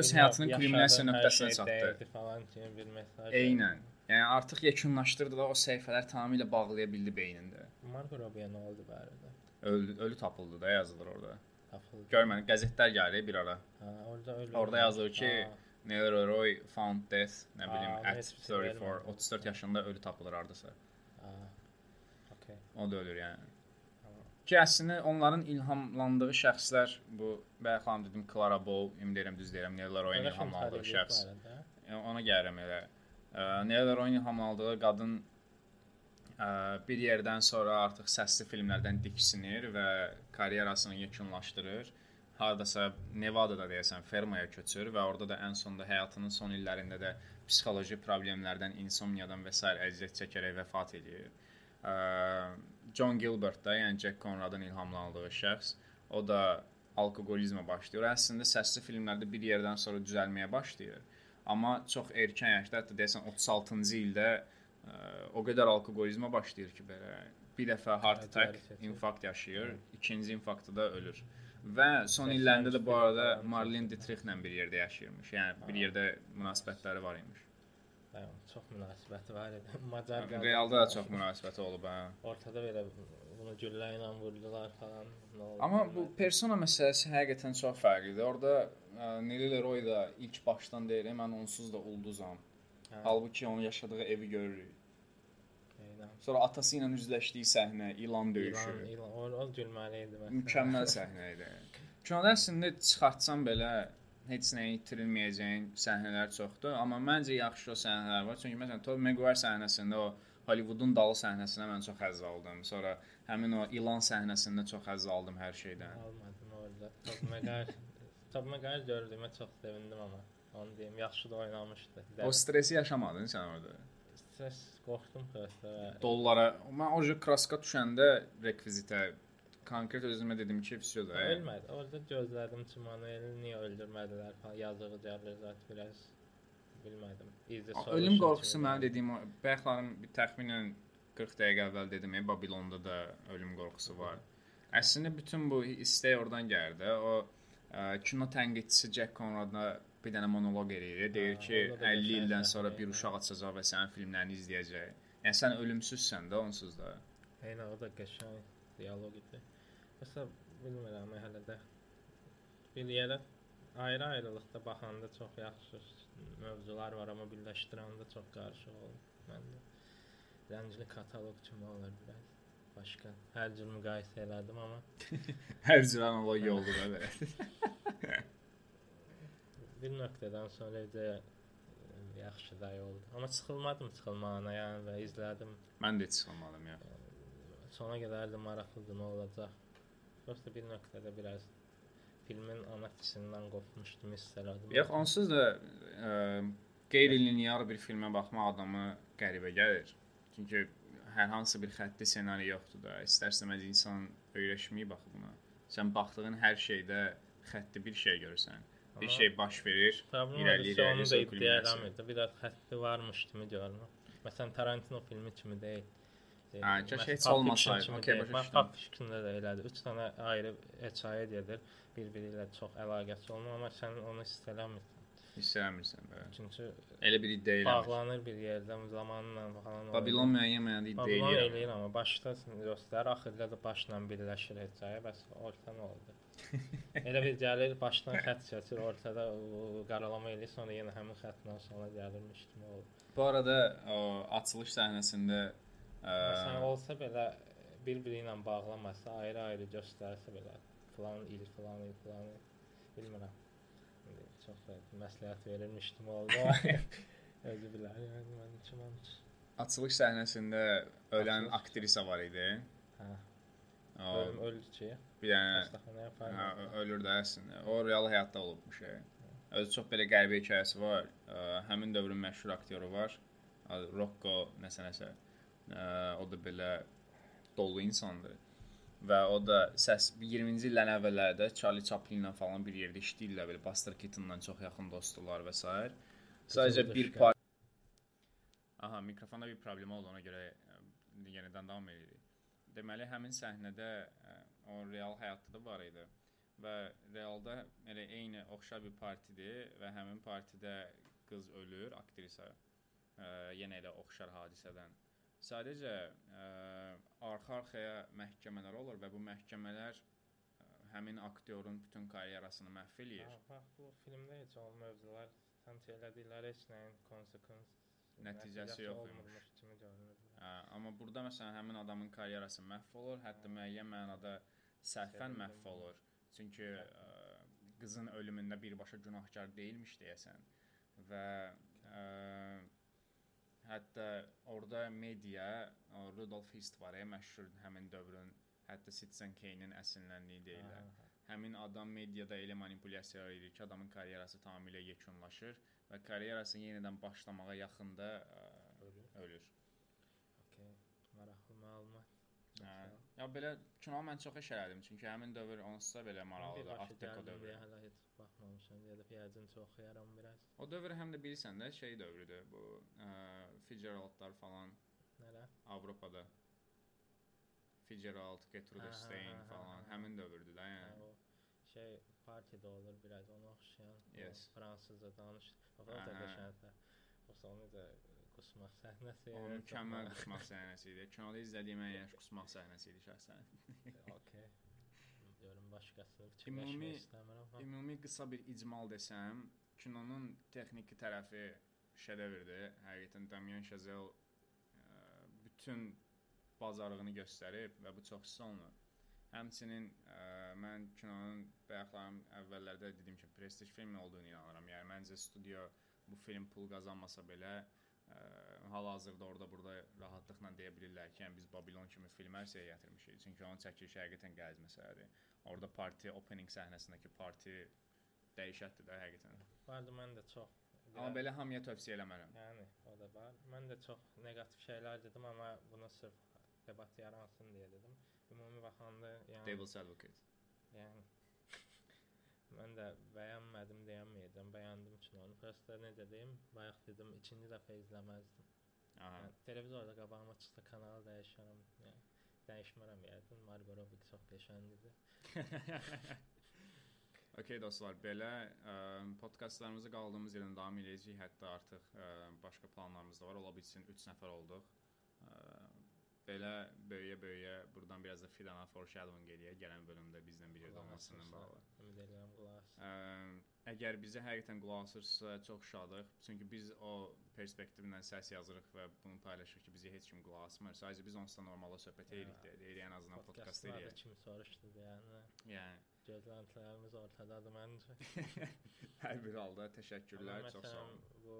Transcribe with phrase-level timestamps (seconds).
[0.00, 2.10] öz həyatının kulminasiya nöqtəsinə şey çatdı.
[2.12, 3.34] falan kimi bir mesaj.
[3.42, 3.78] Eynən.
[4.08, 7.68] Yəni artıq yekunlaşdırdı da o səhifələr tamamilə bağlaya bildi beynində.
[7.92, 9.21] Margot Robbie nə oldu arada?
[9.62, 11.38] Ölü, ölü tapıldı da yazılır orada.
[11.70, 12.08] Tapıldı.
[12.10, 13.58] Görmədim, qəzetlər gəlir bir ara.
[13.80, 14.56] Ha, orada ölü.
[14.56, 15.50] Orada yazılır ki, Ha,
[15.84, 19.06] Neil Roy found death, nə bilim, onu at heç bir şey 34, vermədim.
[19.12, 20.68] 34 yaşında ölü tapılır hardasa.
[21.22, 21.30] ha.
[22.36, 22.56] Okay.
[22.76, 23.48] O da ölür yəni.
[24.46, 29.76] Ki əslində onların ilhamlandığı şəxslər bu bayaq xanım dedim Clara Bow, indi deyirəm düz deyirəm,
[29.76, 31.20] Neil Roy'un ilhamlandığı şəxs.
[31.88, 32.80] Yəni ona gəlirəm elə.
[33.34, 35.12] Ə, Neil Roy'un ilhamlandığı qadın
[36.88, 39.86] bir yerdən sonra artıq səsli filmlərdən diksinir və
[40.32, 41.92] karyerasını yekunlaşdırır.
[42.38, 47.12] Hardasa Nevada-da deyəsən fermaya köçür və orada da ən sonunda həyatının son illərində də
[47.46, 49.68] psixoloji problemlərdən, insomniyadan və s.
[49.86, 50.96] əziyyət çəkərək vəfat.
[50.96, 51.94] Ə,
[52.94, 55.74] John Gilbert da, yəni Jack Conradın ilhamlandığı şəxs,
[56.10, 56.64] o da
[56.96, 58.08] alkoqolizmə başlayır.
[58.12, 61.00] Əslində səsli filmlərdə bir yerdən sonra düzəlməyə başlayır.
[61.52, 64.26] Amma çox erkən yaşda, hətta deyəsən 36-cı ildə
[64.86, 64.96] ə,
[65.34, 67.12] o qədər alkoqolizmə başlayır ki, belə
[67.58, 68.90] bir dəfə heart attack, seçim.
[68.90, 71.22] infarkt yaşayır, ikinci infarktda da ölür.
[71.78, 75.32] Və son illərində də bu arada Marlene Dietrichlə bir yerdə yaşayırmış.
[75.36, 77.42] Yəni bir yerdə münasibətləri var imiş.
[78.12, 78.22] Hə,
[78.52, 79.78] çox münasibəti var idi.
[79.92, 81.94] Macar qadın- Realda da çox münasibəti olub hə.
[82.32, 82.82] ortada belə
[83.38, 85.06] bunu güllə ilə vurdular falan.
[85.64, 88.24] Amma bu persona məsələsi həqiqətən çox fərqlidir.
[88.26, 88.52] Orda
[88.98, 92.36] ə, Nelly Leroy da ilk başdan deyir, mən onsuz da ulduzam.
[92.92, 94.72] Hə, Halbuki onun yaşadığı evi görürük.
[95.82, 96.08] eynən.
[96.20, 98.70] Sonra atası ilə üzləşdiyi səhnə, ilan döyüşü.
[98.70, 100.36] İlan, ilan, o, o gülməli idi məsələn.
[100.42, 101.48] Mükəmməl səhnə idi.
[102.04, 103.70] Kinoda əslində çıxartsam belə
[104.28, 108.36] heç nəyi itirilməyəcəyin səhnələr çoxdur, amma məncə yaxşı o səhnələr var.
[108.42, 110.12] Çünki məsələn Tobey Maguire səhnəsində o
[110.46, 112.62] Hollywoodun dalı səhnəsinə mən çox həzz aldım.
[112.66, 112.96] Sonra
[113.30, 115.96] həmin o ilan səhnəsində çox həzz aldım hər şeydən.
[116.06, 116.90] Almadım orada.
[117.08, 117.74] Top Maguire
[118.32, 120.22] Top Maguire gördüyümə çox sevindim amma.
[120.54, 122.04] Onu deyim, yaxşı da oynamışdı.
[122.16, 122.26] Dəli.
[122.26, 123.74] O stresi yaşamadın sən orada.
[124.20, 125.74] Stres qorxdum xəstə.
[126.02, 126.46] Dollara.
[126.80, 128.08] Mən o kraska düşəndə
[128.44, 129.02] rekvizitə
[129.68, 131.16] konkret özümə dedim ki, vəsiyo da.
[131.16, 131.28] Hə?
[131.36, 131.70] Ölmədi.
[131.76, 136.02] Orada gözlədim ki, Manueli niyə öldürmədilər falan yazığı gəlir zət biraz.
[136.82, 137.28] Bilmədim.
[137.48, 137.98] İzlə soruşdum.
[137.98, 140.72] Ölüm qorxusu mənim dediyim o bəxtlərim təxminən
[141.18, 142.96] 40 dəqiqə əvvəl dedim, ey Babilonda da
[143.34, 144.18] ölüm qorxusu var.
[144.80, 146.96] Əslində bütün bu istək oradan gəlir də.
[146.96, 149.66] O ə, kino tənqidçisi Jack Conrad-a
[150.04, 151.12] bir dənə monoloq eləyir.
[151.14, 155.02] Deyir ki, orada da 50 qəşəng ildən sonra bir uşaq açacaq və sənin filmlərini izləyəcək.
[155.26, 156.94] Yəni sən ölümsüzsən də, onsuz da.
[157.50, 158.40] Eynə o da qəşəng
[158.78, 159.42] dialoq idi.
[160.00, 160.32] Məsələn,
[160.64, 161.58] bilmirəm hələ də
[162.74, 163.20] bir yerə
[163.86, 165.80] ayrı-ayrılıqda baxanda çox yaxşı
[166.40, 169.62] mövzular var, amma birləşdirəndə çox qarışıq olur məndə.
[170.50, 172.28] Rəngli kataloq kimi olur biraz.
[172.76, 174.78] Başqa hər cür müqayisə elədim, amma
[175.68, 178.22] Hər cür analogiya oldu da belə.
[179.82, 181.06] bir nöqtədən sonra də
[182.18, 183.02] yaxşı da oldu.
[183.14, 185.54] Amma sıxılmadım sıxılmağına, yəni və izlədim.
[185.84, 186.78] Mən də heç çıxamadım ya.
[187.78, 189.54] Sona qədər də maraqlıdır nə olacaq.
[190.26, 191.46] Prosta bir nöqtədə biraz
[192.26, 194.74] filmin ana fikrisindən qopmuşdum, hiss elədim.
[194.76, 195.46] Yox, onsuz da
[196.10, 196.12] ə,
[196.94, 198.84] qeyri-linear bir filmə baxmaq adamı
[199.20, 199.94] qəribə gəlir.
[200.36, 200.66] Çünki
[201.16, 203.00] hər hansı bir xətti ssenari yoxdur da.
[203.08, 204.06] İstərsəməz insan
[204.38, 205.32] öyrəşməyib baxı buna.
[205.72, 207.00] Sən baxdığın hər şeydə
[207.50, 208.70] xətti bir şey görürsən.
[209.00, 212.06] Bir şey baş verir, irəli, irəli, onu irəli, da eləmirdi.
[212.08, 213.90] Biraz xətti varmış kimi görünür.
[214.24, 215.84] Məsələn, Tarantino filmi kimi deyil.
[216.52, 216.74] Hə,
[217.06, 218.02] heç Pulp olmasaydı.
[218.06, 218.32] Deyil.
[218.32, 218.60] başa düşdüm.
[218.60, 219.66] Pulp Fiction-da da elədi.
[219.72, 221.62] 3 dənə ayrı hekayə gedir.
[221.96, 224.91] Bir-biri ilə çox əlaqəsi olmur, amma sən onu hiss eləmirsən.
[225.36, 226.24] Hiss eləmirsən belə.
[226.36, 226.66] Çünki
[227.08, 227.68] Elə bir iddia eləmir.
[227.88, 229.88] bağlanır bir yerdə zamanla falan.
[229.94, 231.46] Babilon müəyyən mənada iddia eləyir.
[231.48, 232.34] eləyir amma başda
[232.66, 236.16] göstərir, axırda da başla birləşir hekayə, bəs orta nə oldu?
[237.08, 239.24] Elə bir gəlir, başdan xətt çəkir, ortada
[239.90, 243.02] qaralama eləyir, sonra yenə həmin xəttdən sonra gəlirmiş kimi olur.
[243.16, 243.56] Bu arada
[243.96, 243.98] o
[244.40, 247.26] açılış səhnəsində ə, Məsələn, olsa belə
[247.86, 250.54] bir-biri ilə bağlamasa, ayrı-ayrı göstərsə belə,
[250.96, 252.42] falan il, falan il, falan il,
[252.96, 253.38] bilmirəm.
[254.46, 255.44] Çox da məsləhət
[256.18, 256.38] oldu.
[256.38, 256.54] amma
[257.52, 258.94] Özü bilər, yəni mən kiməm?
[259.62, 260.60] açılış səhnəsində
[261.18, 261.54] ölən Açılış.
[261.60, 262.46] aktrisa var idi.
[262.98, 263.08] Hə,
[264.02, 264.12] O
[264.78, 264.88] ki,
[265.22, 266.46] bir dənə xəstəxanaya hə,
[266.82, 267.60] ölür də əslində.
[267.70, 268.78] O real həyatda olubmuş.
[268.78, 268.96] şey.
[269.60, 271.06] Özü çox belə qəribə hekayəsi var.
[271.68, 273.18] Həmin dövrün məşhur aktyoru var.
[273.94, 275.10] Rocco nəsə nəsə.
[276.22, 276.70] O da belə
[277.56, 278.34] dolu insandır.
[279.10, 283.96] Və o da səs 20-ci illərin əvvəllərdə Charlie Chaplin-lə falan bir yerdə işləyirlər belə Buster
[283.98, 285.66] Keaton-la çox yaxın dostdular və s.
[286.54, 287.38] Sadəcə bir par
[288.82, 290.78] Aha, mikrofonda bir problem oldu, ona görə ə,
[291.30, 292.24] yenidən davam edirik.
[292.74, 293.90] Deməli, həmin səhnədə
[294.26, 294.34] ə,
[294.74, 296.06] o real həyatda da var idi
[296.62, 296.74] və
[297.14, 297.54] realda
[297.92, 300.74] elə eyni oxşar bir partidir və həmin partidə
[301.30, 302.48] qız ölür, aktrisa.
[303.22, 303.28] Ə,
[303.58, 304.98] yenə elə oxşar hadisədən.
[305.42, 305.92] Sadəcə
[307.28, 313.26] arxa-arxaya məhkəmələr olur və bu məhkəmələr ə, həmin aktyorun bütün karyerasını məhv eləyir.
[313.30, 315.32] Ha, bax bu filmdə heç o mövzular
[315.64, 317.74] sanki elədikləri heç nəyin konsekvens
[318.22, 319.46] Nəticəsi yox imiş.
[319.58, 320.18] kimi görünür.
[320.38, 324.34] Hə, amma burada məsələn həmin adamın karyerası məhv olur, hətta müəyyən mənada
[324.92, 325.96] səhvən məhv olur.
[326.36, 327.06] Çünki ə,
[327.80, 330.44] qızın ölümündə birbaşa günahkar deyilmiş deyəsən.
[331.08, 331.24] Və
[331.88, 332.04] ə,
[333.68, 334.06] hətta
[334.54, 335.46] orada media
[336.16, 338.32] Rudolf Hist var, ya, məşhur həmin dövrün
[338.68, 340.90] hətta Citizen Kane-in əsinləndiyi deyirlər.
[340.90, 345.54] Aha, Həmin adam mediada elə manipulyasiya edir ki, adamın karyerası tamamilə yekunlaşır
[345.90, 348.08] və karyerası yenidən başlamağa yaxında
[348.38, 348.42] ə,
[348.88, 349.06] ölür.
[349.22, 349.46] ölür.
[350.42, 350.74] Okay.
[351.20, 352.18] Maraqlı məlumat.
[352.60, 352.76] Hə.
[353.18, 353.50] Ya belə
[353.84, 357.42] kino mən çox eş elədim çünki həmin dövr onsuz da belə maraqlıdır, Art gəldim dövrü.
[357.46, 358.84] deyə hələ heç baxmamışam.
[358.88, 360.46] Gedib yəqin çox oxuyaram biraz.
[360.58, 362.62] O dövr həm də bilirsən də şey dövrüdür bu
[363.08, 363.10] ə,
[363.68, 364.72] Fitzgeraldlar falan
[365.22, 365.44] Nələ?
[365.76, 366.24] Avropada.
[367.88, 369.90] Fitzgerald, Gertrude Hə, hə, Stein hə, hə, falan, hə.
[369.92, 371.10] həmin dövrdür də, Hə, yəni.
[371.10, 371.14] o
[371.74, 374.00] şey partiyada olur biraz ona oxşayan.
[374.16, 374.48] Yes.
[374.54, 375.52] Fransızca danış.
[375.78, 376.16] O Hə, hə.
[376.22, 376.80] qəşəngdir.
[377.28, 377.84] Yoxsa onu da
[378.38, 379.32] qusmaq səhnəsi.
[379.38, 381.06] O mükəmməl qusmaq səhnəsi idi.
[381.16, 383.42] Kinoda izlədiyim ən yaxşı qusmaq səhnəsi idi şəxsən.
[384.18, 384.46] Okay.
[385.42, 387.40] Görüm başqasını Ümumi- fikirləşmək istəmirəm.
[387.46, 389.42] amma- Ümumi qısa bir icmal desəm,
[389.78, 391.42] kinonun texniki tərəfi
[392.04, 392.68] şedevrdir.
[392.86, 394.12] Həqiqətən Damien Chazelle
[395.44, 395.82] bütün
[396.60, 398.72] bacarığını göstərib və bu çox hiss olunur.
[399.32, 400.18] Həmçinin ə,
[400.62, 404.66] mən kinonun bayaqlarım əvvəllərdə dediyim kimi prestij filmi olduğunu inanıram.
[404.68, 405.62] Yəni məncə studiyo
[406.06, 407.52] bu film pul qazanmasa belə
[408.72, 413.20] hal-hazırda orada burada rahatlıqla deyə bilirlər ki, yəni biz Babylon kimi film ərsəyə gətirmişik.
[413.24, 415.12] Çünki onun çəkilişi həqiqətən qəliz məsələdir.
[415.52, 417.56] Orada parti opening səhnəsindəki parti
[418.38, 419.42] dəhşətdir də həqiqətən.
[419.68, 420.58] Vardı mən də çox.
[420.92, 422.34] Amma belə hamıya tövsiyə eləmərəm.
[422.36, 423.36] Yəni o da var.
[423.52, 426.18] Mən də çox neqativ şeylər dedim, amma bunu sırf
[426.66, 427.96] debat yaransın deyə dedim.
[428.32, 430.14] Ümumi baxanda yəni Devil's Advocate.
[430.74, 431.02] yəni
[432.58, 434.50] mən də bəyənmədim deyəməyəcəm.
[434.56, 435.38] Bəyəndim kinonu.
[435.42, 438.50] Prosta necə deyim, bayaq dedim, ikinci dəfə izləməzdim.
[439.00, 439.22] Aha.
[439.22, 441.64] Yəni, televizorda qabağıma çıxsa kanalı dəyişərəm.
[441.86, 442.04] Yəni
[442.50, 443.42] dəyişmərəm yəqin.
[443.48, 445.00] Margot Robbie çox qəşəngdir.
[447.40, 448.26] Okay dostlar, belə
[448.68, 448.72] ə,
[449.22, 451.16] podkastlarımızı qaldığımız yerdən davam edəcəyik.
[451.16, 452.08] Hətta artıq ə,
[452.42, 453.38] başqa planlarımız da var.
[453.40, 454.66] Ola bilsin 3 nəfər olduq.
[456.22, 456.50] Belə
[456.90, 461.56] böyüyə-böyüyə buradan biraz da Fidana foreshadowing eləyək gələn bölümdə bizlə bir yerdə olmasından bağlı.
[461.82, 462.68] Ümid edirəm qulaq.
[463.72, 466.12] Əgər bizə həqiqətən qulaq asırsınızsa çox şadıq.
[466.28, 466.92] Çünki biz o
[467.36, 470.78] perspektivlə səs yazırıq və bunu paylaşırıq ki, bizə heç kim qulaq asmır.
[470.78, 474.02] Sadəcə biz onsuz da normalda söhbət edirik də, deyirik ən azından podkast Podkastlarda eləyək.
[474.02, 475.22] kim soruşdu yəni.
[475.56, 477.98] Yəni Gözləntilərimiz ortadadır məncə.
[479.04, 481.04] hər bir halda təşəkkürlər, çox sağ olun.
[481.26, 481.36] Bu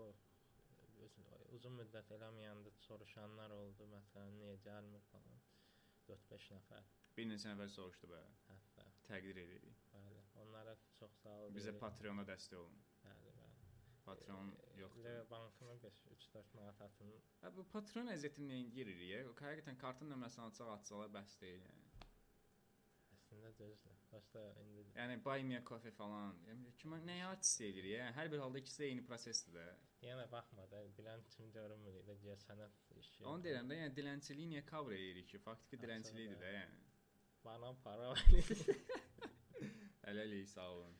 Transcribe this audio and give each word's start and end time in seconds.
uzun 1.57 1.76
müddət 1.80 2.11
eləməyəndə 2.16 2.72
soruşanlar 2.86 3.50
oldu. 3.57 3.86
Məsələn, 3.94 4.36
niyə 4.40 4.57
gəlmir 4.66 5.03
falan. 5.12 5.40
4-5 6.09 6.48
nəfər 6.57 6.86
Bir 7.16 7.26
neçə 7.28 7.53
nəfər 7.53 7.68
soruşdu 7.76 8.09
belə. 8.11 8.30
hətta. 8.48 8.86
Təqdir 9.09 9.36
edirik. 9.44 9.82
Bəli. 9.92 10.22
Onlara 10.42 10.76
çox 10.98 11.12
sağ 11.22 11.36
ol. 11.44 11.53
Bizə. 11.57 11.74
Patreona 11.78 12.24
dəstək 12.28 12.59
olun. 12.59 12.80
Bəli, 13.05 13.34
bəli. 13.38 13.59
Patreon 14.07 14.48
Ee, 14.53 14.80
yoxdur. 14.80 15.05
Leva 15.05 15.30
bankına 15.30 15.74
3-4 16.14 16.55
manat 16.55 16.80
atın. 16.82 17.12
Ha 17.40 17.53
bu 17.57 17.64
yeririk? 18.78 19.11
ya? 19.11 19.20
O 19.30 19.34
həqiqətən 19.46 19.78
kartın 19.84 20.11
nömrəsini 20.11 20.48
açsaq 20.48 20.72
atsalar 20.74 21.12
bəs 21.18 21.36
deyil 21.40 21.62
yəni. 21.68 21.91
Əslində 23.32 23.50
düzdür. 23.56 24.00
Başda 24.12 24.40
indi 24.60 24.82
Yəni 24.92 25.14
buy 25.24 25.42
me 25.48 25.56
a 25.56 25.62
coffee 25.64 25.94
falan. 25.96 26.34
Yəni 26.44 26.72
kimə 26.80 26.98
nəyə 27.06 27.30
artist 27.30 27.62
edir 27.64 27.86
ya? 27.88 28.10
Hər 28.12 28.28
bir 28.32 28.42
halda 28.44 28.60
ikisi 28.60 28.82
də 28.82 28.88
eyni 28.90 29.04
prosesdir 29.08 29.54
də. 29.56 29.64
yenə 30.04 30.26
baxma 30.34 30.66
da 30.68 30.82
bilən 30.98 31.22
kim 31.32 31.48
görünmür 31.54 31.96
də 32.08 32.18
gəl 32.24 32.36
sənət 32.44 32.92
işi. 33.00 33.24
Onu 33.30 33.46
deyirəm 33.46 33.70
də, 33.70 33.78
yəni 33.80 33.96
dilənçiliyi 33.96 34.50
niyə 34.50 34.64
cover 34.68 34.98
edirik 34.98 35.30
ki? 35.32 35.40
Faktiki 35.46 35.80
dilənçilikdir 35.80 36.42
də 36.42 36.52
yəni. 36.58 36.82
Bana 37.44 37.72
para 37.84 38.12
verin. 38.18 38.84
Hələlik 40.04 40.48
sağ 40.52 40.68
olun. 40.74 40.98